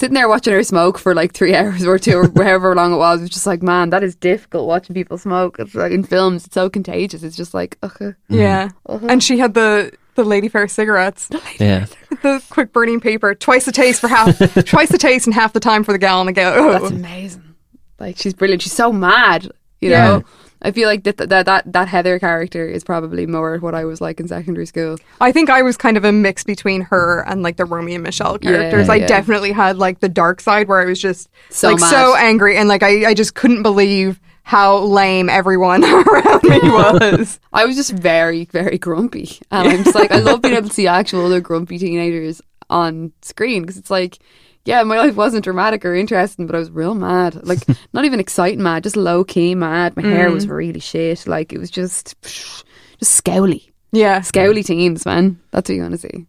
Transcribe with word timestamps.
Sitting 0.00 0.14
there 0.14 0.30
watching 0.30 0.54
her 0.54 0.62
smoke 0.62 0.96
for 0.98 1.14
like 1.14 1.34
three 1.34 1.54
hours 1.58 1.84
or 1.84 1.98
two 1.98 2.16
or 2.16 2.24
however 2.42 2.74
long 2.74 2.94
it 2.94 2.96
was, 2.96 3.20
it 3.20 3.24
was 3.24 3.30
just 3.30 3.46
like, 3.46 3.62
man, 3.62 3.90
that 3.90 4.02
is 4.02 4.16
difficult 4.16 4.66
watching 4.66 4.94
people 4.94 5.18
smoke. 5.18 5.56
It's 5.58 5.74
like 5.74 5.92
in 5.92 6.04
films, 6.04 6.46
it's 6.46 6.54
so 6.54 6.70
contagious. 6.70 7.22
It's 7.22 7.36
just 7.36 7.52
like, 7.52 7.76
ugh. 7.82 8.14
Yeah. 8.30 8.70
Mm. 8.88 9.10
And 9.10 9.22
she 9.22 9.36
had 9.38 9.52
the 9.52 9.92
the 10.14 10.24
Lady 10.24 10.48
Fair 10.48 10.68
cigarettes, 10.68 11.28
yeah. 11.58 11.84
the 12.22 12.42
quick 12.48 12.72
burning 12.72 12.98
paper, 13.00 13.34
twice 13.34 13.66
the 13.66 13.72
taste 13.72 14.00
for 14.00 14.08
half, 14.08 14.38
twice 14.66 14.88
the 14.88 14.96
taste 14.96 15.26
and 15.26 15.34
half 15.34 15.52
the 15.52 15.60
time 15.60 15.84
for 15.84 15.92
the 15.92 15.98
gallon 15.98 16.26
to 16.28 16.32
go. 16.32 16.72
That's 16.72 16.90
amazing. 16.90 17.54
Like 17.98 18.16
she's 18.16 18.32
brilliant. 18.32 18.62
She's 18.62 18.72
so 18.72 18.90
mad. 18.94 19.50
You 19.82 19.90
Yeah. 19.90 20.04
know. 20.06 20.24
I 20.62 20.72
feel 20.72 20.88
like 20.88 21.04
that, 21.04 21.16
that 21.16 21.46
that 21.46 21.72
that 21.72 21.88
Heather 21.88 22.18
character 22.18 22.66
is 22.66 22.84
probably 22.84 23.26
more 23.26 23.58
what 23.58 23.74
I 23.74 23.84
was 23.84 24.00
like 24.00 24.20
in 24.20 24.28
secondary 24.28 24.66
school. 24.66 24.96
I 25.20 25.32
think 25.32 25.48
I 25.50 25.62
was 25.62 25.76
kind 25.76 25.96
of 25.96 26.04
a 26.04 26.12
mix 26.12 26.44
between 26.44 26.82
her 26.82 27.24
and 27.26 27.42
like 27.42 27.56
the 27.56 27.64
Romy 27.64 27.94
and 27.94 28.02
Michelle 28.04 28.38
Yeah, 28.42 28.50
characters. 28.52 28.88
I 28.88 28.96
yeah. 28.96 29.06
definitely 29.06 29.52
had 29.52 29.78
like 29.78 30.00
the 30.00 30.08
dark 30.08 30.40
side 30.40 30.68
where 30.68 30.80
I 30.80 30.84
was 30.84 31.00
just 31.00 31.28
So 31.48 31.70
like 31.70 31.80
mad. 31.80 31.90
so 31.90 32.14
angry 32.16 32.56
and 32.58 32.68
like 32.68 32.82
I, 32.82 33.06
I 33.10 33.14
just 33.14 33.34
couldn't 33.34 33.62
believe 33.62 34.20
how 34.42 34.78
lame 34.80 35.28
everyone 35.30 35.84
around 36.06 36.42
me 36.42 36.58
was. 36.64 37.40
I 37.52 37.64
was 37.64 37.76
just 37.76 37.92
very 37.92 38.44
very 38.46 38.78
grumpy, 38.78 39.38
and 39.50 39.68
I'm 39.68 39.84
just 39.84 39.94
like 39.94 40.10
I 40.10 40.18
love 40.18 40.42
being 40.42 40.54
able 40.56 40.68
to 40.68 40.74
see 40.74 40.86
actual 40.86 41.24
other 41.26 41.40
grumpy 41.40 41.78
teenagers 41.78 42.42
on 42.68 43.12
screen 43.22 43.62
because 43.62 43.76
it's 43.78 43.90
like. 43.90 44.18
Yeah, 44.64 44.82
my 44.82 44.98
life 44.98 45.16
wasn't 45.16 45.44
dramatic 45.44 45.84
or 45.84 45.94
interesting, 45.94 46.46
but 46.46 46.54
I 46.54 46.58
was 46.58 46.70
real 46.70 46.94
mad. 46.94 47.46
Like, 47.46 47.60
not 47.92 48.04
even 48.04 48.20
exciting 48.20 48.62
mad, 48.62 48.82
just 48.82 48.96
low 48.96 49.24
key 49.24 49.54
mad. 49.54 49.96
My 49.96 50.02
hair 50.02 50.30
was 50.30 50.46
really 50.46 50.80
shit. 50.80 51.26
Like, 51.26 51.52
it 51.52 51.58
was 51.58 51.70
just, 51.70 52.20
just 52.22 53.24
scowly. 53.24 53.70
yeah. 53.92 54.20
Scowly 54.20 54.64
teens, 54.64 55.06
man. 55.06 55.40
That's 55.50 55.68
what 55.68 55.74
you 55.76 55.82
want 55.82 55.92
to 55.92 55.98
see. 55.98 56.26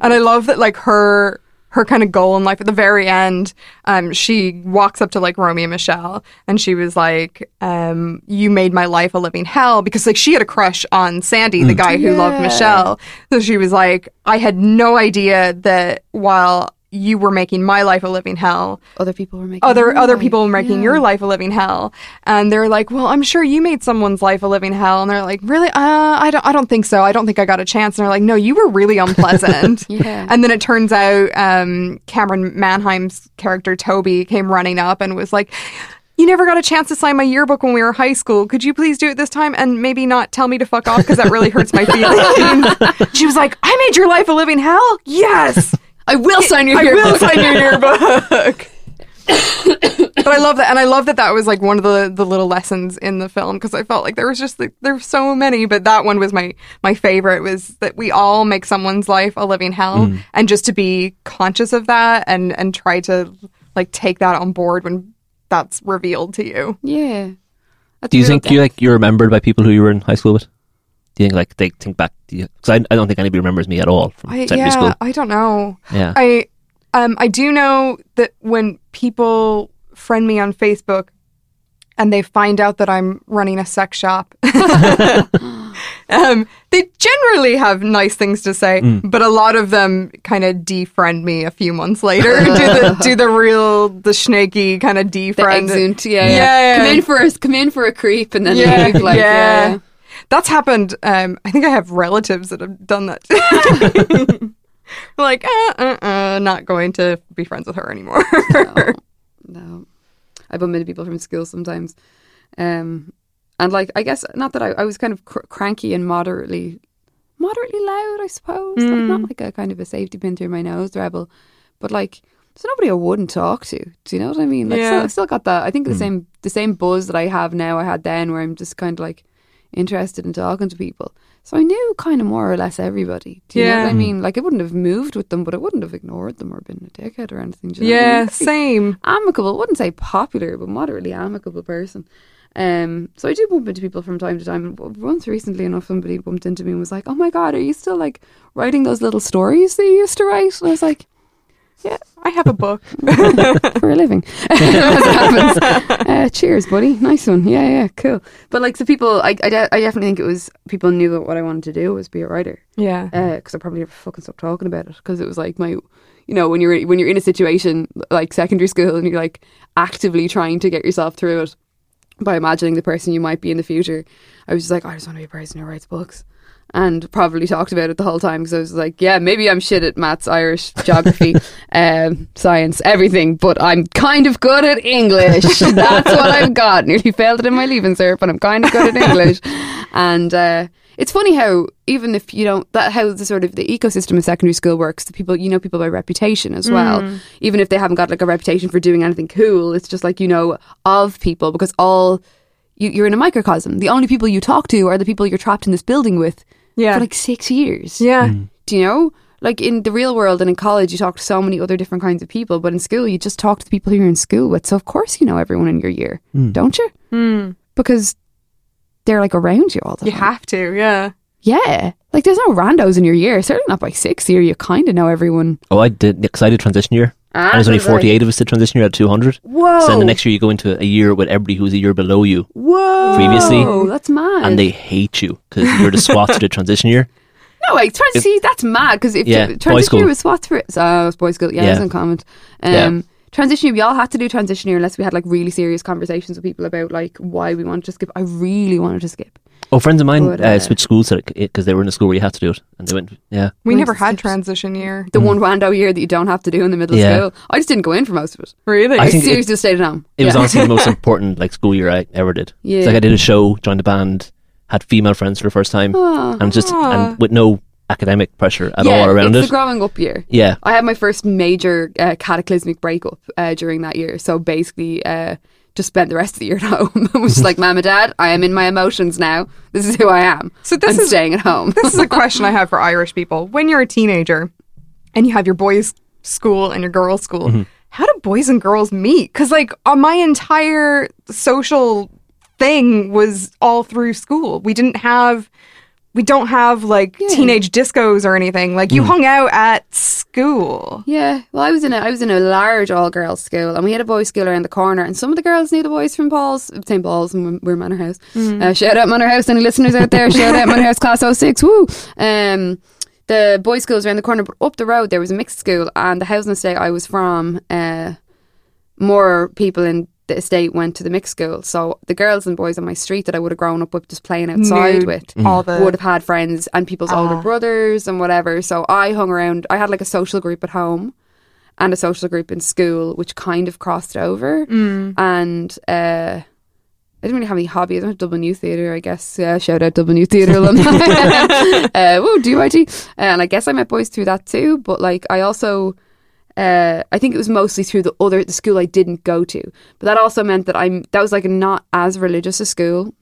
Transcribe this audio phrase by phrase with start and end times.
[0.00, 1.40] And I love that like her
[1.70, 5.20] her kind of goal in life at the very end, um, she walks up to
[5.20, 9.44] like romy and Michelle and she was like, um, you made my life a living
[9.44, 12.98] hell because like she had a crush on Sandy, the guy who loved Michelle.
[13.32, 18.02] So she was like, I had no idea that while you were making my life
[18.02, 20.20] a living hell, Other people were making other other life.
[20.22, 20.84] people were making Yeah.
[20.84, 21.92] your life a living hell
[22.24, 25.22] and they're like well i'm sure you made someone's life a living hell and they're
[25.22, 27.64] like really uh, I, don't, I don't think so i don't think i got a
[27.64, 30.26] chance and they're like no you were really unpleasant Yeah.
[30.28, 35.32] and then it turns out um, camryn manheim's character toby came running up and was
[35.32, 35.52] like
[36.18, 38.46] you never got a chance to sign my yearbook when we were high school.
[38.46, 40.98] Could you please do it this time and maybe not tell me to fuck off
[40.98, 43.08] because that really hurts my feelings?
[43.16, 45.74] she was like, "I made your life a living hell." Yes,
[46.06, 47.04] I will sign your I yearbook.
[47.04, 48.66] will sign your yearbook.
[49.26, 52.26] but I love that, and I love that that was like one of the the
[52.26, 55.00] little lessons in the film because I felt like there was just like, there were
[55.00, 57.42] so many, but that one was my my favorite.
[57.42, 60.20] Was that we all make someone's life a living hell, mm.
[60.34, 63.32] and just to be conscious of that and and try to
[63.76, 65.14] like take that on board when
[65.48, 66.76] that's revealed to you.
[66.82, 67.30] Yeah.
[68.00, 68.72] That's Do you real think you depth.
[68.74, 70.46] like you're remembered by people who you were in high school with?
[71.20, 72.14] Do you think like they think back?
[72.28, 74.92] Because I, I don't think anybody remembers me at all from I, secondary yeah, school.
[75.02, 75.76] I don't know.
[75.92, 76.14] Yeah.
[76.16, 76.46] I
[76.94, 81.08] um I do know that when people friend me on Facebook
[81.98, 84.34] and they find out that I'm running a sex shop,
[86.08, 89.10] um, they generally have nice things to say, Mm.
[89.10, 92.38] but a lot of them kind of defriend me a few months later.
[92.44, 95.64] do the do the real the snaky kind of the defriend.
[95.64, 96.06] exunt?
[96.06, 96.60] Yeah, Yeah, yeah.
[96.60, 96.76] yeah.
[96.78, 98.90] Come in for a come in for a creep and then Yeah.
[98.98, 99.68] Like, yeah.
[99.72, 99.78] yeah.
[100.30, 100.94] That's happened.
[101.02, 103.24] Um, I think I have relatives that have done that.
[105.18, 108.22] like, uh, uh, uh, not going to be friends with her anymore.
[108.52, 108.74] No,
[109.48, 109.86] no.
[110.50, 111.94] I bump into people from school sometimes,
[112.58, 113.12] um,
[113.60, 116.80] and like I guess not that I, I was kind of cr- cranky and moderately,
[117.38, 118.18] moderately loud.
[118.22, 121.30] I suppose like, not like a kind of a safety pin through my nose rebel,
[121.78, 122.20] but like
[122.54, 123.78] there's nobody I wouldn't talk to.
[124.04, 124.68] Do you know what I mean?
[124.68, 124.88] Like, Yeah.
[124.88, 125.62] still, I've still got that.
[125.62, 127.78] I think the same the same buzz that I have now.
[127.78, 129.22] I had then, where I'm just kind of like
[129.72, 131.12] interested in talking to people.
[131.42, 133.42] So I knew kind of more or less everybody.
[133.48, 133.82] Do you know Yeah.
[133.84, 134.20] what I mean?
[134.22, 136.86] Like I wouldn't have moved with them, but I wouldn't have ignored them or been
[136.86, 137.70] a dickhead or anything.
[137.74, 138.08] You know what I mean?
[138.10, 138.96] yeah, same.
[139.04, 139.56] amicable.
[139.58, 142.06] Wouldn't say popular, but moderately amicable person.
[142.56, 144.66] Um, so I do bump into people from time to time.
[144.66, 147.60] And Once recently enough, somebody bumped into me and was like, "Oh my god, are
[147.60, 148.20] you still like
[148.54, 151.06] writing those little stories that you used to write?" And I was like,
[151.82, 152.82] Yeah, I have a book.
[153.80, 156.08] "For a living." As it happens.
[156.08, 156.94] Uh, cheers, buddy.
[156.96, 157.46] Nice one.
[157.48, 158.22] Yeah, yeah, cool.
[158.50, 161.22] But like, so people, I, I, de- I definitely think it was people knew that
[161.22, 162.58] what I wanted to do was be a writer.
[162.76, 163.08] yeah.
[163.36, 166.34] because I probably never fucking stopped talking about it because it was like my, you
[166.34, 169.44] know, when you're when you're in a situation like secondary school and you're like
[169.76, 171.56] actively trying to get yourself through it
[172.20, 174.04] by imagining the person you might be in the future.
[174.46, 176.24] I was just like, I just want to be a person who writes books.
[176.72, 179.60] And probably talked about it the whole time because I was like, yeah, maybe I'm
[179.60, 181.34] shit at maths, Irish, geography,
[181.72, 185.58] um, science, everything, but I'm kind of good at English.
[185.58, 186.86] That's what I've got.
[186.86, 189.40] Nearly failed it in my leaving cert, but I'm kind of good at English.
[189.92, 193.66] And uh, it's funny how even if you don't that how the sort of the
[193.66, 197.18] ecosystem of secondary school works, the people you know people by reputation as well.
[197.40, 200.20] Even if they haven't got like a reputation for doing anything cool, it's just like
[200.20, 202.22] you know of people because all
[202.76, 203.78] you, you're in a microcosm.
[203.78, 206.44] The only people you talk to are the people you're trapped in this building with
[206.76, 206.94] Yeah.
[206.94, 208.00] for like six years.
[208.00, 208.32] Yeah.
[208.66, 209.12] Do you know?
[209.42, 212.02] Like in the real world and in college, you talk to so many other different
[212.02, 214.14] kinds of people, but in school, you just talk to the people who you're in
[214.14, 214.66] school with.
[214.66, 216.20] So, of course, you know everyone in your year,
[216.52, 216.90] don't you?
[217.10, 217.56] Mm.
[217.74, 218.16] Because
[219.06, 220.20] they're like around you all the You time.
[220.20, 221.10] You have to, yeah.
[221.40, 221.92] yeah.
[222.12, 223.40] Like, there's no randos in your year.
[223.40, 224.42] Certainly not by sixth year.
[224.42, 225.58] You kind of know everyone.
[225.70, 227.14] Oh, I did because I did transition year.
[227.34, 229.36] Ah, and there's only so it's like- 48 of us did transition year at 200.
[229.42, 229.80] Whoa.
[229.80, 231.94] So then the next year you go into a year with everybody who's a year
[231.94, 233.14] below you, Whoa.
[233.16, 233.58] previously.
[233.58, 234.44] Oh, that's mad.
[234.44, 237.08] and they hate you because you're the SWAT to the transition year.
[237.68, 240.46] No, wait, trying to see that's mad because if Yeah, the transition year was SWAT
[240.46, 241.66] for it, so oh, it was boys' school, yeah, Yeah.
[241.68, 242.18] that's uncommon.
[242.62, 243.02] Um, Yeah.
[243.32, 245.82] Transition year, we all had to do transition year unless we had like really serious
[245.82, 248.10] conversations with people about like why we wanted to skip.
[248.16, 249.38] I really wanted to skip.
[249.72, 252.08] Oh, friends of mine But, uh, uh, switched schools because they were in a school
[252.08, 253.50] where you had to do it, and they went, yeah.
[253.64, 255.06] We Wait, never had transition year.
[255.12, 257.10] The one rando year that you don't have to do in the middle Yeah.
[257.26, 257.42] of school.
[257.50, 258.54] I just didn't go in for most of it.
[258.66, 258.98] Really?
[258.98, 260.06] I I think it- seriously just stayed at home.
[260.18, 260.40] It was Yeah.
[260.40, 262.52] honestly the most important like school year I ever did.
[262.62, 262.78] Yeah.
[262.78, 264.32] It's like I did a show, joined a band,
[264.68, 266.36] had female friends for the first time, Ah.
[266.40, 269.40] and just and with no academic pressure at yeah, all around it's it.
[269.42, 270.24] the growing up year.
[270.28, 274.16] yeah, I had my first major uh, cataclysmic breakup uh, during that year.
[274.18, 275.36] So basically, uh,
[275.74, 277.08] just spent the rest of the year at home.
[277.14, 279.46] I was just like, Mom and Dad, I am in my emotions now.
[279.72, 280.50] This is who I am.
[280.62, 281.70] So this I'm is- staying at home.
[281.70, 283.46] this is a question I have for Irish people.
[283.48, 284.50] When you're a teenager
[285.14, 287.62] and you have your boys' school and your girls' school, Mm-hmm.
[287.90, 289.32] how do boys and girls meet?
[289.32, 292.10] Because like uh, my entire social
[292.58, 294.60] thing was all through school.
[294.60, 295.48] We didn't have.
[296.12, 298.74] We don't have like teenage discos or anything.
[298.74, 298.94] Like Mm.
[298.96, 301.04] you hung out at school.
[301.06, 303.84] Yeah, well, I was in a I was in a large all girls school, and
[303.84, 305.88] we had a boys' school around the corner, and some of the girls knew the
[305.88, 308.18] boys from Paul's, St Paul's, and we're Manor House.
[308.34, 310.30] Uh, shout out Manor House, any listeners out there?
[310.30, 311.86] shout out Manor House Class 06, woo!
[312.16, 312.78] Um,
[313.28, 315.58] the boys' school was around the corner, but up the road there was a mixed
[315.60, 318.14] school, and the housing estate I was from, uh,
[318.98, 322.78] more people in the estate went to the mixed school, so the girls and boys
[322.78, 325.34] on my street that I would have grown up with, just playing outside Knew with,
[325.44, 327.42] all the would have had friends and people's older Ah.
[327.42, 328.62] brothers and whatever.
[328.62, 329.66] So I hung around.
[329.68, 331.14] I had like a social group at home
[331.78, 334.66] and a social group in school, which kind of crossed over.
[334.66, 335.14] Mm.
[335.18, 338.02] And uh, I didn't really have any hobbies.
[338.02, 339.38] I went to Dublin Youth Theatre, I guess.
[339.38, 340.82] Yeah, shout out Dublin Youth Theatre alumni.
[341.94, 342.88] uh, woo, DYT.
[343.18, 344.78] Uh, and I guess I met boys through that too.
[344.78, 345.96] But like, I also.
[346.60, 349.62] Uh, I think it was mostly through the other the school I didn't go to,
[349.98, 353.14] but that also meant that I'm that was like not as religious a school,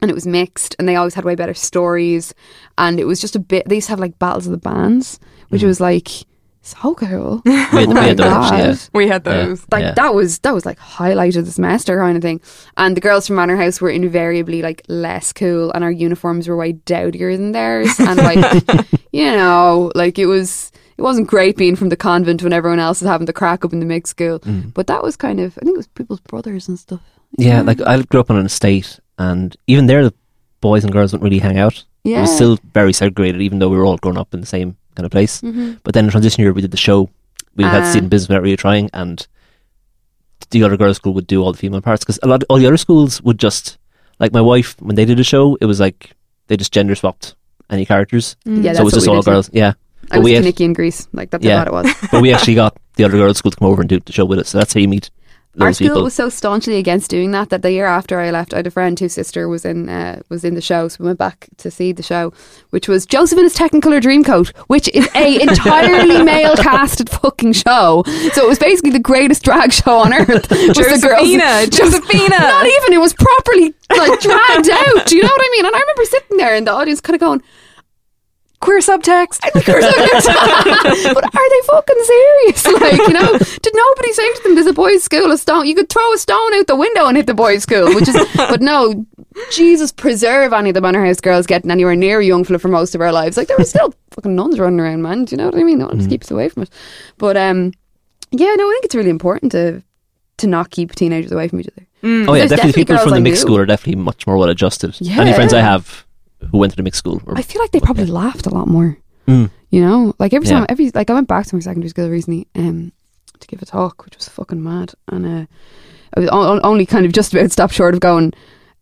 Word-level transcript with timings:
and 0.00 0.10
it 0.10 0.14
was 0.14 0.26
mixed, 0.26 0.74
and 0.78 0.88
they 0.88 0.96
always 0.96 1.14
had 1.14 1.24
way 1.24 1.36
better 1.36 1.54
stories, 1.54 2.34
and 2.76 2.98
it 2.98 3.04
was 3.06 3.20
just 3.20 3.36
a 3.36 3.38
bit. 3.38 3.68
They 3.68 3.76
used 3.76 3.86
to 3.86 3.92
have 3.92 4.00
like 4.00 4.18
battles 4.18 4.46
of 4.46 4.52
the 4.52 4.58
bands, 4.70 5.20
which 5.50 5.62
was 5.62 5.80
like 5.80 6.08
so 6.64 6.94
cool. 6.94 7.42
we 7.44 7.52
had, 7.52 7.88
Oh 7.88 7.92
we 7.94 8.00
had 8.08 8.16
those, 8.18 8.50
yeah. 8.52 8.76
We 8.94 9.08
had 9.08 9.22
Yeah. 9.26 9.32
those. 9.46 9.64
Like 9.70 9.82
Yeah. 9.84 9.94
that 9.94 10.14
was 10.14 10.38
that 10.40 10.54
was 10.54 10.64
like 10.66 10.78
highlight 10.78 11.36
of 11.36 11.44
the 11.46 11.52
semester 11.52 11.98
kind 11.98 12.16
of 12.16 12.22
thing. 12.22 12.40
And 12.76 12.96
the 12.96 13.00
girls 13.00 13.26
from 13.26 13.36
Manor 13.36 13.56
House 13.56 13.80
were 13.80 13.90
invariably 13.90 14.62
like 14.62 14.82
less 14.88 15.32
cool, 15.32 15.70
and 15.72 15.82
our 15.84 15.90
uniforms 15.90 16.48
were 16.48 16.56
way 16.56 16.72
dowdier 16.72 17.36
than 17.36 17.52
theirs, 17.52 17.94
and 18.00 18.16
like 18.18 18.42
you 19.12 19.30
know, 19.38 19.92
like 19.94 20.18
it 20.18 20.26
was. 20.26 20.72
It 20.98 21.02
wasn't 21.02 21.26
great 21.28 21.56
being 21.56 21.76
from 21.76 21.88
the 21.88 21.96
convent 21.96 22.42
when 22.42 22.52
everyone 22.52 22.78
else 22.78 23.00
is 23.02 23.08
having 23.08 23.26
the 23.26 23.32
crack 23.32 23.64
up 23.64 23.72
in 23.72 23.80
the 23.80 23.86
mixed 23.86 24.10
school. 24.10 24.40
But 24.74 24.86
that 24.88 25.02
was 25.02 25.16
kind 25.16 25.40
of, 25.40 25.56
I 25.58 25.64
think 25.64 25.74
it 25.74 25.78
was 25.78 25.86
people's 25.88 26.20
brothers 26.20 26.68
and 26.68 26.78
stuff. 26.78 27.00
Yeah, 27.38 27.62
like 27.62 27.80
I 27.80 28.02
grew 28.02 28.20
up 28.20 28.30
on 28.30 28.36
an 28.36 28.46
estate, 28.46 29.00
and 29.18 29.56
even 29.66 29.86
there, 29.86 30.04
the 30.04 30.14
boys 30.60 30.84
and 30.84 30.92
girls 30.92 31.12
don't 31.12 31.22
really 31.22 31.38
hang 31.38 31.58
out. 31.58 31.82
Yeah. 32.04 32.18
It 32.18 32.22
was 32.22 32.34
still 32.34 32.58
very 32.74 32.92
segregated, 32.92 33.40
even 33.40 33.58
though 33.58 33.68
we 33.70 33.76
were 33.78 33.84
all 33.86 33.96
grown 33.96 34.18
up 34.18 34.34
in 34.34 34.40
the 34.40 34.46
same 34.46 34.76
kind 34.94 35.06
of 35.06 35.10
place. 35.12 35.40
Mhm. 35.40 35.78
But 35.82 35.94
then 35.94 36.04
in 36.04 36.10
transition 36.10 36.42
year, 36.42 36.52
we 36.52 36.60
did 36.60 36.70
the 36.72 36.76
show. 36.76 37.08
We 37.56 37.64
had 37.64 37.82
Ah. 37.84 37.90
student 37.90 38.10
business 38.10 38.28
without 38.28 38.42
really 38.42 38.56
trying, 38.56 38.90
and 38.92 39.26
the 40.50 40.62
other 40.64 40.76
girls' 40.76 40.96
school 40.96 41.14
would 41.14 41.26
do 41.26 41.42
all 41.42 41.52
the 41.52 41.58
female 41.58 41.80
parts 41.80 42.04
because 42.04 42.18
a 42.22 42.26
lot, 42.26 42.44
all 42.50 42.58
the 42.58 42.66
other 42.66 42.76
schools 42.76 43.22
would 43.22 43.38
just 43.38 43.78
like 44.20 44.32
my 44.32 44.40
wife 44.40 44.76
when 44.80 44.96
they 44.96 45.04
did 45.06 45.18
a 45.18 45.24
show, 45.24 45.56
it 45.60 45.64
was 45.66 45.80
like 45.80 46.12
they 46.48 46.56
just 46.56 46.72
gender 46.72 46.94
swapped 46.94 47.34
any 47.70 47.86
characters, 47.86 48.36
Yeah, 48.44 48.74
so 48.74 48.82
it 48.82 48.84
was 48.84 48.92
just 48.94 49.08
all 49.08 49.22
girls. 49.22 49.48
Yeah, 49.52 49.72
I 50.12 50.16
But 50.16 50.20
was 50.20 50.24
we 50.26 50.32
had- 50.34 50.44
Kinnicky 50.44 50.60
in 50.64 50.72
Greece. 50.74 51.08
Like 51.12 51.30
that's 51.30 51.44
Yeah. 51.44 51.58
how 51.58 51.64
bad 51.64 51.68
it 51.68 51.72
was. 51.72 51.94
but 52.12 52.22
we 52.22 52.32
actually 52.34 52.54
got 52.54 52.76
the 52.96 53.04
other 53.04 53.16
girls' 53.16 53.38
school 53.38 53.50
to 53.50 53.56
come 53.56 53.68
over 53.68 53.80
and 53.82 53.88
do 53.88 53.98
the 53.98 54.12
show 54.12 54.24
with 54.24 54.38
us. 54.38 54.50
So 54.50 54.58
that's 54.58 54.74
how 54.74 54.80
you 54.80 54.88
meet 54.88 55.10
Our 55.58 55.68
those 55.68 55.76
school 55.76 55.88
people. 55.88 56.02
was 56.04 56.14
so 56.14 56.28
staunchly 56.28 56.76
against 56.76 57.10
doing 57.10 57.30
that 57.32 57.48
that 57.50 57.62
the 57.62 57.72
year 57.72 57.86
after 57.86 58.20
I 58.20 58.30
left, 58.30 58.52
I 58.54 58.58
had 58.58 58.66
a 58.66 58.70
friend 58.70 58.98
whose 59.00 59.12
sister 59.14 59.48
was 59.48 59.64
in 59.64 59.88
uh, 59.88 60.20
was 60.28 60.44
in 60.44 60.54
the 60.54 60.60
show, 60.60 60.88
so 60.88 60.96
we 61.00 61.06
went 61.06 61.18
back 61.18 61.48
to 61.58 61.70
see 61.70 61.92
the 61.92 62.02
show, 62.02 62.32
which 62.70 62.88
was 62.88 63.04
Joseph 63.06 63.38
in 63.38 63.44
his 63.44 63.54
Technicolor 63.56 64.00
Dreamcoat, 64.00 64.48
which 64.68 64.88
is 64.94 65.08
a 65.14 65.40
entirely 65.48 66.22
male 66.22 66.56
casted 66.56 67.08
fucking 67.10 67.52
show. 67.54 68.02
So 68.34 68.44
it 68.44 68.48
was 68.48 68.58
basically 68.58 68.90
the 68.92 68.98
greatest 69.12 69.42
drag 69.42 69.72
show 69.72 69.98
on 69.98 70.12
earth. 70.12 70.28
was 70.28 70.48
the 70.66 70.74
girls- 70.74 71.00
Josephina, 71.00 71.66
Josephina. 71.70 72.38
Not 72.38 72.66
even. 72.66 72.92
It 72.92 73.00
was 73.00 73.14
properly 73.14 73.74
like 73.96 74.20
dragged 74.20 74.68
out. 74.70 75.06
Do 75.06 75.16
you 75.16 75.22
know 75.22 75.28
what 75.36 75.40
I 75.40 75.48
mean? 75.52 75.66
And 75.66 75.74
I 75.74 75.80
remember 75.80 76.04
sitting 76.04 76.36
there 76.36 76.54
in 76.56 76.64
the 76.64 76.72
audience, 76.72 77.00
kind 77.00 77.14
of 77.14 77.20
going. 77.20 77.42
Queer 78.62 78.78
subtext. 78.78 79.40
but 79.52 81.24
are 81.24 81.50
they 81.50 81.60
fucking 81.66 82.04
serious? 82.04 82.66
Like, 82.82 83.08
you 83.08 83.12
know, 83.12 83.38
did 83.38 83.74
nobody 83.74 84.12
say 84.12 84.32
to 84.34 84.42
them, 84.42 84.54
there's 84.54 84.66
a 84.66 84.72
boys' 84.72 85.02
school, 85.02 85.30
a 85.30 85.38
stone, 85.38 85.66
you 85.66 85.74
could 85.74 85.88
throw 85.88 86.12
a 86.14 86.18
stone 86.18 86.54
out 86.54 86.66
the 86.66 86.74
window 86.74 87.06
and 87.06 87.16
hit 87.16 87.26
the 87.26 87.34
boys' 87.34 87.62
school, 87.62 87.94
which 87.94 88.08
is, 88.08 88.16
but 88.34 88.60
no, 88.60 89.06
Jesus 89.52 89.92
preserve 89.92 90.52
any 90.52 90.70
of 90.70 90.74
the 90.74 90.80
Manor 90.80 91.04
House 91.04 91.20
girls 91.20 91.46
getting 91.46 91.70
anywhere 91.70 91.94
near 91.94 92.20
young 92.20 92.44
Youngflow 92.44 92.60
for 92.60 92.68
most 92.68 92.94
of 92.94 93.00
our 93.00 93.12
lives. 93.12 93.36
Like, 93.36 93.48
there 93.48 93.58
were 93.58 93.64
still 93.64 93.94
fucking 94.10 94.34
nuns 94.34 94.58
running 94.58 94.80
around, 94.80 95.02
man. 95.02 95.24
Do 95.24 95.32
you 95.32 95.36
know 95.38 95.46
what 95.46 95.56
I 95.56 95.62
mean? 95.62 95.78
No 95.78 95.86
one 95.86 95.98
just 95.98 96.10
keeps 96.10 96.30
away 96.30 96.48
from 96.48 96.64
it. 96.64 96.70
But, 97.18 97.36
um, 97.36 97.72
yeah, 98.30 98.54
no, 98.56 98.68
I 98.68 98.72
think 98.72 98.84
it's 98.86 98.94
really 98.94 99.10
important 99.10 99.52
to, 99.52 99.82
to 100.38 100.46
not 100.46 100.70
keep 100.70 100.94
teenagers 100.94 101.30
away 101.30 101.48
from 101.48 101.60
each 101.60 101.68
other. 101.68 101.86
Oh 102.04 102.34
yeah, 102.34 102.46
definitely 102.46 102.48
definitely 102.48 102.72
people 102.72 102.98
from 102.98 103.10
the 103.12 103.20
mixed 103.20 103.42
school 103.42 103.58
are 103.58 103.66
definitely 103.66 104.02
much 104.02 104.26
more 104.26 104.36
well 104.36 104.48
adjusted. 104.48 104.96
Yeah. 105.00 105.20
Any 105.20 105.32
friends 105.34 105.54
I 105.54 105.60
have 105.60 106.04
who 106.50 106.58
went 106.58 106.72
to 106.72 106.76
the 106.76 106.82
mixed 106.82 106.98
school, 106.98 107.20
were, 107.24 107.36
I 107.36 107.42
feel 107.42 107.60
like 107.62 107.70
they 107.70 107.80
probably 107.80 108.06
laughed 108.06 108.46
a 108.46 108.50
lot 108.54 108.68
more. 108.68 108.98
Mm. 109.28 109.50
You 109.70 109.80
know, 109.80 110.14
like 110.18 110.34
every 110.34 110.48
Yeah. 110.48 110.58
time, 110.60 110.66
every 110.68 110.90
like 110.94 111.08
I 111.10 111.14
went 111.14 111.28
back 111.28 111.46
to 111.46 111.54
my 111.56 111.60
secondary 111.60 111.88
school 111.90 112.08
recently 112.10 112.46
um, 112.54 112.92
to 113.40 113.46
give 113.48 113.62
a 113.62 113.66
talk, 113.66 114.04
which 114.04 114.16
was 114.16 114.28
fucking 114.28 114.62
mad, 114.62 114.92
and 115.08 115.24
uh, 115.26 115.46
I 116.16 116.20
was 116.20 116.28
o- 116.30 116.60
only 116.62 116.84
kind 116.86 117.06
of 117.06 117.12
just 117.12 117.32
about 117.32 117.50
stopped 117.52 117.74
short 117.74 117.94
of 117.94 118.00
going. 118.00 118.32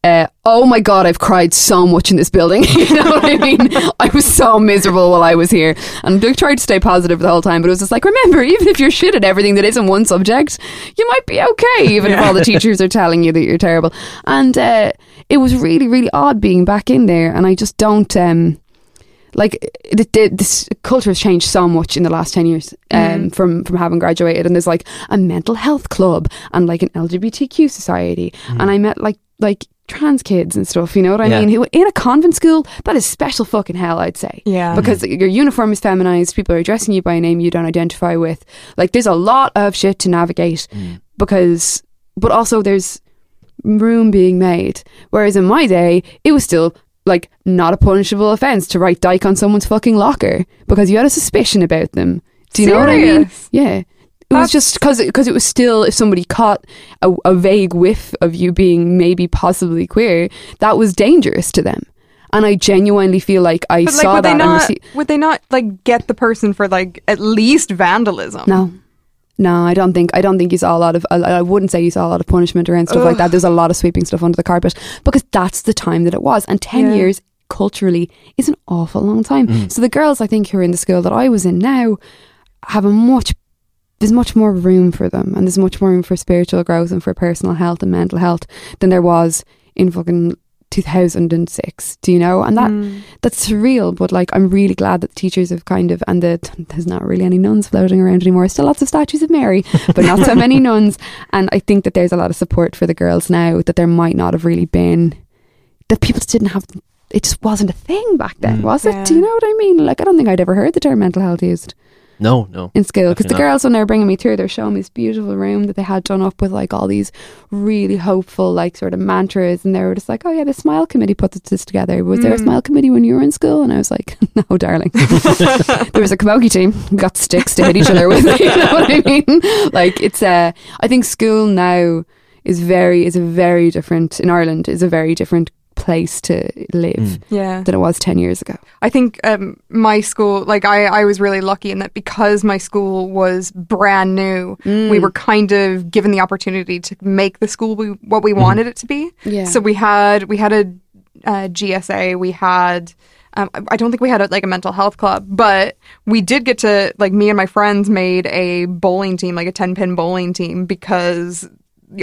uh, 0.02 0.26
oh 0.46 0.64
my 0.64 0.80
god, 0.80 1.04
I've 1.04 1.18
cried 1.18 1.52
so 1.52 1.86
much 1.86 2.10
in 2.10 2.16
this 2.16 2.30
building. 2.30 2.64
you 2.68 2.94
know 2.94 3.10
what 3.10 3.24
I 3.24 3.36
mean? 3.36 3.58
I 4.00 4.08
was 4.14 4.24
so 4.24 4.58
miserable 4.58 5.10
while 5.10 5.22
I 5.22 5.34
was 5.34 5.50
here, 5.50 5.76
and 6.02 6.24
I 6.24 6.32
tried 6.32 6.54
to 6.56 6.62
stay 6.62 6.80
positive 6.80 7.18
the 7.18 7.28
whole 7.28 7.42
time. 7.42 7.60
But 7.60 7.68
it 7.68 7.70
was 7.76 7.80
just 7.80 7.92
like, 7.92 8.06
remember, 8.06 8.42
even 8.42 8.66
if 8.66 8.80
you're 8.80 8.90
shit 8.90 9.14
at 9.14 9.24
everything 9.24 9.56
that 9.56 9.64
isn't 9.66 9.86
one 9.86 10.06
subject, 10.06 10.58
you 10.96 11.06
might 11.08 11.26
be 11.26 11.40
okay, 11.40 11.94
even 11.94 12.12
if 12.12 12.18
all 12.18 12.32
the 12.32 12.42
teachers 12.44 12.80
are 12.80 12.88
telling 12.88 13.22
you 13.22 13.30
that 13.32 13.42
you're 13.44 13.58
terrible. 13.58 13.92
And 14.26 14.56
uh, 14.56 14.92
it 15.30 15.38
was 15.38 15.54
really, 15.56 15.88
really 15.88 16.10
odd 16.12 16.40
being 16.40 16.64
back 16.66 16.90
in 16.90 17.06
there, 17.06 17.32
and 17.34 17.46
I 17.46 17.54
just 17.54 17.76
don't. 17.78 18.14
Um, 18.16 18.60
like 19.34 19.54
it, 19.84 20.16
it, 20.16 20.36
this 20.38 20.68
culture 20.82 21.10
has 21.10 21.18
changed 21.20 21.48
so 21.48 21.68
much 21.68 21.96
in 21.96 22.02
the 22.02 22.10
last 22.10 22.34
10 22.34 22.46
years 22.46 22.74
um, 22.90 23.30
from 23.30 23.62
from 23.62 23.76
having 23.76 24.00
graduated 24.00 24.44
and 24.44 24.56
there's 24.56 24.66
like 24.66 24.84
a 25.08 25.16
mental 25.16 25.54
health 25.54 25.88
club 25.88 26.26
and 26.52 26.66
like 26.66 26.82
an 26.82 26.88
LGBTQ 26.96 27.70
society. 27.70 28.34
And 28.48 28.68
I 28.72 28.78
met 28.78 29.00
like 29.00 29.18
like 29.38 29.66
trans 29.86 30.24
kids 30.24 30.56
and 30.56 30.66
stuff 30.66 30.96
you 30.96 31.02
know 31.02 31.12
what 31.12 31.20
I 31.20 31.26
Yeah. 31.26 31.38
mean? 31.40 31.48
Who 31.48 31.64
in 31.70 31.86
a 31.86 31.92
convent 31.92 32.34
school? 32.34 32.66
That 32.86 32.96
is 32.96 33.06
special 33.06 33.44
fucking 33.44 33.76
hell 33.76 34.00
I'd 34.00 34.16
say. 34.16 34.42
Yeah. 34.44 34.74
because 34.74 35.04
your 35.04 35.28
uniform 35.28 35.70
is 35.70 35.78
feminized 35.78 36.34
people 36.34 36.56
are 36.56 36.58
addressing 36.58 36.92
you 36.92 37.00
by 37.00 37.14
a 37.14 37.20
name 37.20 37.38
you 37.38 37.52
don't 37.52 37.66
identify 37.66 38.16
with. 38.16 38.44
Like 38.76 38.90
there's 38.90 39.06
a 39.06 39.14
lot 39.14 39.52
of 39.54 39.76
shit 39.76 40.00
to 40.00 40.08
navigate 40.08 40.66
because 41.18 41.84
but 42.16 42.32
also 42.32 42.62
there's 42.62 43.00
room 43.64 44.10
being 44.10 44.38
made. 44.38 44.82
Whereas 45.10 45.36
in 45.36 45.44
my 45.44 45.66
day, 45.66 46.02
it 46.24 46.32
was 46.32 46.44
still 46.44 46.74
like 47.06 47.30
not 47.46 47.72
a 47.74 47.76
punishable 47.78 48.30
offence 48.32 48.66
to 48.68 48.78
write 48.78 49.00
dyke 49.00 49.24
on 49.26 49.34
someone's 49.36 49.66
fucking 49.66 49.96
locker 49.96 50.44
because 50.66 50.90
you 50.90 50.96
had 50.96 51.06
a 51.06 51.10
suspicion 51.10 51.62
about 51.62 51.92
them. 51.92 52.22
Do 52.52 52.62
you 52.62 52.68
know 52.70 52.78
what 52.78 52.88
I 52.90 52.96
mean? 52.96 53.30
Yeah. 53.52 53.82
It 54.32 54.34
was 54.34 54.52
just 54.52 54.74
because 54.78 54.98
because 55.04 55.26
it 55.26 55.34
was 55.34 55.42
still 55.44 55.82
if 55.82 55.94
somebody 55.94 56.22
caught 56.24 56.64
a, 57.02 57.12
a 57.24 57.34
vague 57.34 57.74
whiff 57.74 58.14
of 58.20 58.32
you 58.34 58.52
being 58.52 58.96
maybe 58.96 59.26
possibly 59.26 59.88
queer, 59.88 60.28
that 60.60 60.78
was 60.78 60.92
dangerous 60.94 61.50
to 61.52 61.62
them. 61.62 61.82
And 62.32 62.46
I 62.46 62.54
genuinely 62.54 63.18
feel 63.18 63.42
like 63.42 63.66
I 63.70 63.84
But 63.86 63.94
like, 63.94 64.02
saw 64.02 64.14
would 64.14 64.24
that 64.24 64.32
they 64.32 64.38
not? 64.38 64.62
rece- 64.70 64.94
would 64.94 65.08
they 65.08 65.16
not 65.18 65.40
like 65.50 65.82
get 65.82 66.06
the 66.06 66.14
person 66.14 66.52
for 66.52 66.68
like 66.68 67.02
at 67.08 67.18
least 67.18 67.70
vandalism? 67.72 68.44
No. 68.46 68.72
No, 69.40 69.64
I 69.64 69.74
don't 69.74 69.94
think 69.94 70.10
I 70.12 70.20
don't 70.20 70.36
think 70.38 70.52
you 70.52 70.58
saw 70.58 70.76
a 70.76 70.78
lot 70.78 70.94
of 70.94 71.04
I, 71.10 71.16
I 71.16 71.42
wouldn't 71.42 71.70
say 71.70 71.82
you 71.82 71.90
saw 71.90 72.06
a 72.06 72.10
lot 72.10 72.20
of 72.20 72.26
punishment 72.26 72.68
around 72.68 72.88
stuff 72.88 73.04
like 73.04 73.16
that. 73.16 73.30
There's 73.30 73.42
a 73.44 73.50
lot 73.50 73.70
of 73.70 73.76
sweeping 73.76 74.04
stuff 74.04 74.22
under 74.22 74.36
the 74.36 74.42
carpet 74.42 74.74
because 75.04 75.24
that's 75.32 75.62
the 75.62 75.72
time 75.74 76.04
that 76.04 76.14
it 76.14 76.22
was. 76.22 76.44
And 76.44 76.60
10 76.60 76.86
Yeah. 76.90 76.94
years 76.94 77.22
culturally 77.48 78.10
is 78.36 78.48
an 78.48 78.54
awful 78.68 79.02
long 79.02 79.24
time. 79.24 79.48
Mm. 79.48 79.72
So 79.72 79.80
the 79.80 79.88
girls 79.88 80.20
I 80.20 80.26
think 80.26 80.48
who 80.48 80.58
are 80.58 80.62
in 80.62 80.70
the 80.72 80.76
school 80.76 81.02
that 81.02 81.12
I 81.12 81.28
was 81.28 81.44
in 81.46 81.58
now 81.58 81.96
have 82.68 82.84
a 82.84 82.90
much 82.90 83.34
there's 83.98 84.12
much 84.12 84.34
more 84.36 84.52
room 84.54 84.92
for 84.92 85.08
them 85.08 85.34
and 85.34 85.46
there's 85.46 85.58
much 85.58 85.80
more 85.80 85.90
room 85.90 86.02
for 86.02 86.16
spiritual 86.16 86.62
growth 86.64 86.90
and 86.92 87.02
for 87.02 87.12
personal 87.14 87.54
health 87.54 87.82
and 87.82 87.90
mental 87.92 88.18
health 88.18 88.42
than 88.78 88.88
there 88.90 89.02
was 89.02 89.44
in 89.74 89.90
fucking 89.90 90.36
2006 90.70 91.96
do 92.02 92.12
you 92.12 92.18
know? 92.18 92.42
And 92.42 92.56
that 92.56 92.70
Mm. 92.70 93.00
that's 93.22 93.48
surreal 93.48 93.94
but 93.94 94.12
like 94.12 94.30
i'm 94.32 94.48
really 94.48 94.74
glad 94.74 95.00
that 95.00 95.08
the 95.10 95.20
teachers 95.20 95.50
have 95.50 95.64
kind 95.64 95.90
of 95.90 96.02
and 96.06 96.22
that 96.22 96.50
there's 96.68 96.86
not 96.86 97.04
really 97.04 97.24
any 97.24 97.38
nuns 97.38 97.68
floating 97.68 98.00
around 98.00 98.22
anymore. 98.22 98.48
Still 98.48 98.66
lots 98.66 98.82
of 98.82 98.88
statues 98.88 99.22
of 99.22 99.30
mary 99.30 99.64
but 99.94 100.04
not 100.04 100.24
so 100.24 100.34
many 100.34 100.60
nuns. 100.68 100.98
And 101.32 101.48
i 101.52 101.58
think 101.58 101.84
that 101.84 101.94
there's 101.94 102.12
a 102.12 102.16
lot 102.16 102.30
of 102.30 102.36
support 102.36 102.76
for 102.76 102.86
the 102.86 102.94
girls 102.94 103.28
now 103.30 103.60
that 103.62 103.76
there 103.76 103.86
might 103.86 104.16
not 104.16 104.34
have 104.34 104.44
really 104.44 104.66
been 104.66 105.14
that 105.88 106.00
people 106.00 106.20
just 106.20 106.30
didn't 106.30 106.48
have 106.54 106.64
it 107.10 107.24
just 107.24 107.42
wasn't 107.42 107.70
a 107.70 107.72
thing 107.88 108.16
back 108.16 108.36
then 108.38 108.58
Mm. 108.58 108.62
was 108.62 108.84
it? 108.86 108.94
Yeah. 108.94 109.04
do 109.04 109.14
you 109.14 109.20
know 109.20 109.34
what 109.34 109.44
i 109.44 109.54
mean? 109.58 109.78
Like 109.84 110.00
i 110.00 110.04
don't 110.04 110.16
think 110.16 110.28
i'd 110.28 110.40
ever 110.40 110.54
heard 110.54 110.74
the 110.74 110.80
term 110.80 110.98
mental 111.00 111.22
health 111.22 111.42
used 111.42 111.74
No, 112.20 112.46
no. 112.50 112.70
in 112.74 112.84
school 112.84 113.08
because 113.10 113.26
the 113.26 113.32
not. 113.32 113.38
girls 113.40 113.64
when 113.64 113.72
they 113.72 113.78
were 113.78 113.86
bringing 113.86 114.06
me 114.06 114.16
through 114.16 114.36
they're 114.36 114.46
showing 114.48 114.74
me 114.74 114.80
this 114.80 114.88
beautiful 114.90 115.34
room 115.36 115.64
that 115.64 115.76
they 115.76 115.82
had 115.82 116.04
done 116.04 116.20
up 116.22 116.40
with 116.42 116.52
like 116.52 116.72
all 116.74 116.86
these 116.86 117.10
really 117.50 117.96
hopeful 117.96 118.52
like 118.52 118.76
sort 118.76 118.92
of 118.94 119.00
mantras 119.00 119.64
and 119.64 119.74
they 119.74 119.80
were 119.82 119.94
just 119.94 120.08
like 120.08 120.22
oh 120.26 120.30
yeah 120.30 120.44
the 120.44 120.52
smile 120.52 120.86
committee 120.86 121.14
put 121.14 121.32
this 121.32 121.64
together 121.64 122.04
was 122.04 122.20
there 122.20 122.32
a 122.34 122.36
Mm. 122.36 122.42
smile 122.42 122.62
committee 122.62 122.90
when 122.90 123.04
you 123.04 123.14
were 123.14 123.22
in 123.22 123.32
school 123.32 123.62
and 123.62 123.72
I 123.72 123.78
was 123.78 123.90
like 123.90 124.18
no 124.50 124.56
darling 124.58 124.90
there 124.94 126.02
was 126.02 126.12
a 126.12 126.16
camogie 126.16 126.50
team 126.50 126.74
we 126.90 126.96
got 126.96 127.16
sticks 127.16 127.54
to 127.56 127.64
hit 127.64 127.76
each 127.76 127.90
other 127.90 128.08
with 128.08 128.24
you 128.40 128.46
know 128.46 128.72
what 128.72 128.90
I 128.90 129.00
mean 129.04 129.70
like 129.72 130.00
it's 130.00 130.22
uh 130.22 130.52
I 130.80 130.88
think 130.88 131.04
school 131.04 131.46
now 131.46 132.04
is 132.44 132.60
very 132.60 133.04
is 133.06 133.16
a 133.16 133.20
very 133.20 133.70
different 133.70 134.20
in 134.20 134.30
Ireland 134.30 134.68
is 134.68 134.82
a 134.82 134.88
very 134.88 135.14
different 135.14 135.50
place 135.80 136.20
to 136.20 136.34
live 136.72 136.96
Mm. 137.00 137.22
Yeah. 137.30 137.62
than 137.64 137.74
it 137.74 137.78
was 137.78 137.98
10 137.98 138.18
years 138.18 138.42
ago 138.42 138.56
I 138.82 138.88
think 138.90 139.18
um, 139.24 139.58
my 139.68 140.00
school, 140.00 140.44
like 140.44 140.64
I, 140.64 140.86
I 141.00 141.04
was 141.04 141.20
really 141.20 141.40
lucky 141.40 141.70
in 141.70 141.78
that 141.80 141.92
because 141.94 142.42
my 142.44 142.58
school 142.58 143.10
was 143.10 143.50
brand 143.52 144.14
new, 144.14 144.56
we 144.64 144.98
were 144.98 145.10
kind 145.12 145.52
of 145.52 145.90
given 145.90 146.10
the 146.12 146.20
opportunity 146.20 146.80
to 146.80 146.96
make 147.02 147.38
the 147.40 147.48
school 147.48 147.76
we, 147.76 147.88
what 148.12 148.22
we 148.22 148.32
wanted 148.32 148.66
it 148.66 148.76
to 148.76 148.86
be. 148.86 149.10
Yeah. 149.24 149.44
So 149.44 149.60
we 149.60 149.74
had 149.74 150.24
we 150.24 150.36
had 150.38 150.52
a 150.52 150.60
uh, 151.26 151.48
GSA, 151.48 152.18
we 152.18 152.30
had. 152.32 152.92
Um, 153.36 153.48
I 153.70 153.76
don't 153.76 153.90
think 153.92 154.00
we 154.00 154.08
had 154.10 154.20
a, 154.22 154.26
like 154.30 154.42
a 154.42 154.48
mental 154.48 154.72
health 154.72 154.96
club, 154.96 155.24
but 155.28 155.76
we 156.04 156.20
did 156.20 156.44
get 156.44 156.58
to 156.66 156.92
like 156.98 157.12
me 157.12 157.28
and 157.30 157.36
my 157.36 157.46
friends 157.46 157.88
made 157.88 158.26
a 158.26 158.64
bowling 158.66 159.16
team, 159.16 159.34
like 159.36 159.46
a 159.46 159.52
ten 159.52 159.74
pin 159.76 159.94
bowling 159.94 160.32
team, 160.32 160.66
because 160.66 161.48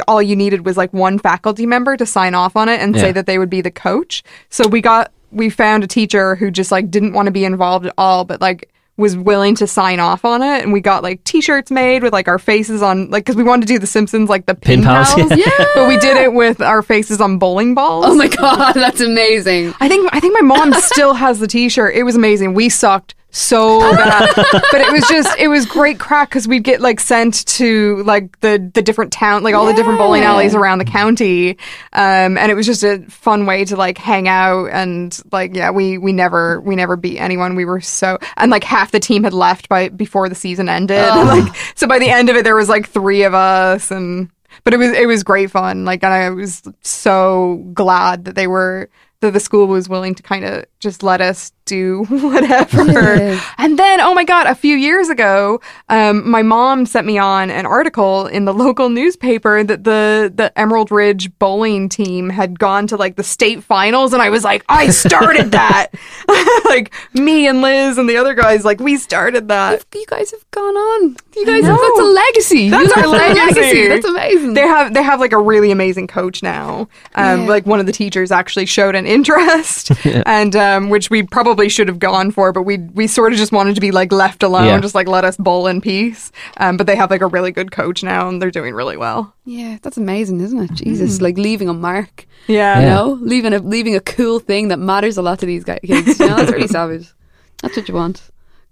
all 0.08 0.22
you 0.22 0.36
needed 0.36 0.66
was 0.66 0.78
like 0.78 0.92
one 0.94 1.20
faculty 1.20 1.66
member 1.66 1.96
to 1.98 2.06
sign 2.06 2.36
off 2.36 2.56
on 2.56 2.70
it 2.70 2.80
and 2.82 2.96
Yeah. 2.96 3.02
say 3.02 3.12
that 3.14 3.26
they 3.26 3.38
would 3.40 3.50
be 3.50 3.62
the 3.62 3.72
coach. 3.72 4.24
So 4.50 4.68
we 4.68 4.82
got 4.82 5.12
we 5.32 5.50
found 5.50 5.84
a 5.84 5.88
teacher 5.88 6.36
who 6.36 6.50
just 6.52 6.72
like 6.72 6.90
didn't 6.90 7.14
want 7.14 7.26
to 7.28 7.32
be 7.32 7.44
involved 7.46 7.86
at 7.86 7.94
all, 7.98 8.24
but 8.26 8.40
like 8.42 8.70
was 8.96 9.16
willing 9.16 9.54
to 9.54 9.68
sign 9.68 10.00
off 10.00 10.26
on 10.26 10.42
it 10.42 10.64
and 10.64 10.74
we 10.74 10.82
got 10.82 11.04
like 11.04 11.24
t-shirts 11.24 11.70
made 11.70 12.02
with 12.02 12.12
like 12.12 12.28
our 12.28 12.40
faces 12.40 12.82
on 12.82 13.08
like 13.12 13.24
because 13.24 13.36
we 13.36 13.44
wanted 13.44 13.62
to 13.68 13.72
do 13.72 13.78
the 13.78 13.86
simpsons 13.86 14.28
like 14.28 14.48
the 14.48 14.56
pin, 14.56 14.80
Pin 14.80 14.86
pals, 14.86 15.14
pals, 15.14 15.32
yeah. 15.38 15.46
but 15.76 15.88
we 15.88 15.98
did 16.00 16.18
it 16.18 16.34
with 16.34 16.62
our 16.62 16.82
faces 16.82 17.22
on 17.22 17.38
bowling 17.38 17.76
balls 17.76 18.06
oh 18.08 18.16
my 18.16 18.28
god 18.28 18.74
that's 18.76 19.00
amazing 19.00 19.72
I 19.80 19.88
think 19.88 20.10
I 20.14 20.20
think 20.20 20.34
my 20.34 20.42
mom 20.42 20.74
still 20.80 21.14
has 21.14 21.38
the 21.40 21.46
T-shirt. 21.46 21.94
It 21.94 22.02
was 22.04 22.16
amazing. 22.16 22.56
We 22.56 22.70
sucked 22.70 23.14
so 23.38 23.80
bad, 23.96 24.34
but 24.36 24.82
it 24.82 24.92
was 24.92 25.08
just 25.08 25.38
it 25.38 25.48
was 25.48 25.66
great 25.66 26.00
crack 26.00 26.30
because 26.30 26.48
we'd 26.48 26.64
get 26.64 26.82
like 26.82 27.00
sent 27.00 27.46
to 27.46 28.04
like 28.04 28.40
the 28.40 28.72
the 28.74 28.82
different 28.82 29.14
town, 29.14 29.44
like 29.44 29.54
all 29.54 29.66
the 29.66 29.74
different 29.74 30.00
bowling 30.00 30.24
alleys 30.24 30.56
around 30.56 30.80
the 30.80 30.86
county, 30.86 31.52
um, 31.94 32.38
and 32.38 32.52
it 32.52 32.56
was 32.56 32.66
just 32.66 32.84
a 32.84 33.00
fun 33.10 33.46
way 33.46 33.64
to 33.66 33.76
like 33.76 33.98
hang 33.98 34.28
out 34.28 34.66
and 34.72 35.20
like 35.32 35.56
yeah, 35.56 35.70
we 35.70 35.98
we 35.98 36.12
never 36.14 36.60
we 36.62 36.76
never 36.76 36.96
beat 36.96 37.20
anyone. 37.20 37.56
We 37.56 37.66
were 37.66 37.80
so 37.80 38.18
and 38.38 38.50
like 38.50 38.64
half 38.64 38.92
the 38.92 39.00
team 39.00 39.24
had 39.24 39.34
left 39.34 39.70
by 39.70 39.90
before 39.90 40.30
the 40.30 40.36
season 40.36 40.68
ended. 40.68 40.98
Like 41.28 41.54
so 41.76 41.88
by 41.88 42.00
the 42.00 42.10
end 42.10 42.30
of 42.30 42.38
it, 42.38 42.44
there 42.46 42.56
was 42.56 42.70
like 42.70 42.88
three 42.88 43.24
of 43.24 43.34
us 43.34 43.92
and. 43.92 44.30
But 44.64 44.74
it 44.74 44.78
was 44.78 44.92
it 44.92 45.08
was 45.08 45.24
great 45.24 45.52
fun. 45.52 45.86
Like 45.86 46.04
and 46.04 46.14
I 46.14 46.30
was 46.30 46.64
so 46.82 47.64
glad 47.74 48.26
that 48.26 48.36
they 48.36 48.48
were 48.48 48.90
that 49.20 49.34
the 49.34 49.40
school 49.40 49.68
was 49.68 49.90
willing 49.90 50.16
to 50.16 50.24
kind 50.24 50.46
of 50.46 50.66
just 50.80 51.04
let 51.04 51.22
us 51.22 51.52
do 51.66 52.06
whatever. 52.10 53.38
And 53.58 53.78
then, 53.78 54.02
oh 54.02 54.14
my 54.14 54.24
God, 54.24 54.48
a 54.48 54.56
few 54.56 54.76
years 54.76 55.10
ago, 55.10 55.60
um, 55.90 56.30
my 56.30 56.42
mom 56.42 56.86
sent 56.86 57.06
me 57.06 57.18
on 57.18 57.50
an 57.52 57.66
article 57.66 58.26
in 58.28 58.46
the 58.46 58.54
local 58.66 58.90
newspaper 58.90 59.64
that 59.64 59.84
the, 59.84 60.32
the 60.34 60.58
Emerald 60.58 60.92
Ridge 60.92 61.30
bowling 61.40 61.90
team 61.90 62.30
had 62.30 62.58
gone 62.58 62.88
to 62.88 62.96
like 62.98 63.18
the 63.18 63.24
state 63.24 63.64
finals. 63.64 64.14
And 64.14 64.22
I 64.22 64.30
was 64.30 64.44
like, 64.44 64.64
I 64.70 64.90
started 64.90 65.52
that. 65.52 65.88
like 66.66 66.94
me 67.14 67.48
and 67.48 67.62
Liz 67.62 67.98
and 67.98 68.10
the 68.10 68.18
other 68.18 68.34
guys, 68.34 68.64
like 68.64 68.80
we 68.80 68.98
started 68.98 69.50
that. 69.50 69.86
you 69.94 70.06
guys 70.08 70.32
have 70.32 70.50
gone 70.52 70.76
on. 70.76 71.18
You 71.36 71.46
guys 71.46 71.66
have 71.66 71.78
that's 71.80 72.00
a 72.00 72.04
legacy. 72.04 72.70
That's 72.70 72.96
You 72.96 73.02
our 73.04 73.06
a 73.06 73.10
legacy. 73.10 73.88
That's 73.88 74.06
amazing. 74.06 74.54
They 74.54 74.62
have 74.62 74.94
they 74.94 75.04
have 75.04 75.20
like 75.20 75.34
a 75.34 75.38
really 75.40 75.72
amazing 75.72 76.08
coach 76.08 76.42
now. 76.42 76.88
Um, 77.16 77.42
Yeah. 77.42 77.48
Like 77.48 77.66
one 77.66 77.80
of 77.80 77.86
the 77.86 77.92
teachers 77.92 78.32
actually 78.32 78.66
showed 78.66 78.96
an 78.96 79.06
interest, 79.06 79.92
and 80.06 80.56
um, 80.76 80.90
which 80.90 81.10
we 81.10 81.24
probably 81.24 81.70
should 81.70 81.88
have 81.88 82.00
gone 82.00 82.32
for, 82.32 82.52
but 82.52 82.64
we 82.64 82.78
we 82.78 83.08
sort 83.08 83.32
of 83.34 83.38
just 83.40 83.52
wanted 83.52 83.76
to 83.76 83.82
be 83.82 83.92
like 83.92 84.12
left 84.12 84.44
alone, 84.44 84.66
Yeah. 84.66 84.80
just 84.80 84.96
like 84.96 85.08
let 85.08 85.24
us 85.26 85.38
bowl 85.38 85.68
in 85.68 85.82
peace. 85.82 86.32
Um, 86.58 86.78
but 86.78 86.88
they 86.88 86.96
have 86.96 87.10
like 87.12 87.22
a 87.22 87.28
really 87.28 87.52
good 87.52 87.72
coach 87.72 88.04
now, 88.04 88.28
and 88.30 88.42
they're 88.42 88.52
doing 88.52 88.74
really 88.74 88.98
well. 88.98 89.34
yeah, 89.46 89.78
that's 89.82 89.98
amazing, 89.98 90.42
isn't 90.42 90.60
it? 90.60 90.74
Jesus, 90.74 91.22
like 91.22 91.38
leaving 91.38 91.70
a 91.70 91.74
mark. 91.74 92.26
Yeah. 92.48 92.80
You 92.80 92.86
Yeah. 92.86 92.94
know, 92.96 93.18
leaving 93.22 93.54
a 93.54 93.60
leaving 93.60 93.96
a 93.96 94.02
cool 94.02 94.40
thing 94.40 94.68
that 94.70 94.78
matters 94.80 95.18
a 95.18 95.22
lot 95.22 95.40
to 95.40 95.46
these 95.46 95.64
guys. 95.64 95.80
Kids. 95.86 96.20
You 96.20 96.28
know, 96.28 96.36
that's 96.38 96.52
really 96.52 96.68
savage. 96.80 97.14
That's 97.62 97.76
what 97.78 97.88
you 97.88 97.96
want. 97.96 98.22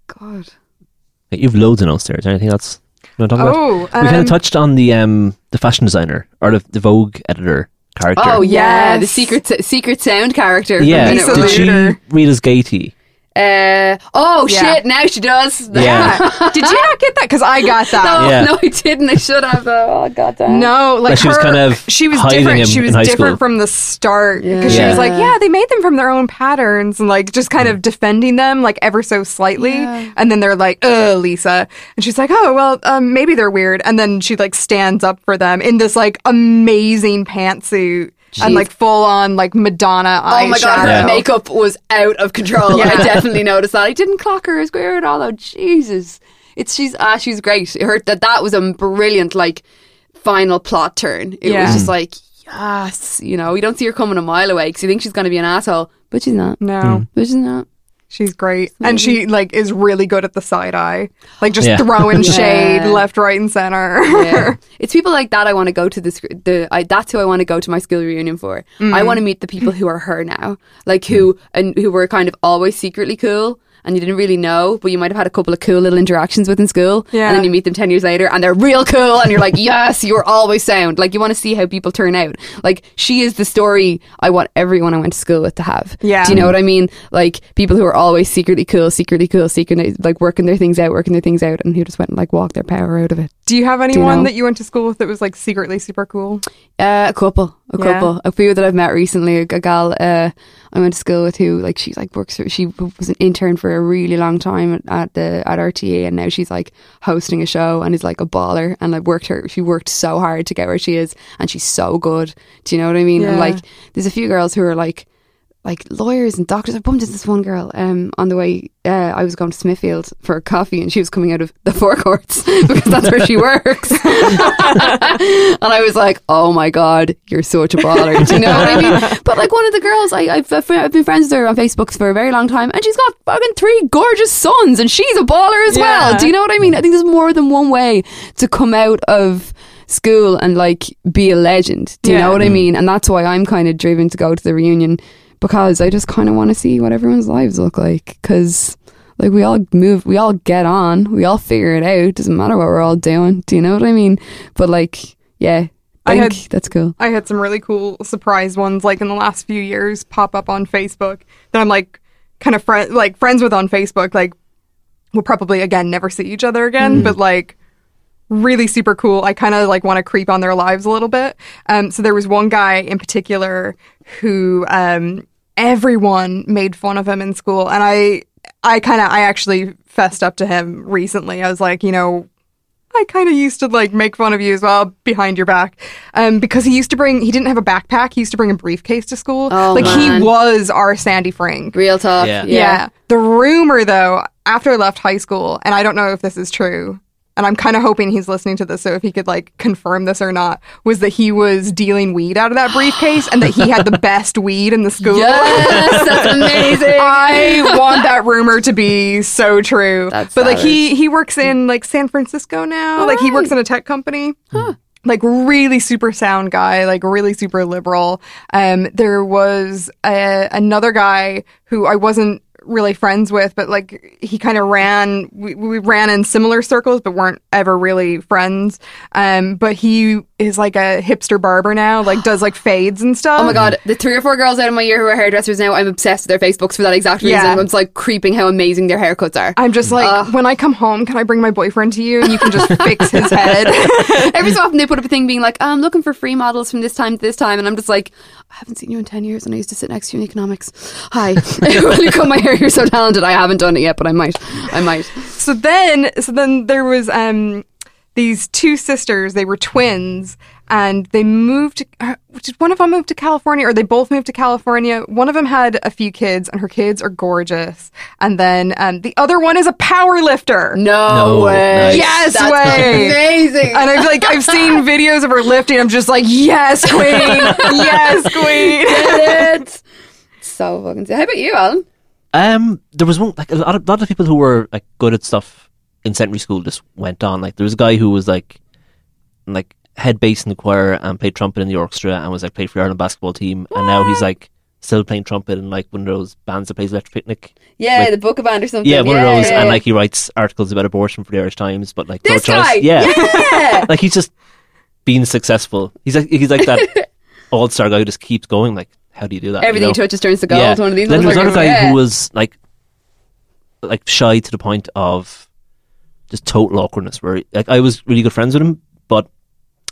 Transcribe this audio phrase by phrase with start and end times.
[0.08, 0.48] God.
[1.32, 2.18] Like, you've loads of notes there.
[2.18, 3.56] Is there anything else you want to talk about?
[3.56, 6.80] Oh, we kind um, of touched on the um the fashion designer or the, the
[6.80, 8.24] Vogue editor character.
[8.26, 10.80] Oh yeah, the secret secret sound character.
[10.80, 11.10] from yeah.
[11.12, 11.93] Lisa Minute Did One.
[11.96, 12.93] she read as Gaty?
[13.36, 14.76] Uh, oh Yeah.
[14.76, 14.86] shit!
[14.86, 15.70] Now she does.
[15.74, 16.18] Yeah.
[16.54, 17.24] Did you not get that?
[17.24, 18.22] Because I got that.
[18.22, 18.44] no, Yeah.
[18.46, 19.10] no, I didn't.
[19.10, 19.66] I should have.
[19.66, 20.04] though.
[20.06, 20.60] Oh god damn.
[20.60, 22.60] No, like But she was her- kind of she was different.
[22.62, 23.38] him She was different school.
[23.38, 24.86] from the start because Yeah.
[24.86, 27.68] she was like, yeah, they made them from their own patterns and like just kind
[27.68, 29.74] of defending them like ever so slightly.
[29.74, 30.14] Yeah.
[30.16, 31.68] And then they're like, "Uh, Lisa,"
[31.98, 35.20] and she's like, "Oh, well, um, maybe they're weird." And then she like stands up
[35.26, 38.12] for them in this like amazing pantsuit.
[38.44, 41.06] And like full on like Madonna Oh my god, her Yeah.
[41.06, 42.78] makeup was out of control.
[42.78, 42.86] Yeah.
[42.98, 43.84] I definitely noticed that.
[43.84, 45.20] I didn't clock her as queer at all.
[45.20, 45.32] though.
[45.32, 46.20] Jesus,
[46.56, 47.74] it's she's ah, she's great.
[47.82, 49.64] Her that that was a brilliant like
[50.14, 51.34] final plot turn.
[51.42, 51.66] It Yeah.
[51.66, 52.16] was just like
[52.46, 55.12] yes, you know, you don't see her coming a mile away because you think she's
[55.14, 56.62] going to be an asshole, but she's not.
[56.62, 57.68] No, But she's not.
[58.16, 61.09] She's great, and she like is really good at the side eye,
[61.41, 61.78] like just Yeah.
[61.78, 62.91] throwing shade Yeah.
[62.91, 64.01] left, right, and center.
[64.03, 64.55] Yeah.
[64.80, 67.20] it's people like that I want to go to the sc- the I, that's who
[67.20, 68.63] I want to go to my school reunion for.
[68.80, 69.05] I mm.
[69.05, 72.28] want to meet the people who are her now, like who and who were kind
[72.30, 73.59] of always secretly cool.
[73.86, 75.98] And you didn't really know, but you might have had a couple of cool little
[76.00, 77.06] interactions with in school.
[77.12, 77.28] Yeah.
[77.30, 79.22] And then you meet them 10 years later and they're real cool.
[79.22, 80.98] And you're like, yes, you're always sound.
[81.00, 82.36] Like, you want to see how people turn out.
[82.64, 85.96] Like, she is the story I want everyone I went to school with to have.
[86.02, 86.26] Yeah.
[86.26, 86.90] Do you know what I mean?
[87.12, 90.92] Like, people who are always secretly cool, secretly cool, secretly, like, working their things out,
[90.92, 93.20] working their things out, and who just went and, like, walked their power out of
[93.20, 93.32] it.
[93.46, 94.24] Do you have anyone know?
[94.24, 96.42] that you went to school with that was like secretly super cool?
[96.80, 97.94] Uh, a couple, a Yeah.
[97.94, 99.38] couple, a few that I've met recently.
[99.38, 100.32] A, a gal uh,
[100.76, 102.38] I went to school with who, like, she's like works.
[102.38, 102.68] For, she
[103.00, 106.52] was an intern for a really long time at, the at RTÉ, and now she's
[106.52, 108.76] like hosting a show and is like a baller.
[108.82, 109.48] And I worked her.
[109.48, 112.36] She worked so hard to get where she is, and she's so good.
[112.66, 113.24] Do you know what I mean?
[113.24, 113.56] And like,
[113.94, 115.08] there's a few girls who are like.
[115.66, 118.70] Like lawyers and doctors, I bumped into this one girl um, on the way.
[118.86, 121.51] Uh, I was going to Smithfield for a coffee, and she was coming out of
[121.63, 123.89] the Four Courts because that's where she works.
[123.91, 124.03] and
[125.63, 128.80] I was like, "Oh my god, you're such a baller." Do you know what I
[128.80, 129.20] mean?
[129.24, 131.91] But like one of the girls, I, I've, I've been friends with her on Facebook
[131.97, 135.22] for a very long time, and she's got fucking three gorgeous sons, and she's a
[135.24, 136.16] baller as well.
[136.18, 136.76] Do you know what I mean?
[136.76, 138.03] I think there's more than one way
[138.36, 139.51] to come out of
[139.88, 141.97] school and like be a legend.
[142.03, 142.26] Do you Yeah.
[142.26, 142.76] know what I mean?
[142.76, 144.97] And that's why I'm kind of driven to go to the reunion
[145.40, 148.78] because I just kind of want to see what everyone's lives look like because.
[149.18, 152.16] Like we all move, we all get on, we all figure it out.
[152.16, 153.46] Doesn't matter what we're all doing.
[153.48, 154.20] Do you know what I mean?
[154.56, 155.68] But like, yeah,
[156.06, 156.96] I had- that's cool.
[157.00, 160.50] I had some really cool surprise ones like in the last few years pop up
[160.50, 161.22] on Facebook
[161.52, 162.00] that I'm like
[162.40, 164.34] kind of friend like friends with on Facebook like
[165.14, 167.04] we'll probably again never see each other again mm-hmm.
[167.04, 167.58] but like
[168.30, 169.24] really super cool.
[169.24, 171.38] I kind of like want to creep on their lives a little bit.
[171.68, 173.76] Um so there was one guy in particular
[174.20, 178.24] who um everyone made fun of him in school and I
[178.64, 181.44] I kind of I actually fessed up to him recently.
[181.44, 182.28] I was like, you know,
[182.96, 185.80] I kind of used to like make fun of you as well behind your back,
[186.14, 187.22] um, because he used to bring.
[187.22, 188.14] He didn't have a backpack.
[188.14, 189.50] He used to bring a briefcase to school.
[189.52, 190.22] Oh, like man.
[190.22, 191.76] he was our Sandy Frink.
[191.76, 192.28] Real talk.
[192.28, 192.46] Yeah.
[192.46, 192.90] Yeah.
[193.08, 196.50] The rumor though, after I left high school, and I don't know if this is
[196.50, 197.00] true,
[197.38, 200.06] and I'm kind of hoping he's listening to this, so if he could like confirm
[200.06, 203.52] this or not, was that he was dealing weed out of that briefcase, and that
[203.52, 205.18] he had the best weed in the school.
[205.18, 206.98] Yes, that's amazing.
[207.00, 210.10] I want that rumor to be so true.
[210.12, 213.06] That's but like he he works in like San Francisco now.
[213.06, 214.34] like he works in a tech company.
[214.52, 214.76] Huh
[215.06, 218.22] Like really super sound guy, like really super liberal.
[218.54, 224.38] Um, there was a, another guy who I wasn't really friends with, but like he
[224.38, 225.30] kind of ran.
[225.32, 228.80] We, we ran in similar circles, but weren't ever really friends.
[229.13, 233.40] Um, but he is like a hipster barber now, like does like fades and stuff.
[233.40, 235.60] Oh my god, the three or four girls out of my year who are hairdressers
[235.60, 237.40] now, I'm obsessed with their Facebooks for that exact reason.
[237.40, 237.56] Yeah.
[237.58, 239.54] I'm like creeping how amazing their haircuts are.
[239.58, 242.32] I'm just like, when I come home, can I bring my boyfriend to you and
[242.32, 243.68] you can just fix his head?
[244.36, 246.70] Every so often they put up a thing being like, I'm looking for free models
[246.70, 247.58] from this time to this time.
[247.60, 248.12] And I'm just like,
[248.52, 250.24] I haven't seen you in 10 years and I used to sit next to you
[250.24, 250.72] in economics.
[251.14, 251.34] Hi.
[251.62, 252.56] Will you cut my hair?
[252.56, 253.24] You're so talented.
[253.24, 254.36] I haven't done it yet, but I might.
[254.74, 255.06] I might.
[255.28, 257.64] so then, so then there was um
[258.16, 259.34] these two sisters.
[259.34, 260.38] They were twins,
[260.70, 261.86] and they moved.
[261.99, 265.01] Uh, did one of them move to California, or they both moved to California?
[265.07, 267.91] One of them had a few kids, and her kids are gorgeous.
[268.20, 270.76] And then um, the other one is a power lifter.
[270.78, 271.78] No, No, way.
[271.89, 271.97] nice.
[271.97, 273.07] Yes That's way.
[273.09, 273.68] amazing.
[273.76, 275.80] And I've like I've seen videos of her lifting.
[275.80, 278.86] I'm just like, yes, queen, yes, queen.
[278.86, 279.84] Get it.
[280.41, 281.16] So fucking sick.
[281.18, 281.86] How about you, Alan?
[282.34, 285.13] Um, there was one like a lot of lot of people who were like good
[285.13, 285.64] at stuff
[286.06, 287.41] in secondary school just went on.
[287.41, 288.62] Like there was a guy who was like
[289.47, 292.53] like head bass in the choir and played trumpet in the orchestra and was like
[292.53, 294.49] played for the Ireland basketball team and now he's like
[294.82, 297.58] still playing trumpet in like one of those bands that plays Electric Picnic.
[297.78, 298.89] Yeah, Like- the book of band or something.
[298.91, 299.72] Yeah, one of those yeah, and yeah.
[299.74, 302.76] like he writes articles about abortion for the Irish Times, but like this guy.
[302.76, 303.03] Yeah.
[303.51, 303.86] yeah.
[303.89, 304.32] like he's just
[305.06, 305.91] being successful.
[306.03, 307.10] He's like he's like that
[307.51, 308.76] all star guy who just keeps going.
[308.76, 309.64] Like, how do you do that?
[309.64, 309.93] you Everything know?
[309.93, 310.60] he touches turns to gold.
[310.62, 310.76] Yeah.
[310.76, 311.08] One of these.
[311.10, 311.89] Then there was another guy Yeah.
[311.89, 312.58] who was like,
[313.82, 315.45] like shy to the point of
[316.30, 317.22] just total awkwardness.
[317.22, 319.30] Where like I was really good friends with him, but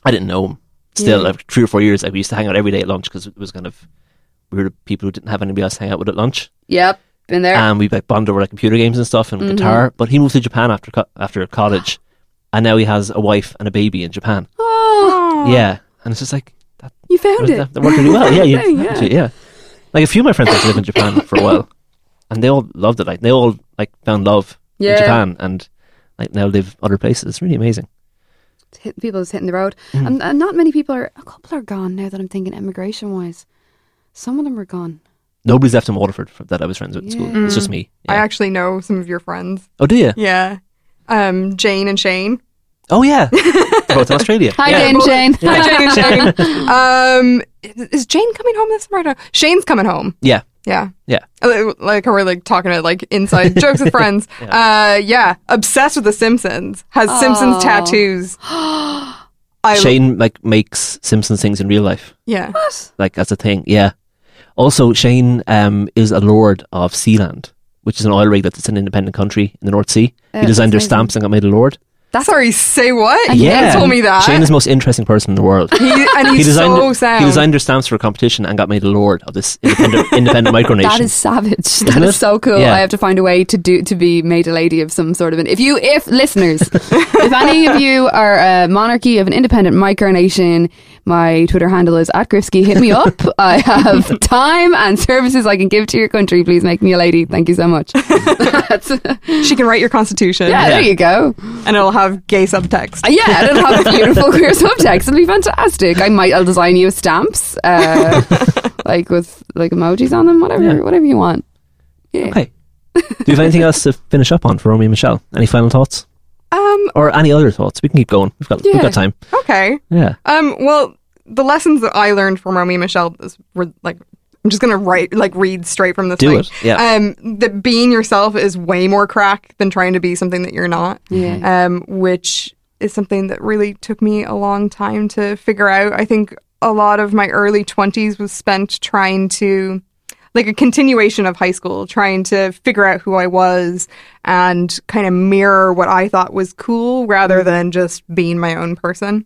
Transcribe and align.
I 0.06 0.12
didn't 0.12 0.28
know 0.28 0.46
him. 0.48 0.58
Still, 0.96 1.22
Yeah. 1.22 1.30
like 1.30 1.52
three 1.52 1.64
or 1.64 1.68
four 1.68 1.82
years, 1.82 2.04
like, 2.04 2.14
we 2.14 2.20
used 2.20 2.30
to 2.30 2.36
hang 2.36 2.48
out 2.48 2.56
every 2.56 2.70
day 2.72 2.82
at 2.82 2.88
lunch 2.88 3.06
because 3.06 3.26
it 3.26 3.36
was 3.38 3.52
kind 3.52 3.66
of 3.66 3.88
we 4.52 4.58
were 4.60 4.66
the 4.66 4.76
people 4.86 5.08
who 5.08 5.12
didn't 5.12 5.30
have 5.30 5.42
anybody 5.42 5.64
else 5.64 5.74
to 5.76 5.80
hang 5.84 5.92
out 5.92 5.98
with 5.98 6.10
at 6.10 6.16
lunch, 6.16 6.52
Yep, 6.68 7.00
been 7.28 7.42
there. 7.42 7.56
and 7.56 7.80
we 7.80 7.90
like 7.90 8.06
bonded 8.06 8.30
over 8.30 8.42
like 8.42 8.50
computer 8.50 8.78
games 8.78 8.98
and 9.00 9.08
stuff 9.08 9.32
and 9.32 9.42
Mm-hmm. 9.42 9.56
guitar. 9.56 9.94
But 9.98 10.10
he 10.10 10.20
moved 10.20 10.34
to 10.34 10.40
Japan 10.40 10.70
after 10.70 10.92
co- 10.92 11.06
after 11.18 11.46
college, 11.48 12.00
and 12.54 12.64
now 12.64 12.78
he 12.78 12.86
has 12.86 13.10
a 13.10 13.20
wife 13.20 13.56
and 13.60 13.68
a 13.68 13.72
baby 13.72 14.04
in 14.04 14.12
Japan. 14.12 14.48
oh, 14.60 15.46
Yeah, 15.50 15.80
and 16.04 16.12
it's 16.12 16.20
just 16.20 16.34
like 16.34 16.54
You 17.10 17.18
found 17.18 17.50
it. 17.50 17.58
That, 17.58 17.74
that 17.74 17.82
worked 17.82 17.98
really 17.98 18.10
well. 18.12 18.32
Yeah, 18.32 18.44
you, 18.44 18.58
yeah. 18.84 18.90
actually, 18.92 19.14
yeah. 19.14 19.30
Like 19.94 20.04
a 20.04 20.08
few 20.08 20.22
of 20.22 20.26
my 20.26 20.34
friends 20.34 20.50
went 20.52 20.62
to 20.62 20.68
live 20.68 20.78
in 20.78 20.84
Japan 20.84 21.22
for 21.22 21.40
a 21.40 21.44
while, 21.44 21.70
and 22.30 22.44
they 22.44 22.50
all 22.50 22.68
loved 22.76 23.00
it. 23.00 23.08
Like 23.08 23.22
they 23.22 23.32
all 23.32 23.58
like 23.80 23.90
found 24.06 24.26
love 24.26 24.60
Yeah. 24.78 24.92
in 24.94 24.98
Japan, 25.00 25.36
and 25.40 25.68
like 26.24 26.34
now 26.36 26.48
live 26.48 26.76
other 26.82 26.98
places. 26.98 27.24
It's 27.30 27.42
really 27.42 27.56
amazing. 27.56 27.88
Hit, 28.80 29.00
people 29.00 29.22
just 29.22 29.32
hitting 29.32 29.46
the 29.46 29.54
road, 29.54 29.76
Mm. 29.92 30.08
and, 30.08 30.24
and 30.24 30.40
not 30.40 30.56
many 30.56 30.72
people 30.72 30.96
are. 30.96 31.12
A 31.16 31.22
couple 31.24 31.56
are 31.58 31.62
gone 31.62 31.96
now 31.96 32.10
that 32.10 32.20
I'm 32.20 32.28
thinking 32.28 32.54
immigration 32.54 33.12
wise. 33.14 33.46
Some 34.14 34.40
of 34.40 34.46
them 34.46 34.58
are 34.60 34.66
gone. 34.66 35.00
Nobody's 35.46 35.74
left 35.76 35.90
in 35.90 35.96
Waterford 35.96 36.32
that 36.48 36.62
I 36.62 36.66
was 36.66 36.78
friends 36.78 36.96
with 36.96 37.06
in 37.06 37.12
school. 37.12 37.28
Yeah. 37.28 37.46
It's 37.46 37.54
just 37.56 37.70
me. 37.70 37.90
I 38.08 38.16
actually 38.16 38.50
know 38.50 38.80
some 38.80 38.98
of 39.00 39.08
your 39.08 39.20
friends. 39.20 39.70
oh, 39.80 39.86
do 39.86 39.96
you? 39.96 40.12
Yeah. 40.18 40.58
Um, 41.10 41.56
Jane 41.58 41.88
and 41.88 42.00
Shane. 42.00 42.42
Oh, 42.90 43.04
yeah. 43.04 43.26
They're 43.32 43.98
both 43.98 44.10
in 44.10 44.16
Australia. 44.16 44.54
Hi, 44.58 44.70
yeah. 44.70 44.92
Jane. 44.92 45.02
Shane. 45.02 45.34
Hi, 45.42 45.64
Jane 45.68 46.28
and 46.28 46.36
Shane. 46.38 46.70
Um, 46.70 47.42
is 47.62 47.88
is 47.90 48.06
Jane 48.06 48.34
coming 48.34 48.56
home 48.56 48.70
this 48.70 48.84
summer? 48.86 49.00
I 49.00 49.04
don't 49.04 49.18
know. 49.18 49.24
Shane's 49.34 49.66
coming 49.66 49.86
home. 49.86 50.16
Yeah. 50.22 50.42
Yeah. 50.66 50.90
Yeah. 51.08 51.20
Uh, 51.42 51.74
Like 51.80 52.06
how 52.06 52.12
we're 52.12 52.24
like 52.24 52.44
talking 52.46 52.72
to 52.72 52.82
like 52.82 53.04
inside 53.12 53.60
jokes 53.60 53.82
with 53.82 53.92
friends. 53.92 54.28
Uh, 54.42 55.00
yeah. 55.04 55.36
Obsessed 55.50 55.96
with 55.98 56.06
The 56.06 56.14
Simpsons. 56.14 56.84
Has 56.90 57.10
Simpsons 57.20 57.62
tattoos. 57.64 58.38
I 59.66 59.76
Shane 59.76 60.18
like 60.18 60.44
makes 60.44 61.00
Simpsons 61.02 61.42
things 61.42 61.62
in 61.62 61.68
real 61.68 61.84
life. 61.84 62.14
yeah. 62.26 62.52
What? 62.52 62.92
Like 62.98 63.14
that's 63.14 63.32
a 63.32 63.36
thing. 63.38 63.64
Yeah. 63.66 63.92
Also, 64.56 64.94
Shane 64.94 65.42
um, 65.48 65.90
is 65.96 66.12
a 66.12 66.20
lord 66.20 66.64
of 66.72 66.92
Sealand, 66.94 67.52
which 67.84 68.00
is 68.00 68.06
an 68.06 68.12
oil 68.12 68.28
rig 68.28 68.44
that's 68.44 68.70
an 68.70 68.78
independent 68.78 69.16
country 69.16 69.56
in 69.62 69.66
the 69.66 69.72
North 69.72 69.90
Sea. 69.90 70.14
Yeah, 70.34 70.42
he 70.42 70.48
designed 70.48 70.72
their 70.74 70.78
amazing. 70.78 70.90
stamps 70.90 71.16
and 71.16 71.24
got 71.24 71.32
made 71.32 71.44
a 71.44 71.48
lord. 71.48 71.78
That's 72.14 72.28
Sorry, 72.28 72.52
say 72.52 72.92
what? 72.92 73.36
yeah, 73.36 73.74
You 73.74 73.80
told 73.80 73.90
me 73.90 74.02
that. 74.02 74.22
Shane 74.22 74.42
is 74.44 74.50
the 74.50 74.54
most 74.54 74.68
interesting 74.68 75.04
person 75.04 75.32
in 75.32 75.36
the 75.36 75.42
world. 75.42 75.74
he, 75.74 75.90
and 75.90 76.28
he's 76.30 76.38
he 76.38 76.44
designed 76.44 76.76
so 76.76 76.94
sound. 76.94 77.20
he 77.24 77.26
designed 77.30 77.54
their 77.54 77.60
stamps 77.60 77.88
for 77.88 77.96
a 77.96 78.00
competition 78.00 78.46
and 78.46 78.56
got 78.56 78.70
made 78.70 78.84
a 78.84 78.88
lord 78.88 79.24
of 79.24 79.34
this 79.34 79.58
independent, 79.64 80.14
independent 80.14 80.56
micronation. 80.56 80.84
That 80.84 81.02
is 81.02 81.12
savage. 81.12 81.80
That 81.80 81.90
Isn't 81.90 82.04
is 82.04 82.10
it? 82.12 82.20
so 82.20 82.38
cool. 82.40 82.60
Yeah. 82.60 82.74
I 82.74 82.78
have 82.80 82.92
to 82.92 82.98
find 83.00 83.18
a 83.18 83.24
way 83.24 83.44
to 83.46 83.58
do 83.58 83.82
to 83.82 83.96
be 83.96 84.22
made 84.22 84.46
a 84.48 84.54
lady 84.54 84.82
of 84.82 84.92
some 84.92 85.14
sort 85.16 85.34
of 85.34 85.40
an. 85.40 85.48
If 85.48 85.60
you, 85.60 85.78
if 85.82 86.06
listeners, 86.06 86.62
if 86.74 87.34
any 87.34 87.66
of 87.66 87.82
you 87.82 88.08
are 88.10 88.38
a 88.38 88.68
monarchy 88.68 89.18
of 89.18 89.26
an 89.26 89.34
independent 89.34 89.76
micronation, 89.76 90.70
my 91.06 91.46
Twitter 91.48 91.68
handle 91.68 91.96
is 91.98 92.12
at 92.14 92.30
Grifsky. 92.30 92.64
Hit 92.64 92.80
me 92.80 92.92
up. 92.92 93.22
I 93.40 93.58
have 93.60 94.20
time 94.20 94.76
and 94.76 95.00
services 95.00 95.48
I 95.48 95.58
can 95.58 95.68
give 95.68 95.88
to 95.88 95.98
your 95.98 96.10
country. 96.10 96.44
Please 96.44 96.64
make 96.64 96.82
me 96.84 96.94
a 96.94 96.98
lady. 96.98 97.26
Thank 97.26 97.50
you 97.50 97.56
so 97.56 97.68
much. 97.68 97.92
She 99.44 99.56
can 99.56 99.66
write 99.66 99.80
your 99.80 99.90
constitution. 99.90 100.50
Yeah, 100.50 100.70
there 100.70 100.82
you 100.82 100.96
go. 100.96 101.34
And 101.66 101.76
it'll 101.76 101.92
have 101.92 102.03
gay 102.28 102.46
subtext. 102.46 103.06
Uh, 103.06 103.10
Yeah, 103.12 103.46
it'll 103.46 103.66
have 103.66 103.86
beautiful 103.96 104.32
queer 104.32 104.52
subtext. 104.52 105.08
It'll 105.08 105.16
be 105.16 105.26
fantastic. 105.26 106.00
I 106.02 106.10
might. 106.10 106.34
I'll 106.34 106.46
design 106.46 106.76
you 106.76 106.92
stamps, 106.92 107.58
uh, 107.64 108.22
like 108.86 109.10
with 109.10 109.44
like 109.56 109.72
emojis 109.72 110.12
on 110.18 110.26
them. 110.28 110.40
Whatever, 110.42 110.64
Yeah. 110.64 110.80
whatever 110.82 111.06
you 111.06 111.18
want. 111.18 111.46
Yeah. 112.12 112.28
Okay. 112.28 112.52
Do 112.96 113.02
you 113.28 113.34
have 113.34 113.40
anything 113.40 113.64
else 113.64 113.84
to 113.84 113.94
finish 113.94 114.32
up 114.32 114.46
on 114.46 114.58
for 114.60 114.70
Romy 114.70 114.86
and 114.86 114.92
Michele? 114.92 115.22
Any 115.36 115.48
final 115.48 115.70
thoughts 115.70 116.06
Um, 116.52 116.92
or 116.96 117.16
any 117.16 117.32
other 117.32 117.50
thoughts? 117.50 117.82
We 117.82 117.90
can 117.90 117.98
keep 117.98 118.10
going. 118.10 118.32
We've 118.40 118.48
got 118.50 118.62
we've 118.64 118.82
got 118.82 118.94
time. 118.94 119.14
okay. 119.34 119.80
Yeah. 119.90 120.16
Um, 120.26 120.56
well, 120.60 120.96
the 121.26 121.44
lessons 121.44 121.82
that 121.82 121.96
I 121.96 122.12
learned 122.12 122.40
from 122.40 122.56
Romy 122.56 122.76
and 122.76 122.82
Michele 122.82 123.16
is, 123.22 123.38
were 123.56 123.72
like, 123.82 123.98
I'm 124.44 124.50
just 124.50 124.62
gonna 124.62 124.78
write, 124.78 125.14
like, 125.14 125.34
read 125.36 125.66
straight 125.66 125.96
from 125.96 126.10
the 126.10 126.16
Do 126.16 126.30
thing. 126.30 126.40
it. 126.40 126.52
Yeah. 126.64 126.76
Um, 126.96 127.38
that 127.40 127.64
being 127.64 127.92
yourself 127.92 128.36
is 128.36 128.58
way 128.58 128.88
more 128.88 129.08
crack 129.08 129.56
than 129.58 129.70
trying 129.70 129.94
to 129.94 130.00
be 130.00 130.16
something 130.16 130.44
that 130.44 130.54
you're 130.54 130.68
not. 130.68 131.02
Yeah. 131.10 131.66
Um, 131.66 131.84
which 131.88 132.54
is 132.80 132.94
something 132.94 133.28
that 133.28 133.42
really 133.42 133.76
took 133.76 134.02
me 134.02 134.24
a 134.26 134.34
long 134.34 134.70
time 134.70 135.08
to 135.10 135.38
figure 135.38 135.70
out. 135.70 135.94
I 135.94 136.04
think 136.04 136.36
a 136.62 136.74
lot 136.74 137.00
of 137.00 137.14
my 137.14 137.28
early 137.30 137.64
20s 137.64 138.20
was 138.20 138.32
spent 138.32 138.82
trying 138.82 139.30
to 139.30 139.82
like 140.36 140.48
a 140.48 140.54
continuation 140.54 141.26
of 141.28 141.36
high 141.36 141.52
school, 141.52 141.86
trying 141.86 142.24
to 142.24 142.52
figure 142.52 142.86
out 142.86 143.02
who 143.02 143.14
I 143.14 143.28
was 143.28 143.88
and 144.26 144.78
kind 144.88 145.06
of 145.06 145.14
mirror 145.14 145.72
what 145.72 145.88
I 145.88 146.10
thought 146.10 146.34
was 146.34 146.54
cool 146.54 147.06
rather 147.06 147.44
than 147.44 147.72
just 147.72 148.04
being 148.14 148.40
my 148.40 148.56
own 148.56 148.76
person. 148.76 149.26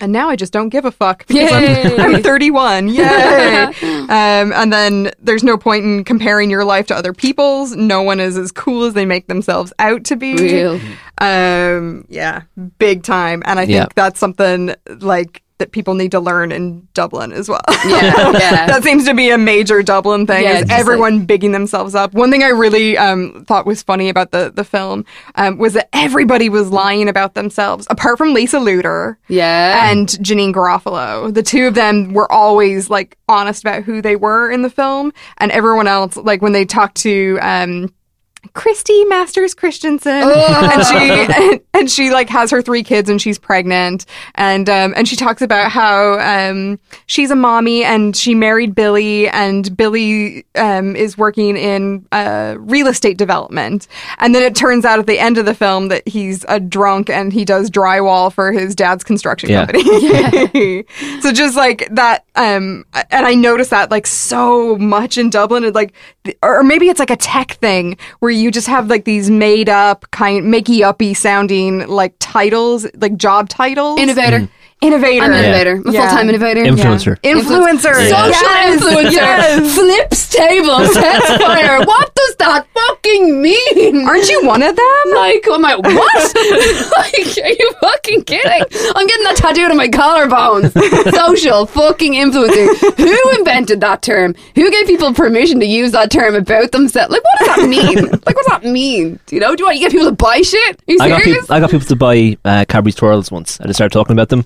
And 0.00 0.10
now 0.12 0.28
I 0.28 0.34
just 0.36 0.52
don't 0.52 0.70
give 0.70 0.84
a 0.84 0.90
fuck 0.90 1.24
because 1.26 1.52
I'm, 1.52 2.14
I'm 2.16 2.22
31. 2.22 2.88
Yay! 2.88 3.04
um, 3.82 4.52
and 4.52 4.72
then 4.72 5.12
there's 5.20 5.44
no 5.44 5.56
point 5.56 5.84
in 5.84 6.02
comparing 6.02 6.50
your 6.50 6.64
life 6.64 6.88
to 6.88 6.94
other 6.96 7.12
people's. 7.12 7.76
No 7.76 8.02
one 8.02 8.18
is 8.18 8.36
as 8.36 8.50
cool 8.50 8.84
as 8.84 8.94
they 8.94 9.06
make 9.06 9.28
themselves 9.28 9.72
out 9.78 10.02
to 10.04 10.16
be. 10.16 10.34
Real. 10.34 10.80
Um, 11.18 12.06
yeah, 12.08 12.42
big 12.78 13.04
time. 13.04 13.42
And 13.46 13.60
I 13.60 13.66
think 13.66 13.76
Yeah. 13.76 13.86
that's 13.94 14.18
something 14.18 14.74
like 14.98 15.42
that 15.58 15.70
people 15.70 15.94
need 15.94 16.10
to 16.10 16.18
learn 16.20 16.50
in 16.50 16.86
Dublin 16.94 17.32
as 17.32 17.48
well. 17.48 17.60
Yeah, 17.86 18.30
yeah. 18.32 18.66
that 18.66 18.82
seems 18.82 19.04
to 19.06 19.14
be 19.14 19.30
a 19.30 19.38
major 19.38 19.82
Dublin 19.82 20.26
thing. 20.26 20.42
Yeah, 20.42 20.58
is 20.60 20.70
everyone 20.70 21.26
bigging 21.26 21.52
themselves 21.52 21.94
up. 21.94 22.12
One 22.12 22.30
thing 22.30 22.42
I 22.42 22.48
really 22.48 22.98
um, 22.98 23.44
thought 23.46 23.64
was 23.66 23.82
funny 23.82 24.08
about 24.08 24.32
the 24.32 24.50
the 24.54 24.64
film 24.64 25.04
um, 25.36 25.58
was 25.58 25.74
that 25.74 25.88
everybody 25.92 26.48
was 26.48 26.70
lying 26.70 27.08
about 27.08 27.34
themselves, 27.34 27.86
apart 27.88 28.18
from 28.18 28.34
Lisa 28.34 28.58
Kudrow 28.58 29.16
Yeah. 29.28 29.90
and 29.90 30.08
Janeane 30.08 30.52
Garofalo. 30.52 31.32
The 31.32 31.42
two 31.42 31.66
of 31.66 31.74
them 31.74 32.12
were 32.14 32.30
always 32.30 32.90
like 32.90 33.16
honest 33.28 33.62
about 33.62 33.84
who 33.84 34.02
they 34.02 34.16
were 34.16 34.50
in 34.50 34.62
the 34.62 34.70
film, 34.70 35.12
and 35.38 35.52
everyone 35.52 35.86
else, 35.86 36.16
like 36.16 36.42
when 36.42 36.52
they 36.52 36.64
talked 36.64 36.96
to 36.98 37.38
um, 37.40 37.94
Christie 38.54 39.04
Masters 39.06 39.52
Christensen, 39.52 40.12
and 40.22 40.86
she 40.86 40.96
and, 40.96 41.60
and 41.74 41.90
she 41.90 42.10
like 42.12 42.28
has 42.30 42.52
her 42.52 42.62
three 42.62 42.84
kids 42.84 43.10
and 43.10 43.20
she's 43.20 43.36
pregnant, 43.36 44.06
and 44.36 44.68
um, 44.70 44.94
and 44.96 45.08
she 45.08 45.16
talks 45.16 45.42
about 45.42 45.72
how 45.72 46.18
um, 46.20 46.78
she's 47.06 47.32
a 47.32 47.36
mommy 47.36 47.82
and 47.82 48.16
she 48.16 48.32
married 48.34 48.74
Billy, 48.74 49.28
and 49.28 49.76
Billy 49.76 50.46
um, 50.54 50.94
is 50.94 51.18
working 51.18 51.56
in 51.56 52.06
uh, 52.12 52.54
real 52.58 52.86
estate 52.86 53.18
development, 53.18 53.88
and 54.18 54.34
then 54.34 54.42
it 54.44 54.54
turns 54.54 54.84
out 54.84 55.00
at 55.00 55.06
the 55.08 55.18
end 55.18 55.36
of 55.36 55.46
the 55.46 55.54
film 55.54 55.88
that 55.88 56.06
he's 56.06 56.44
a 56.48 56.60
drunk 56.60 57.10
and 57.10 57.32
he 57.32 57.44
does 57.44 57.68
drywall 57.70 58.32
for 58.32 58.52
his 58.52 58.76
dad's 58.76 59.02
construction 59.02 59.50
Yeah. 59.50 59.66
company. 59.66 60.84
so 61.20 61.32
just 61.32 61.56
like 61.56 61.88
that, 61.90 62.24
um, 62.36 62.84
and 63.10 63.26
I 63.26 63.34
noticed 63.34 63.70
that 63.70 63.90
like 63.90 64.06
so 64.06 64.76
much 64.78 65.18
in 65.18 65.28
Dublin, 65.28 65.64
and 65.64 65.74
like, 65.74 65.92
or 66.40 66.62
maybe 66.62 66.88
it's 66.88 67.00
like 67.00 67.10
a 67.10 67.16
tech 67.16 67.54
thing 67.54 67.98
where 68.20 68.30
you 68.30 68.43
just 68.50 68.66
have 68.66 68.88
like 68.88 69.04
these 69.04 69.30
made 69.30 69.68
up 69.68 70.10
kind, 70.10 70.44
makey 70.46 70.82
uppy 70.82 71.14
sounding 71.14 71.86
like 71.86 72.14
titles, 72.18 72.86
like 72.96 73.16
job 73.16 73.48
titles. 73.48 73.98
Innovator. 74.00 74.40
Mm. 74.40 74.48
Innovator. 74.84 75.24
I'm 75.24 75.32
an 75.32 75.38
Yeah. 75.42 75.44
innovator. 75.48 75.70
I'm 75.84 75.88
a 75.88 75.92
Yeah. 75.92 76.00
full 76.08 76.16
time 76.16 76.28
innovator. 76.28 76.62
Influencer. 76.62 77.16
Influencer. 77.22 77.94
Yeah. 78.10 78.30
Social 78.30 78.48
Yes. 78.50 78.82
influencer. 78.82 79.12
Yes. 79.12 79.74
Flips 79.74 80.28
tables. 80.28 80.92
Sets 80.94 81.36
fire. 81.42 81.80
What 81.84 82.14
does 82.14 82.34
that 82.36 82.66
fucking 82.74 83.40
mean? 83.42 84.06
Aren't 84.08 84.28
you 84.28 84.44
one 84.46 84.62
of 84.62 84.74
them? 84.76 85.04
like, 85.14 85.46
I'm 85.50 85.62
like, 85.62 85.78
what? 85.82 86.34
like, 86.96 87.38
are 87.44 87.48
you 87.50 87.70
fucking 87.80 88.24
kidding? 88.24 88.62
I'm 88.94 89.06
getting 89.06 89.24
that 89.24 89.36
tattooed 89.36 89.70
on 89.70 89.76
my 89.76 89.88
collarbones. 89.88 90.72
Social 91.14 91.66
fucking 91.66 92.12
influencer. 92.14 92.96
Who 92.96 93.38
invented 93.38 93.80
that 93.80 94.02
term? 94.02 94.34
Who 94.54 94.70
gave 94.70 94.86
people 94.86 95.12
permission 95.14 95.60
to 95.60 95.66
use 95.66 95.92
that 95.92 96.10
term 96.10 96.34
about 96.34 96.72
themselves? 96.72 97.10
Like, 97.12 97.22
what 97.24 97.38
does 97.46 97.56
that 97.56 97.68
mean? 97.68 98.04
like, 98.10 98.24
what 98.26 98.36
does 98.36 98.46
that 98.46 98.64
mean? 98.64 99.18
Do 99.26 99.36
you 99.36 99.40
know? 99.40 99.54
Do 99.54 99.62
you 99.62 99.66
want 99.66 99.76
to 99.76 99.80
get 99.80 99.92
people 99.92 100.06
to 100.06 100.12
buy 100.12 100.40
shit? 100.42 100.76
Are 100.76 100.92
you 100.92 100.98
I 101.00 101.08
got, 101.08 101.22
serious? 101.22 101.40
people, 101.42 101.54
I 101.54 101.60
got 101.60 101.70
people 101.70 101.86
to 101.86 101.96
buy 101.96 102.36
uh, 102.44 102.64
Cadbury's 102.68 102.94
twirls 102.96 103.30
once. 103.30 103.60
I 103.60 103.64
just 103.66 103.76
started 103.76 103.92
talking 103.92 104.12
about 104.14 104.28
them. 104.30 104.44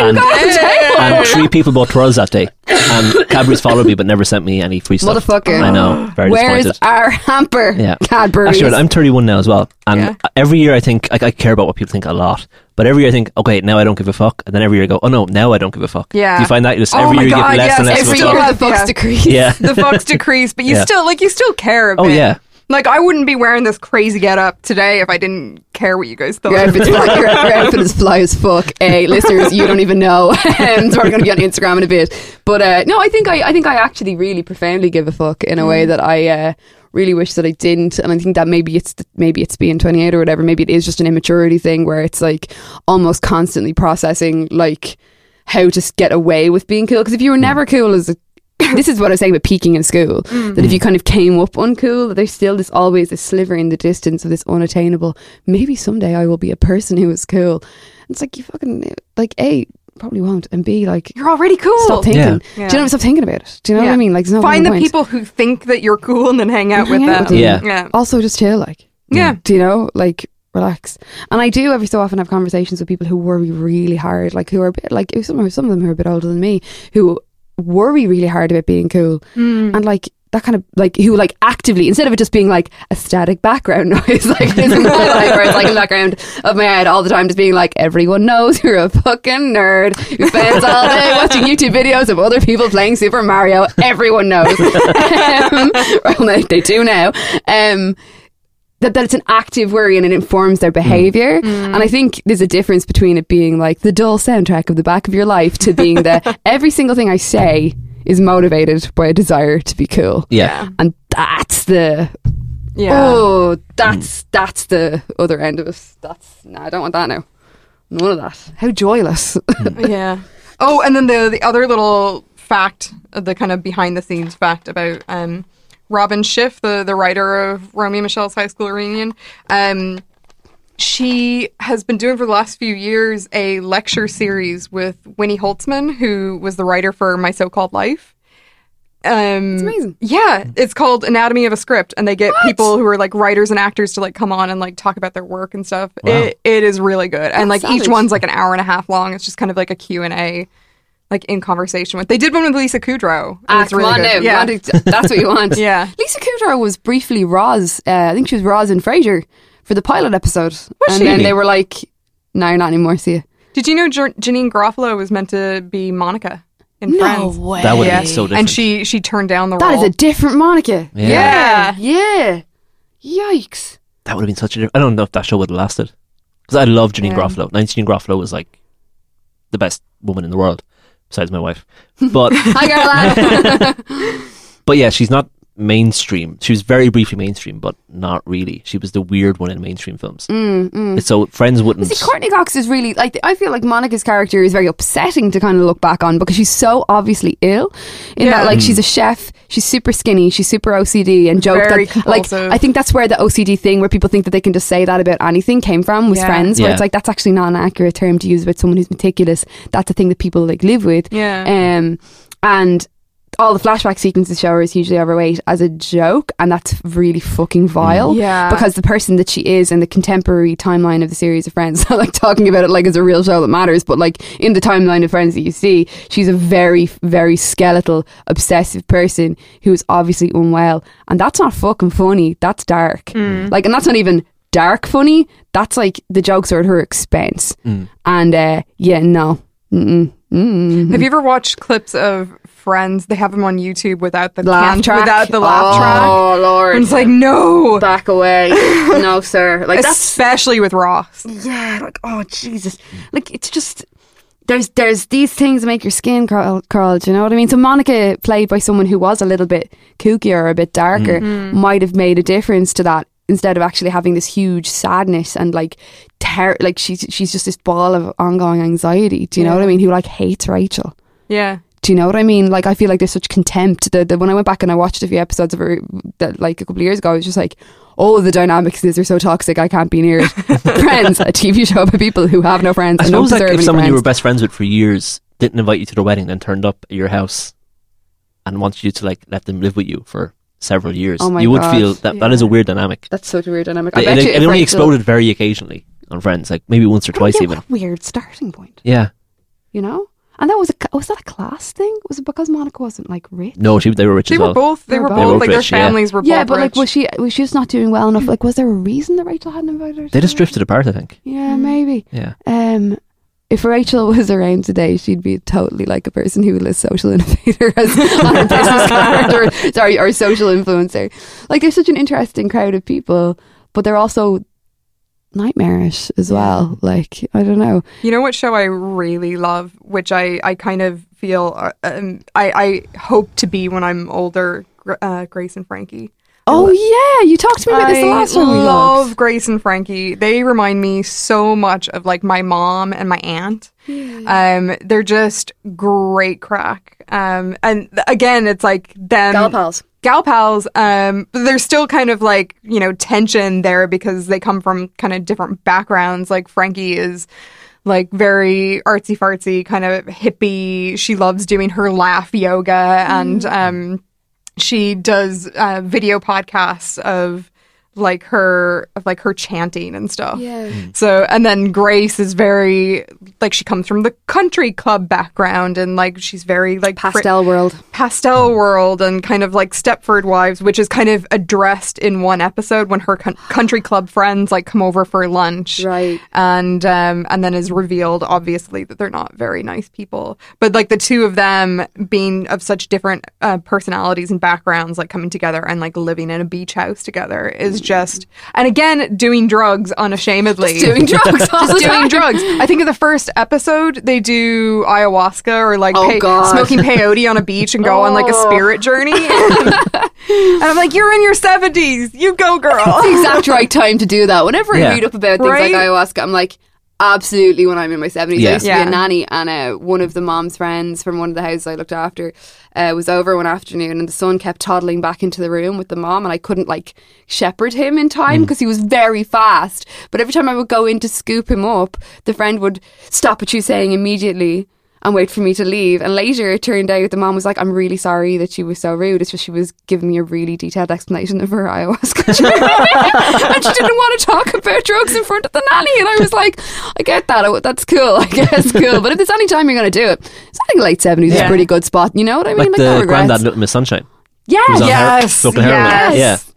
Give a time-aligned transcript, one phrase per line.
[0.00, 1.00] And- got the table.
[1.00, 2.48] And three people bought twirls that day.
[2.66, 5.26] And Cadbury's followed me but never sent me any free stuff.
[5.26, 5.60] Motherfucker.
[5.62, 6.10] I know.
[6.16, 7.70] Very Where's our hamper?
[7.72, 7.96] Yeah.
[8.02, 8.48] Cadbury.
[8.48, 10.14] Actually, I'm 31 now as well, and Yeah.
[10.36, 12.46] every year I think I, I care about what people think a lot.
[12.76, 14.76] But every year I think, okay, now I don't give a fuck, and then every
[14.78, 16.14] year I go, oh no, now I don't give a fuck.
[16.14, 16.36] Yeah.
[16.36, 17.86] Do you find that you just Oh every year you God, give less yes, and
[17.88, 18.52] less every year.
[18.52, 18.86] the fucks Yeah.
[18.86, 19.26] decrease.
[19.26, 19.52] Yeah.
[19.60, 20.84] the fucks decrease, but you Yeah.
[20.84, 22.38] still like you still care a Oh, yeah.
[22.70, 26.06] Like I wouldn't be wearing this crazy get up today if I didn't care what
[26.06, 26.52] you guys thought.
[26.52, 28.66] Your outfit's fly, your, your outfit is fly as fuck.
[28.78, 30.34] Uh, listeners, you don't even know.
[30.58, 32.40] Um, so we're going to be on Instagram in a bit.
[32.44, 35.44] But uh, no, I think I, I think I actually really profoundly give a fuck
[35.44, 36.52] in a way that I uh,
[36.92, 37.98] really wish that I didn't.
[37.98, 40.42] And I think that maybe it's maybe it's being 28 or whatever.
[40.42, 42.52] Maybe it is just an immaturity thing where it's like
[42.86, 44.98] almost constantly processing like
[45.46, 46.98] how to get away with being cool.
[46.98, 48.16] Because if you were never cool as a
[48.74, 50.22] this is what I was saying about peaking in school.
[50.22, 50.72] That if mm.
[50.72, 53.76] you kind of came up uncool, that there's still this always this sliver in the
[53.76, 55.16] distance of this unattainable.
[55.46, 57.62] Maybe someday I will be a person who is cool.
[58.08, 59.66] It's like you fucking like, a
[59.98, 61.76] probably won't, and B, like, You're already cool.
[61.80, 62.40] stop thinking.
[62.56, 62.68] Yeah.
[62.68, 62.88] Do you know?
[62.88, 63.60] Stop thinking about it.
[63.64, 64.12] Do you know what I mean?
[64.12, 64.82] Like, no Find the point.
[64.82, 67.18] people who think that you're cool and then hang out with out them.
[67.20, 67.38] with them.
[67.38, 67.60] Yeah.
[67.62, 67.88] Yeah.
[67.92, 68.58] Also, just chill.
[68.58, 69.36] Like, Yeah.
[69.42, 69.90] do you know?
[69.94, 70.98] Like, relax.
[71.30, 74.50] And I do every so often have conversations with people who worry really hard, like
[74.50, 76.40] who are a bit like some some of them who are a bit older than
[76.40, 76.60] me,
[76.92, 77.20] who
[77.58, 79.74] worry really hard about being cool, Mm.
[79.76, 82.68] and like that kind of like who like actively instead of it just being like
[82.90, 86.54] a static background noise like this my life where it's like in the background of
[86.54, 90.28] my head all the time just being like everyone knows you're a fucking nerd who
[90.28, 93.66] spends all day watching YouTube videos of other people playing Super Mario.
[93.82, 94.48] Everyone knows.
[94.58, 95.70] Um,
[96.04, 97.12] well they, they do now.
[97.46, 97.96] Um
[98.80, 101.40] that, that it's an active worry and it informs their behavior.
[101.42, 104.82] And I think there's a difference between it being like the dull soundtrack of the
[104.82, 107.74] back of your life to being the every single thing I say
[108.06, 110.26] is motivated by a desire to be cool.
[110.30, 110.68] Yeah.
[110.78, 112.08] And that's the
[112.76, 112.92] Yeah.
[113.04, 115.96] oh, that's that's the other end of it.
[116.00, 117.24] That's no, I don't want that now.
[117.90, 118.52] None of that.
[118.58, 119.36] How joyless.
[119.78, 120.20] yeah.
[120.60, 124.34] Oh, and then the the other little fact, uh, the kind of behind the scenes
[124.34, 125.44] fact about um,
[125.88, 129.14] Robin Schiff, the the writer of Romy and Michele's High School Reunion.
[129.50, 130.00] Um,
[130.78, 135.96] she has been doing for the last few years a lecture series with Winnie Holzman,
[135.96, 138.14] who was the writer for My So Called Life.
[139.04, 139.96] Um, It's amazing.
[140.00, 143.50] Yeah, it's called Anatomy of a Script, and they get people who are like writers
[143.50, 145.92] and actors to like come on and like talk about their work and stuff.
[146.02, 146.12] Wow.
[146.12, 147.82] It, it is really good, and like savage.
[147.82, 149.14] each one's like an hour and a half long.
[149.14, 150.48] It's just kind of like a Q and A,
[151.10, 152.08] like in conversation with.
[152.08, 153.38] They did one with Lisa Kudrow.
[153.48, 154.22] Ah, it's come really on good.
[154.24, 154.42] now.
[154.44, 154.44] Yeah.
[154.58, 155.56] to- that's what you want.
[155.58, 155.88] Yeah.
[155.98, 157.80] Lisa Kudrow was briefly Roz.
[157.86, 159.24] Uh, I think she was Roz in Frasier
[159.64, 160.54] for the pilot episode.
[160.88, 161.04] and she?
[161.04, 161.74] then they were like,
[162.34, 163.22] no, not anymore, see you.
[163.54, 166.44] Did you know Jer- Janeane Garofalo was meant to be Monica
[166.80, 167.36] in Friends?
[167.38, 167.62] way.
[167.62, 167.94] That would Yeah.
[167.96, 168.38] have been so different.
[168.40, 169.82] and she she turned down the That role.
[169.82, 170.88] is a different Monica.
[170.94, 171.74] Yeah.
[171.78, 172.42] yeah.
[173.02, 173.32] Yeah.
[173.32, 173.78] Yikes.
[174.04, 174.60] that would have been such a.
[174.60, 175.92] diff- I don't know if that show would have lasted
[176.42, 177.18] because I love Janeane Yeah.
[177.18, 177.52] Garofalo.
[177.52, 178.60] Now, Janeane Garofalo was like
[179.50, 180.62] the best woman in the world
[181.08, 181.66] besides my wife,
[182.12, 183.74] but Hi, girl.
[184.66, 185.28] but yeah, she's not
[185.58, 186.38] mainstream.
[186.40, 188.62] She was very briefly mainstream, but not really.
[188.64, 190.26] She was the weird one in mainstream films.
[190.28, 191.02] mm, mm.
[191.02, 191.86] So friends wouldn't.
[191.88, 193.18] See, Courteney Cox is really like.
[193.22, 196.36] I feel like Monica's character is very upsetting to kind of look back on because
[196.36, 197.72] she's so obviously ill.
[198.16, 198.38] In Yeah.
[198.38, 199.32] that, like, she's a chef.
[199.48, 200.30] She's super skinny.
[200.30, 202.32] She's super OCD and joke Very that, like.
[202.32, 204.84] I think that's where the OCD thing, where people think that they can just say
[204.84, 206.10] that about anything, came from.
[206.10, 206.26] Was Yeah.
[206.26, 206.74] friends, where Yeah.
[206.74, 209.44] it's like that's actually not an accurate term to use about someone who's meticulous.
[209.72, 211.08] That's a thing that people like live with.
[211.12, 211.44] Yeah.
[211.78, 211.98] Um,
[212.42, 212.86] and
[213.38, 217.20] all the flashback sequences show her is hugely overweight as a joke, and that's really
[217.20, 217.70] fucking mm.
[217.70, 218.14] vile.
[218.14, 218.50] Yeah.
[218.50, 221.88] Because the person that she is in the contemporary timeline of the series of Friends,
[221.90, 224.54] not like talking about it like it's a real show that matters, but like in
[224.54, 229.72] the timeline of Friends that you see, she's a very, very skeletal, obsessive person who
[229.72, 232.36] is obviously unwell, and that's not fucking funny.
[232.40, 233.06] That's dark.
[233.06, 233.50] Mm.
[233.50, 235.28] Like, and that's not even dark funny.
[235.52, 237.54] That's like the jokes are at her expense.
[237.64, 237.88] Mm.
[238.04, 239.40] And uh, yeah, no.
[239.72, 240.12] Mm-mm.
[240.32, 240.90] Mm-mm.
[240.90, 243.06] Have you ever watched clips of Friends?
[243.06, 246.02] They have them on YouTube without the laugh can- track without the laugh oh, track.
[246.02, 246.74] Oh lord!
[246.74, 248.48] And it's like no, back away.
[248.88, 249.64] no, sir.
[249.66, 251.24] Like that's especially with Ross.
[251.24, 251.78] yeah.
[251.80, 252.76] Like oh Jesus.
[253.12, 253.84] Like it's just
[254.48, 256.62] there's there's these things that make your skin crawl.
[256.68, 257.48] crawl do you know what I mean?
[257.48, 261.20] So Monica, played by someone who was a little bit kookier or a bit darker,
[261.20, 261.52] mm.
[261.52, 261.52] Mm.
[261.52, 263.06] might have made a difference to that.
[263.30, 265.76] Instead of actually having this huge sadness and like
[266.18, 269.26] ter- like she's she's just this ball of ongoing anxiety.
[269.26, 269.80] Do you know what I mean?
[269.80, 270.96] Who like hates Rachel.
[271.28, 271.58] Yeah,
[271.88, 272.50] Do you know what I mean?
[272.50, 273.90] Like, I feel like there's such contempt.
[273.92, 275.78] The, the, when I went back and I watched a few episodes of her,
[276.18, 277.56] that, like a couple of years ago, I was just like,
[277.96, 280.28] oh, the dynamics this are so toxic, I can't be near it.
[280.82, 283.52] friends, a TV show about people who have no friends I and don't suppose like
[283.58, 286.26] if someone you were best friends with for years didn't invite you to their wedding,
[286.26, 287.54] then turned up at your house
[288.44, 291.40] and wanted you to like let them live with you for several years, Oh my
[291.40, 291.74] you would God.
[291.74, 293.08] feel that that is a weird dynamic.
[293.10, 293.96] That's such a weird dynamic.
[293.96, 297.56] I It, it- only exploded very occasionally on Friends, like maybe once or twice even.
[297.56, 299.10] a weird starting point, Yeah,
[299.72, 300.10] you know?
[300.40, 301.94] And that was a was that a class thing?
[302.08, 303.56] Was it because Monica wasn't like rich?
[303.56, 304.54] no, she, they were rich they as were well.
[304.54, 304.86] both.
[304.86, 305.24] They They were were both.
[305.32, 305.86] both like their rich, yeah.
[305.86, 306.28] families were both.
[306.28, 308.26] Yeah, both but like, was she was she just not doing well enough?
[308.26, 310.06] Like, was there a reason that Rachel hadn't invited her?
[310.08, 311.20] to They just the- drifted apart, I think.
[311.24, 312.06] Yeah, maybe.
[312.12, 312.96] Yeah, Um,
[313.50, 317.72] if Rachel was around today, she'd be totally like a person who lists social innovator
[317.76, 321.10] as on her business card, or sorry, or social influencer.
[321.48, 323.38] Like, there's such an interesting crowd of people,
[323.72, 324.44] but they're also
[325.34, 326.78] nightmarish as well.
[326.82, 327.82] Like, I don't know.
[328.02, 332.20] You know what show I really love, which I, I kind of feel uh, um,
[332.34, 334.64] I, I hope to be when I'm older,
[335.02, 336.10] uh, Grace and Frankie.
[336.50, 339.16] Oh yeah, you talked to me about this the last time we love.
[339.16, 340.14] Grace and Frankie.
[340.14, 343.70] They remind me so much of like my mom and my aunt.
[344.26, 347.04] Um, they're just great crack.
[347.10, 349.82] Um, and th- again, it's like them Gal pals.
[350.02, 350.66] Gal pals.
[350.74, 354.88] Um, but there's still kind of like you know tension there because they come from
[354.98, 356.30] kind of different backgrounds.
[356.30, 357.26] Like Frankie is
[357.84, 360.98] like very artsy fartsy, kind of hippie.
[360.98, 364.04] She loves doing her laugh yoga and um,
[364.58, 367.50] she does uh, video podcasts of
[367.98, 370.38] like her of like her chanting and stuff.
[370.38, 370.70] Yeah.
[370.94, 373.04] So and then Grace is very
[373.40, 377.44] like she comes from the country club background and like she's very like fri- Pastel
[377.44, 377.74] world.
[377.92, 382.40] pastel world and kind of like Stepford Wives, which is kind of addressed in one
[382.40, 386.20] episode when her con- country club friends like come over for lunch, Right.
[386.32, 390.88] And um, and then is revealed obviously that they're not very nice people, but like
[390.88, 395.66] the two of them being of such different uh, personalities and backgrounds, like coming together
[395.66, 400.78] and like living in a beach house together is just and again doing drugs unashamedly,
[400.78, 402.08] Doing drugs all just the doing time.
[402.08, 402.42] drugs.
[402.60, 407.28] I think in the first episode they do ayahuasca or like Oh, pe- smoking peyote
[407.28, 408.48] on a beach and go on like a Oh.
[408.50, 409.12] spirit journey.
[409.16, 412.10] and I'm like, you're in your 70s.
[412.14, 412.84] You go, girl.
[413.02, 414.44] the exact right time to do that.
[414.44, 414.94] Whenever I Yeah.
[414.94, 415.72] read up about things Right?
[415.72, 416.58] like ayahuasca, I'm like,
[417.00, 418.46] absolutely when I'm in my 70s.
[418.48, 418.84] I used to Yeah.
[418.84, 421.66] be a nanny, and uh, one of the mom's friends from one of the houses
[421.66, 422.32] I looked after
[422.74, 425.88] uh, was over one afternoon, and the son kept toddling back into the room with
[425.88, 426.94] the mom, and I couldn't like
[427.26, 429.86] shepherd him in time because he was very fast.
[430.10, 432.80] But every time I would go in to scoop him up, the friend would
[433.10, 434.66] stop what she was saying immediately
[435.08, 436.00] and wait for me to leave.
[436.00, 438.78] And later it turned out the mom was like, I'm really sorry that she was
[438.78, 439.20] so rude.
[439.20, 443.54] It's just she was giving me a really detailed explanation of her ayahuasca journey.
[443.54, 445.90] and she didn't want to talk about drugs in front of the nanny.
[445.98, 446.60] And I was like,
[446.98, 447.44] I get that.
[447.44, 448.16] I- That's cool.
[448.20, 449.00] I guess cool.
[449.00, 450.20] But if there's any time you're going to do it,
[450.68, 452.12] think late 70s is a pretty good spot.
[452.14, 452.58] You know what I mean?
[452.72, 453.06] Like no the regrets.
[453.26, 454.06] granddad Little Miss Sunshine.
[454.46, 454.62] Yeah.
[454.66, 456.14] Her- Yes, yes.
[456.46, 456.52] Yeah.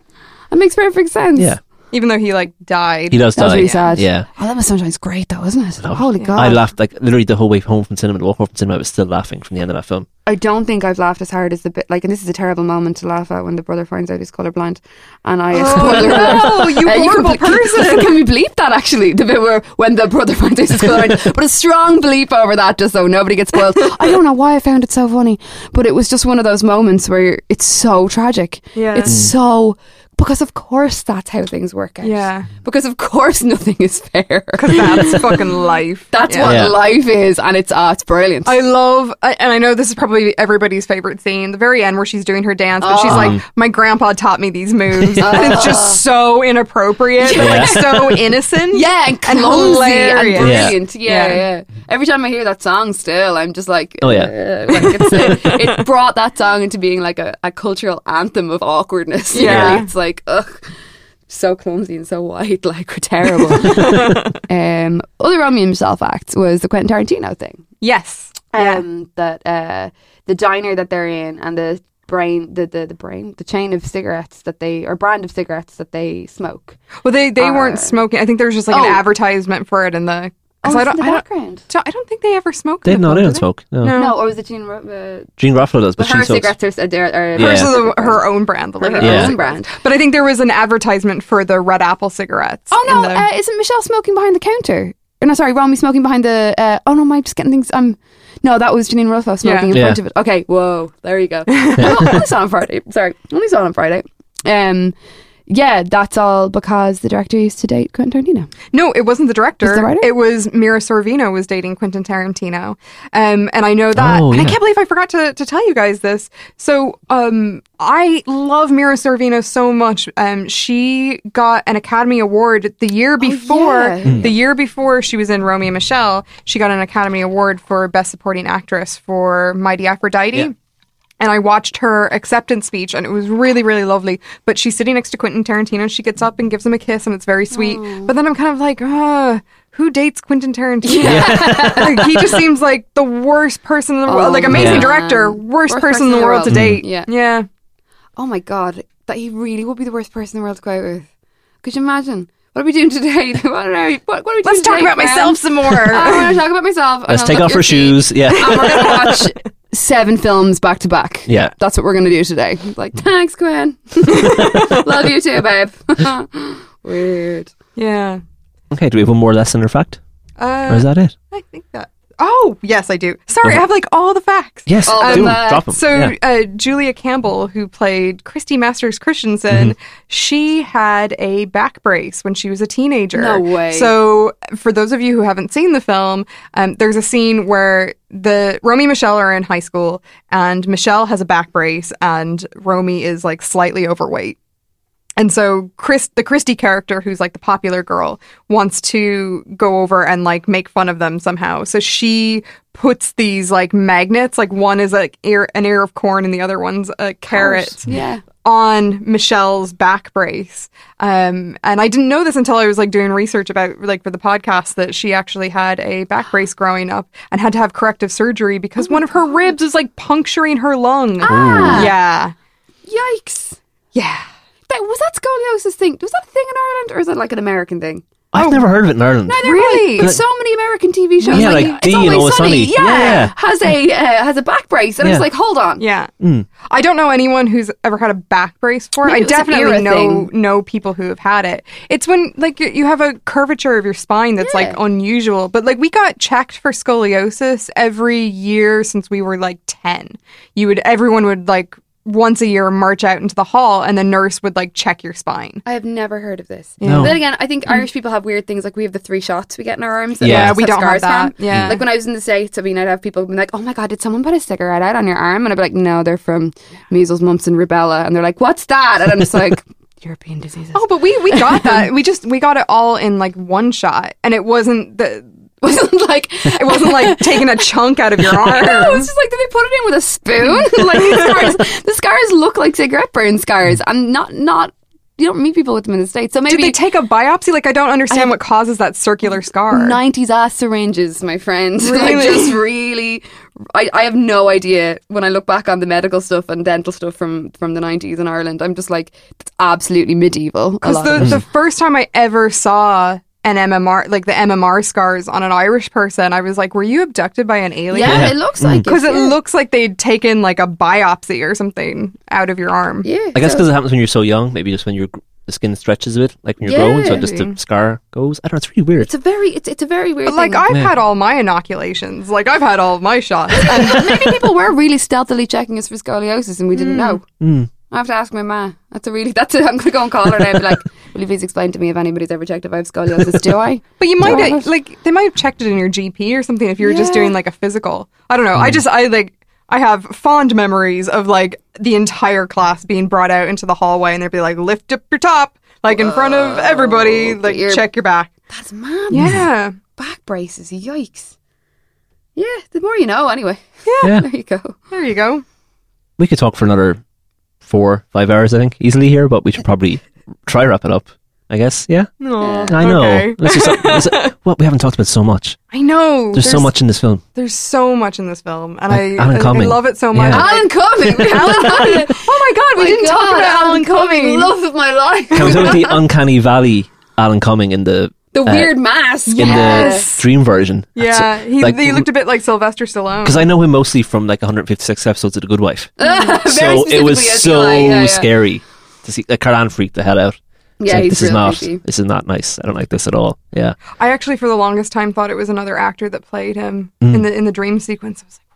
[0.50, 1.40] That makes perfect sense.
[1.40, 1.60] Yeah.
[1.92, 3.12] Even though he like died.
[3.12, 3.58] He does That was die.
[3.58, 4.00] really sad.
[4.00, 4.26] Yeah.
[4.40, 5.66] Oh, that was Sunshine's great though, isn't it?
[5.66, 5.96] Loved it.
[5.96, 6.40] Holy God.
[6.40, 8.20] I laughed like literally the whole way home from cinema.
[8.20, 10.08] The walk home from cinema, I was still laughing from the end of that film.
[10.28, 12.34] I don't think I've laughed as hard as the bit like, and this is a
[12.34, 14.80] terrible moment to laugh at when the brother finds out he's colorblind,
[15.26, 15.54] and I.
[15.64, 18.00] spoiler no, you Uh, horrible can, person.
[18.02, 19.14] Can we bleep that actually?
[19.14, 22.56] The bit where when the brother finds out he's colorblind, but a strong bleep over
[22.56, 23.76] that just so nobody gets spoiled.
[24.00, 25.40] I don't know why I found it so funny,
[25.74, 28.62] but it was just one of those moments where it's so tragic.
[28.76, 28.96] Yeah.
[28.96, 29.76] it's so
[30.22, 32.06] because of course that's how things work out.
[32.06, 32.46] Yeah.
[32.64, 34.44] because of course nothing is fair.
[34.52, 36.08] Because that's fucking life.
[36.12, 36.44] That's Yeah.
[36.46, 36.68] what Yeah.
[36.68, 38.48] life is, and it's uh, it's brilliant.
[38.48, 41.98] I love, I- and I know this is probably everybody's favorite scene, the very end
[41.98, 45.18] where she's doing her dance, but she's like, my grandpa taught me these moves.
[45.18, 48.78] and it's just so inappropriate, but like so innocent.
[48.78, 50.40] Yeah, and And clumsy and, hilarious.
[50.40, 50.96] brilliant.
[50.96, 51.28] Yeah.
[51.28, 51.36] Yeah.
[51.36, 54.66] yeah, Every time I hear that song, still, I'm just like, Oh, yeah.
[54.70, 55.38] uh, like it's, uh,
[55.80, 59.36] it brought that song into being like a, a cultural anthem of awkwardness.
[59.36, 59.72] Yeah.
[59.72, 59.84] really.
[59.84, 60.62] it's like, ugh,
[61.28, 63.52] so clumsy and so white, like we're terrible.
[64.50, 67.66] um, other Romy and Michele facts was the Quentin Tarantino thing.
[67.80, 68.32] Yes.
[68.54, 69.92] Um, that uh,
[70.26, 73.86] the diner that they're in and the brain, the, the the brain, the chain of
[73.86, 76.78] cigarettes that they or brand of cigarettes that they smoke.
[77.06, 78.20] Well, they, they Are- weren't smoking.
[78.20, 78.86] I think there was just like Oh.
[78.86, 80.34] an advertisement for it in the.
[80.64, 81.64] 'Cause Oh, I in don't, the I don't, background.
[81.70, 82.84] so I don't think they ever smoked.
[82.84, 83.66] They in the no, film, they do don't smoke.
[83.72, 83.84] No.
[83.84, 84.00] No.
[84.00, 84.62] No, or was it Jean?
[84.70, 86.48] Uh, Jean Garofalo does, but, But she her smokes.
[86.48, 87.48] cigarettes are, are, are Yeah.
[87.50, 88.74] Hers is her own brand.
[88.74, 89.14] The her Lady Yeah.
[89.24, 89.68] own Gaga brand.
[89.82, 92.72] But I think there was an advertisement for the red apple cigarettes.
[92.72, 94.94] Oh no, the- uh, isn't Michele smoking behind the counter?
[95.24, 96.54] Or no, sorry, Romy smoking behind the.
[96.58, 97.72] Uh, oh no, am I just getting things?
[97.74, 97.98] Um,
[98.44, 99.84] no, that was Janeane Ruffo smoking in Yeah.
[99.86, 100.12] front of it.
[100.16, 101.44] Okay, whoa, there you go.
[101.48, 102.82] I only saw on Friday.
[102.92, 104.04] Sorry, only saw on Friday.
[104.46, 104.94] Um,
[105.54, 108.52] yeah, that's all because the director used to date Quentin Tarantino.
[108.72, 109.68] No, it wasn't the director.
[109.68, 110.00] Was the writer?
[110.02, 112.78] It was Mira Sorvino was dating Quentin Tarantino.
[113.12, 114.22] Um, and I know that.
[114.22, 116.30] Oh, and I can't believe I forgot to, to tell you guys this.
[116.56, 120.08] So um, I love Mira Sorvino so much.
[120.16, 123.82] Um, she got an Academy Award the year before.
[123.82, 124.04] yeah.
[124.04, 124.22] Hmm.
[124.22, 127.88] The year before she was in Romeo and Michelle, she got an Academy Award for
[127.90, 130.38] Best Supporting Actress for Mighty Aphrodite.
[130.38, 130.52] Yeah.
[131.22, 134.20] And I watched her acceptance speech, and it was really, really lovely.
[134.46, 136.80] But she's sitting next to Quentin Tarantino, and she gets up and gives him a
[136.80, 137.78] kiss, and it's very sweet.
[138.08, 139.40] But then I'm kind of like, ah,
[139.72, 141.04] who dates Quentin Tarantino?
[141.78, 144.30] like, he just seems like the worst person in the world.
[144.30, 144.82] Oh, Like amazing man.
[144.82, 146.84] director, worst, person, in the world, to date.
[146.86, 147.06] Yeah.
[147.08, 147.44] yeah.
[148.18, 150.62] Oh my god, that he really would be the worst person in the world to
[150.64, 151.04] go out with.
[151.62, 152.30] Could you imagine?
[152.54, 153.32] What are we doing today?
[153.34, 154.00] I don't know.
[154.06, 155.08] What, what are we Let's doing talk today, about Fran?
[155.08, 155.66] myself some more.
[155.72, 157.06] I want to talk about myself.
[157.08, 157.68] Let's take I'll off look our your feet.
[157.70, 158.12] shoes.
[158.12, 158.32] Yeah.
[158.34, 159.22] and we're gonna watch
[159.74, 161.24] seven films back to back.
[161.28, 161.54] Yeah.
[161.60, 162.58] that's what we're gonna do today.
[162.78, 163.78] Like, thanks, Gwen.
[164.86, 165.70] Love you too, babe.
[166.84, 167.54] Weird.
[167.76, 168.20] yeah.
[168.74, 170.00] Okay, do we have one more lesson or fact?
[170.40, 171.18] Uh, Or is that it?
[171.32, 171.92] I think that.
[172.24, 173.16] Oh, yes, I do.
[173.28, 173.58] Sorry, Okay.
[173.58, 174.64] I have like all the facts.
[174.68, 175.28] Yes, Oh, do 'em.
[175.28, 175.74] uh, Drop them.
[175.74, 176.16] So yeah.
[176.22, 179.76] uh, Julia Campbell, who played Christie Masters Christensen,
[180.08, 183.22] she had a back brace when she was a teenager.
[183.22, 183.72] No way.
[183.74, 187.96] So for those of you who haven't seen the film, um, there's a scene where
[188.12, 192.46] the Romy and Michele are in high school, and Michele has a back brace, and
[192.56, 194.38] Romy is like slightly overweight.
[195.18, 198.20] And so Chris, the Christie character, who's like the popular girl,
[198.50, 201.66] wants to go over and like make fun of them somehow.
[201.66, 202.44] So she
[202.74, 206.40] puts these like magnets, like one is like ear, an ear of corn and the
[206.40, 208.22] other one's a carrot, Yeah.
[208.46, 210.70] on Michele's back brace.
[211.02, 214.12] Um, and I didn't know this until I was like doing research about like for
[214.12, 217.74] the podcast that she actually had a back brace growing up and had to have
[217.74, 221.20] corrective surgery because one of her ribs was like puncturing her lung.
[221.22, 221.84] Ah.
[221.84, 222.34] Yeah.
[222.88, 223.60] Yikes.
[223.92, 224.18] Yeah.
[224.72, 225.98] That, was that scoliosis thing?
[226.02, 228.04] Was that a thing in Ireland or is it like an American thing?
[228.34, 229.28] I've never heard of it in Ireland.
[229.28, 229.98] Neither Really?
[229.98, 230.06] have I.
[230.06, 231.38] There's so many American TV shows.
[231.38, 232.64] Yeah, like It's Dee and Always Always Sunny.
[232.64, 233.34] Yeah, Yeah.
[233.36, 235.18] has a uh, has a back brace, and I Yeah.
[235.18, 235.82] was like, hold on.
[235.82, 236.08] Yeah.
[236.72, 239.12] I don't know anyone who's ever had a back brace for it.
[239.12, 240.42] Maybe I it was an definitely know thing.
[240.42, 241.66] know people who have had it.
[241.90, 245.50] It's when like you- you have a curvature of your spine that's like unusual.
[245.50, 250.08] But like we got checked for scoliosis every year since we were like 10.
[250.56, 254.04] You would everyone would like once a year march out into the hall and the
[254.04, 255.62] nurse would like check your spine.
[255.66, 256.76] I have never heard of this.
[256.80, 256.98] No.
[257.00, 257.72] But then again, I think mm.
[257.72, 259.92] Irish people have weird things like we have the three shots we get in our
[259.92, 260.20] arms.
[260.20, 261.36] that Yeah, just we don't have that.
[261.38, 261.46] from.
[261.46, 261.70] Yeah.
[261.70, 263.60] Like when I was in the States, I mean, I'd have people be like, oh
[263.60, 265.46] my God, did someone put a cigarette out on your arm?
[265.46, 266.54] And I'd be like, no, they're from
[266.90, 268.06] measles, mumps, and rubella.
[268.06, 269.00] And they're like, what's that?
[269.02, 269.64] And I'm just like,
[270.02, 270.72] European diseases.
[270.76, 271.94] Oh, but we we got that.
[271.94, 275.24] we just we got it all in like one shot and it wasn't the
[275.62, 278.66] wasn't like, it wasn't like taking a chunk out of your arm.
[278.66, 280.56] No, it's just like, did they put it in with a spoon?
[280.88, 283.82] like these scars, the scars look like cigarette burn scars.
[283.88, 284.74] And not, not,
[285.18, 286.34] you don't meet people with them in the States.
[286.34, 287.54] So Did maybe they take a biopsy?
[287.54, 289.76] Like I don't understand what causes that circular scar.
[289.80, 291.82] 90s ass syringes, my friend.
[291.84, 292.24] like Really?
[292.24, 293.24] just really
[293.76, 296.92] I, I have no idea when I look back on the medical stuff and dental
[296.92, 298.62] stuff from from the 90s in Ireland.
[298.64, 300.72] I'm just like it's absolutely medieval.
[300.72, 305.42] Because the, the first time I ever saw an MMR, like the MMR scars on
[305.44, 308.08] an Irish person, I was like, were you abducted by an alien?
[308.08, 309.22] yeah, it looks like Because it yeah.
[309.22, 313.02] looks like they'd taken like a biopsy or something out of your arm.
[313.06, 313.18] yeah.
[313.36, 314.54] I guess so- because it happens when you're so young.
[314.54, 315.10] Maybe just when you're,
[315.48, 318.40] the skin stretches a bit, like when you're growing, so just the scar goes.
[318.44, 318.58] I don't know.
[318.58, 319.02] It's really weird.
[319.02, 320.62] it's a very it's it's a very weird But like thing.
[320.62, 320.84] I've Yeah.
[320.90, 322.30] had all my inoculations.
[322.30, 323.54] Like I've had all my shots.
[323.70, 327.24] And maybe people were really stealthily checking us for scoliosis and we didn't know.
[327.42, 327.72] Mm.
[327.92, 328.74] I have to ask my ma.
[328.92, 329.66] That's a really that's it.
[329.66, 330.80] I'm gonna go and call her now and be like,
[331.14, 333.42] Will you please explain to me if anybody's ever checked if I have scoliosis?
[333.42, 333.82] Do I?
[334.00, 336.70] but you might have, like they might have checked it in your GP or something
[336.70, 338.10] if you were just doing like a physical.
[338.30, 338.56] I don't know.
[338.56, 338.74] I hmm.
[338.74, 339.34] just I like
[339.70, 344.14] I have fond memories of like the entire class being brought out into the hallway
[344.14, 347.74] and they'd be like, lift up your top, like in front of everybody, like you're-
[347.74, 348.32] check your back.
[348.50, 349.14] That's mad.
[349.14, 349.72] Yeah.
[349.96, 351.38] Back braces, yikes.
[352.36, 353.58] Yeah, the more you know anyway.
[354.04, 354.22] Yeah.
[354.22, 354.62] There you go.
[354.90, 355.44] There you go.
[356.18, 357.04] We could talk for another
[357.72, 360.00] four, five hours, I think, easily here, but we should probably
[360.46, 361.08] try wrap it up.
[361.50, 361.86] I guess.
[361.90, 362.06] Yeah.
[362.18, 362.66] No.
[362.72, 363.04] I know.
[363.04, 363.36] Okay.
[363.38, 364.08] Let's just, let's-
[364.46, 365.58] well, we haven't talked about so much.
[365.74, 366.32] I know.
[366.32, 367.22] There's, so much in this film.
[367.34, 369.68] There's so much in this film, and Like I, Alan I, I Cumming.
[369.68, 370.32] love it so much.
[370.34, 370.40] Yeah.
[370.40, 371.16] Alan Cumming.
[371.34, 372.06] Alan Cumming.
[372.34, 374.40] Oh my god, we my didn't talk God, about Alan Cumming.
[374.40, 375.28] Love of my life.
[375.28, 379.28] Can we talk about the uncanny valley Alan Cumming in the The weird mask.
[379.30, 380.16] in Yes.
[380.16, 380.86] the dream version?
[380.96, 383.24] yeah, he, like- he looked a bit like Sylvester Stallone.
[383.24, 385.92] Because I know him mostly from like 156 episodes of The Good Wife.
[386.00, 388.06] So it was so yeah, yeah.
[388.08, 388.62] scary
[389.04, 389.26] to see.
[389.28, 390.40] Like Caran freaked the hell out.
[390.80, 391.56] Yeah, like, this is not.
[391.58, 391.78] creepy.
[391.78, 392.58] This is not nice.
[392.60, 393.38] I don't like this at all.
[393.54, 393.76] Yeah.
[394.00, 397.16] I actually, for the longest time, thought it was another actor that played him Mm.
[397.16, 398.24] in the in the dream sequence.
[398.24, 398.51] I was like, the?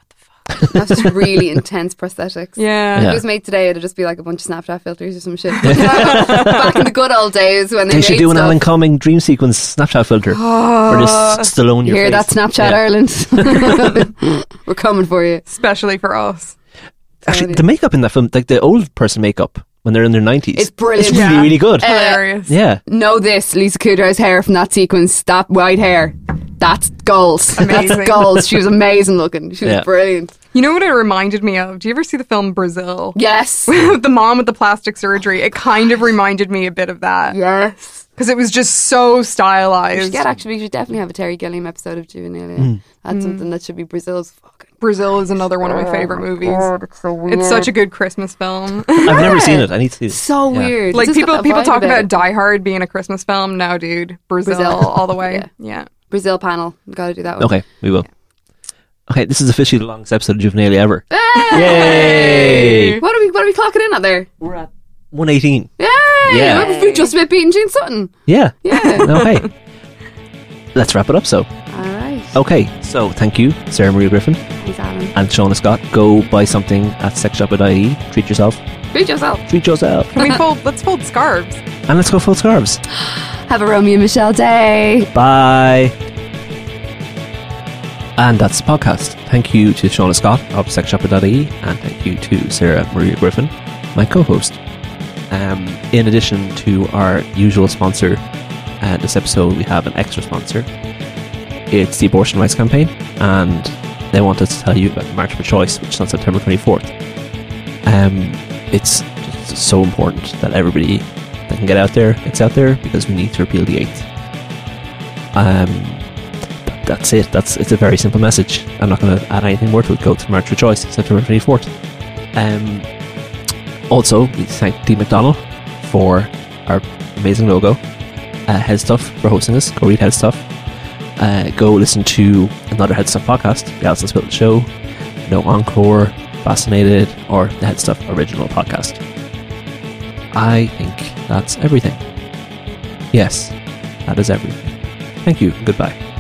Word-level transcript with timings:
That's 0.74 0.90
just 0.90 1.04
really 1.06 1.50
intense 1.50 1.96
prosthetics. 1.96 2.56
Yeah. 2.56 3.00
If 3.02 3.10
it 3.12 3.14
was 3.14 3.26
made 3.26 3.44
today, 3.44 3.70
it'd 3.70 3.82
just 3.82 3.96
be 3.96 4.06
like 4.06 4.20
a 4.20 4.24
bunch 4.24 4.46
of 4.46 4.52
Snapchat 4.52 4.82
filters 4.82 5.18
or 5.18 5.20
some 5.20 5.36
shit. 5.36 5.52
Back 5.64 6.76
in 6.76 6.86
the 6.86 6.92
good 6.92 7.12
old 7.12 7.34
days 7.34 7.72
when 7.72 7.88
they, 7.88 7.96
They 7.96 8.02
should 8.02 8.14
made 8.14 8.20
do 8.20 8.30
an 8.32 8.38
stuff. 8.38 8.46
Alan 8.46 8.60
Cumming 8.60 8.98
dream 8.98 9.20
sequence 9.20 9.76
Snapchat 9.76 10.06
filter, 10.06 10.32
or 10.32 11.00
just 11.00 11.56
Stallone 11.58 11.86
You 11.88 11.96
your 11.96 12.06
hear 12.06 12.12
face. 12.12 12.34
that, 12.34 12.52
Snapchat 12.52 12.74
Ireland? 12.74 14.46
We're 14.66 14.76
coming 14.76 15.06
for 15.06 15.24
you. 15.26 15.42
Especially 15.46 15.98
for 15.98 16.16
us. 16.16 16.58
Actually, 17.28 17.54
the 17.54 17.64
makeup 17.64 17.94
in 17.94 18.02
that 18.02 18.10
film, 18.10 18.30
like 18.34 18.48
the 18.48 18.60
old 18.60 18.94
person 18.96 19.22
makeup 19.22 19.60
when 19.82 19.94
they're 19.94 20.04
in 20.04 20.12
their 20.12 20.22
nineties, 20.22 20.56
It's 20.60 20.72
brilliant. 20.72 21.08
It's 21.10 21.18
really, 21.18 21.34
Yeah. 21.36 21.42
really 21.42 21.58
good. 21.58 21.84
Uh, 21.84 21.88
Hilarious. 21.88 22.50
yeah. 22.50 22.80
Know 22.88 23.20
this, 23.20 23.56
Lisa 23.56 23.78
Kudrow's 23.80 24.18
hair 24.18 24.42
from 24.44 24.54
that 24.54 24.74
sequence, 24.74 25.22
that 25.24 25.50
white 25.50 25.80
hair, 25.80 26.16
that's 26.58 26.90
goals. 26.90 27.58
Amazing. 27.58 27.98
That's 27.98 28.10
goals. 28.10 28.48
She 28.48 28.56
was 28.56 28.66
amazing 28.66 29.18
looking. 29.18 29.52
She 29.54 29.66
was 29.66 29.74
Yeah. 29.74 29.84
brilliant. 29.84 30.38
You 30.54 30.62
know 30.62 30.72
what 30.74 30.84
it 30.84 30.90
reminded 30.92 31.44
me 31.44 31.58
of? 31.58 31.80
Do 31.80 31.90
you 31.90 31.94
ever 31.94 32.04
see 32.04 32.16
the 32.18 32.24
film 32.24 32.54
Brazil? 32.54 33.14
Yes. 33.18 33.66
the 33.66 34.08
mom 34.10 34.38
with 34.38 34.46
the 34.46 34.54
plastic 34.54 34.96
surgery. 34.98 35.42
It 35.42 35.54
kind 35.54 35.92
of 35.92 36.02
reminded 36.02 36.50
me 36.50 36.66
a 36.66 36.72
bit 36.72 36.90
of 36.90 37.02
that 37.02 37.36
yes. 37.36 38.08
because 38.16 38.30
it 38.30 38.38
was 38.38 38.52
just 38.52 38.74
so 38.88 39.22
stylized. 39.22 40.14
get 40.14 40.26
actually. 40.26 40.56
We 40.56 40.62
should 40.62 40.72
definitely 40.72 41.00
have 41.00 41.10
a 41.10 41.14
Terry 41.14 41.36
Gilliam 41.36 41.68
episode 41.68 41.98
of 41.98 42.08
Juvenilia. 42.08 42.58
Hmm. 42.58 42.76
That's 43.04 43.24
something 43.26 43.50
that 43.50 43.62
should 43.64 43.76
be 43.76 43.84
Brazil's 43.84 44.32
fucking. 44.32 44.70
Brazil 44.80 45.20
is 45.20 45.30
another 45.30 45.58
one 45.60 45.72
of 45.72 45.78
my 45.84 45.90
favorite 45.92 46.20
movies. 46.20 46.50
it's 46.84 47.00
so 47.00 47.14
weird. 47.14 47.40
It's 47.40 47.50
such 47.50 47.68
a 47.68 47.72
good 47.72 47.92
Christmas 47.92 48.36
film. 48.36 48.84
I've 48.88 49.20
never 49.22 49.40
seen 49.40 49.60
it. 49.60 49.72
I 49.72 49.78
need 49.78 49.92
to 49.92 49.98
see 49.98 50.06
it. 50.08 50.12
so 50.12 50.52
Yeah. 50.54 50.60
weird. 50.60 50.96
like 50.96 51.08
It's 51.10 51.18
people 51.18 51.42
people 51.44 51.64
talk 51.64 51.84
about. 51.84 52.08
Die 52.08 52.32
Hard 52.32 52.64
being 52.64 52.82
a 52.82 52.88
Christmas 52.88 53.24
film. 53.24 53.58
No, 53.58 53.78
dude, 53.78 54.18
Brazil, 54.28 54.56
Brazil. 54.56 54.88
all 54.88 55.08
the 55.08 55.16
way. 55.16 55.34
Yeah. 55.36 55.48
Yeah. 55.60 55.86
Brazil 56.16 56.40
panel. 56.40 56.74
Got 56.90 57.08
to 57.08 57.14
do 57.14 57.24
that 57.24 57.36
one. 57.36 57.44
Okay, 57.46 57.64
we 57.82 57.92
will. 57.92 58.06
Okay, 59.12 59.26
this 59.26 59.42
is 59.42 59.50
officially 59.50 59.80
the 59.80 59.86
longest 59.86 60.14
episode 60.14 60.38
of 60.38 60.42
Juvenilia 60.42 60.78
ever. 60.78 61.04
Hey! 61.10 62.92
Yay! 62.94 63.00
What 63.00 63.14
are 63.14 63.20
we? 63.20 63.32
What 63.32 63.44
are 63.44 63.46
we 63.46 63.54
clocking 63.54 63.86
in 63.86 63.94
at 63.94 64.02
there? 64.02 64.28
We're 64.40 64.56
at 64.56 64.72
118. 65.10 65.70
Yay! 65.78 65.88
Yeah. 66.34 66.82
We 66.82 66.94
just 66.94 67.14
about 67.14 67.30
beating 67.30 67.52
Gene 67.52 67.68
Sutton. 67.70 68.10
Yeah. 68.26 68.52
Yeah. 68.64 68.80
Okay. 69.20 69.54
Let's 70.74 70.96
wrap 70.96 71.10
it 71.10 71.16
up. 71.16 71.26
So, 71.26 71.40
All 71.40 71.84
right. 71.84 72.24
okay. 72.36 72.82
So, 72.82 73.10
thank 73.12 73.38
you, 73.38 73.52
Sarah 73.72 73.92
Maria 73.92 74.10
Griffin 74.10 74.34
Thanks, 74.34 74.80
Alan. 74.80 75.04
and 75.16 75.28
Shauna 75.30 75.56
Scott. 75.56 75.80
Go 75.94 76.22
buy 76.30 76.44
something 76.46 76.86
at 76.86 77.14
sexshop.ie. 77.14 77.96
Treat 78.12 78.28
yourself. 78.30 78.58
Beat 78.96 79.10
yourself. 79.10 79.46
Treat 79.50 79.68
yourself. 79.68 80.10
Can 80.12 80.24
we 80.24 80.32
fold? 80.38 80.64
Let's 80.64 80.82
fold 80.82 81.04
scarves. 81.04 81.54
And 81.90 81.98
let's 81.98 82.10
go 82.10 82.18
full 82.18 82.34
scarves. 82.34 82.78
Have 83.50 83.62
a 83.62 83.66
Romy 83.68 83.94
and 83.94 84.02
Michele 84.02 84.32
day. 84.32 85.12
Bye. 85.14 85.92
And 88.18 88.40
that's 88.40 88.62
the 88.62 88.66
podcast. 88.66 89.16
Thank 89.28 89.54
you 89.54 89.74
to 89.74 89.88
Shauna 89.88 90.16
Scott 90.16 90.40
of 90.54 90.68
sexshopper.ie 90.68 91.48
and 91.50 91.80
thank 91.80 92.06
you 92.06 92.16
to 92.16 92.50
Sarah 92.50 92.90
Maria 92.94 93.18
Griffin, 93.18 93.50
my 93.98 94.06
co 94.06 94.24
host. 94.24 94.54
Um, 95.32 95.68
in 95.92 96.08
addition 96.08 96.56
to 96.56 96.88
our 96.94 97.20
usual 97.36 97.68
sponsor, 97.68 98.16
uh, 98.18 98.96
this 99.02 99.18
episode 99.18 99.58
we 99.58 99.64
have 99.64 99.88
an 99.88 99.94
extra 99.98 100.24
sponsor. 100.24 100.64
It's 101.68 101.98
the 101.98 102.06
Abortion 102.06 102.40
Rights 102.40 102.56
Campaign, 102.56 102.88
and 103.20 103.66
they 104.14 104.22
want 104.22 104.42
us 104.42 104.58
to 104.58 104.64
tell 104.64 104.78
you 104.78 104.90
about 104.90 105.04
the 105.04 105.14
March 105.16 105.36
for 105.36 105.44
Choice, 105.44 105.82
which 105.82 105.96
is 105.96 106.00
on 106.00 106.08
September 106.08 106.40
24th. 106.40 106.86
Um, 107.88 108.32
it's 108.76 109.04
so 109.58 109.84
important 109.84 110.24
that 110.42 110.54
everybody 110.54 110.98
that 110.98 111.58
can 111.58 111.66
get 111.66 111.78
out 111.78 111.92
there 111.94 112.14
gets 112.26 112.42
out 112.42 112.52
there 112.52 112.76
because 112.84 113.08
we 113.08 113.16
need 113.16 113.34
to 113.34 113.44
repeal 113.46 113.64
the 113.64 113.78
eighth. 113.78 114.04
Um, 115.36 115.68
th- 116.66 116.86
that's 116.86 117.14
it. 117.14 117.32
That's 117.32 117.58
it's 117.58 117.72
a 117.72 117.78
very 117.78 117.98
simple 117.98 118.20
message. 118.20 118.66
I'm 118.82 118.90
not 118.90 119.00
going 119.00 119.18
to 119.18 119.26
add 119.32 119.44
anything 119.46 119.72
more 119.72 119.82
to 119.84 119.94
it. 119.94 120.02
Go 120.02 120.14
to 120.16 120.32
March 120.32 120.50
for 120.50 120.56
Choice, 120.56 120.82
September 120.94 121.22
24th. 121.22 121.66
Um, 122.36 122.82
also, 123.90 124.22
we 124.22 124.44
thank 124.44 124.86
Dee 124.86 124.96
McDonald 124.96 125.38
for 125.92 126.28
our 126.68 126.82
amazing 127.18 127.48
logo. 127.48 127.72
Uh, 127.72 128.60
Head 128.60 128.80
Stuff 128.80 129.02
for 129.22 129.30
hosting 129.30 129.56
us. 129.56 129.72
Go 129.72 129.88
read 129.88 130.00
Head 130.00 130.14
Stuff. 130.14 130.36
Uh, 131.18 131.50
go 131.52 131.72
listen 131.74 132.04
to 132.04 132.50
another 132.72 132.94
Head 132.94 133.08
Stuff 133.08 133.26
podcast, 133.26 133.66
The 133.80 133.88
Alison 133.88 134.10
Spittle 134.10 134.30
Show, 134.30 134.60
No 135.30 135.42
Encore, 135.44 136.14
Fascinated, 136.46 137.10
or 137.28 137.48
the 137.48 137.66
Head 137.66 137.80
Stuff 137.80 138.00
original 138.08 138.48
podcast. 138.48 139.02
I 140.36 140.68
think 140.78 140.96
that's 141.28 141.58
everything. 141.58 141.98
Yes, 143.12 143.50
that 144.06 144.20
is 144.20 144.30
everything. 144.30 144.80
Thank 145.24 145.42
you. 145.42 145.52
Goodbye. 145.66 146.15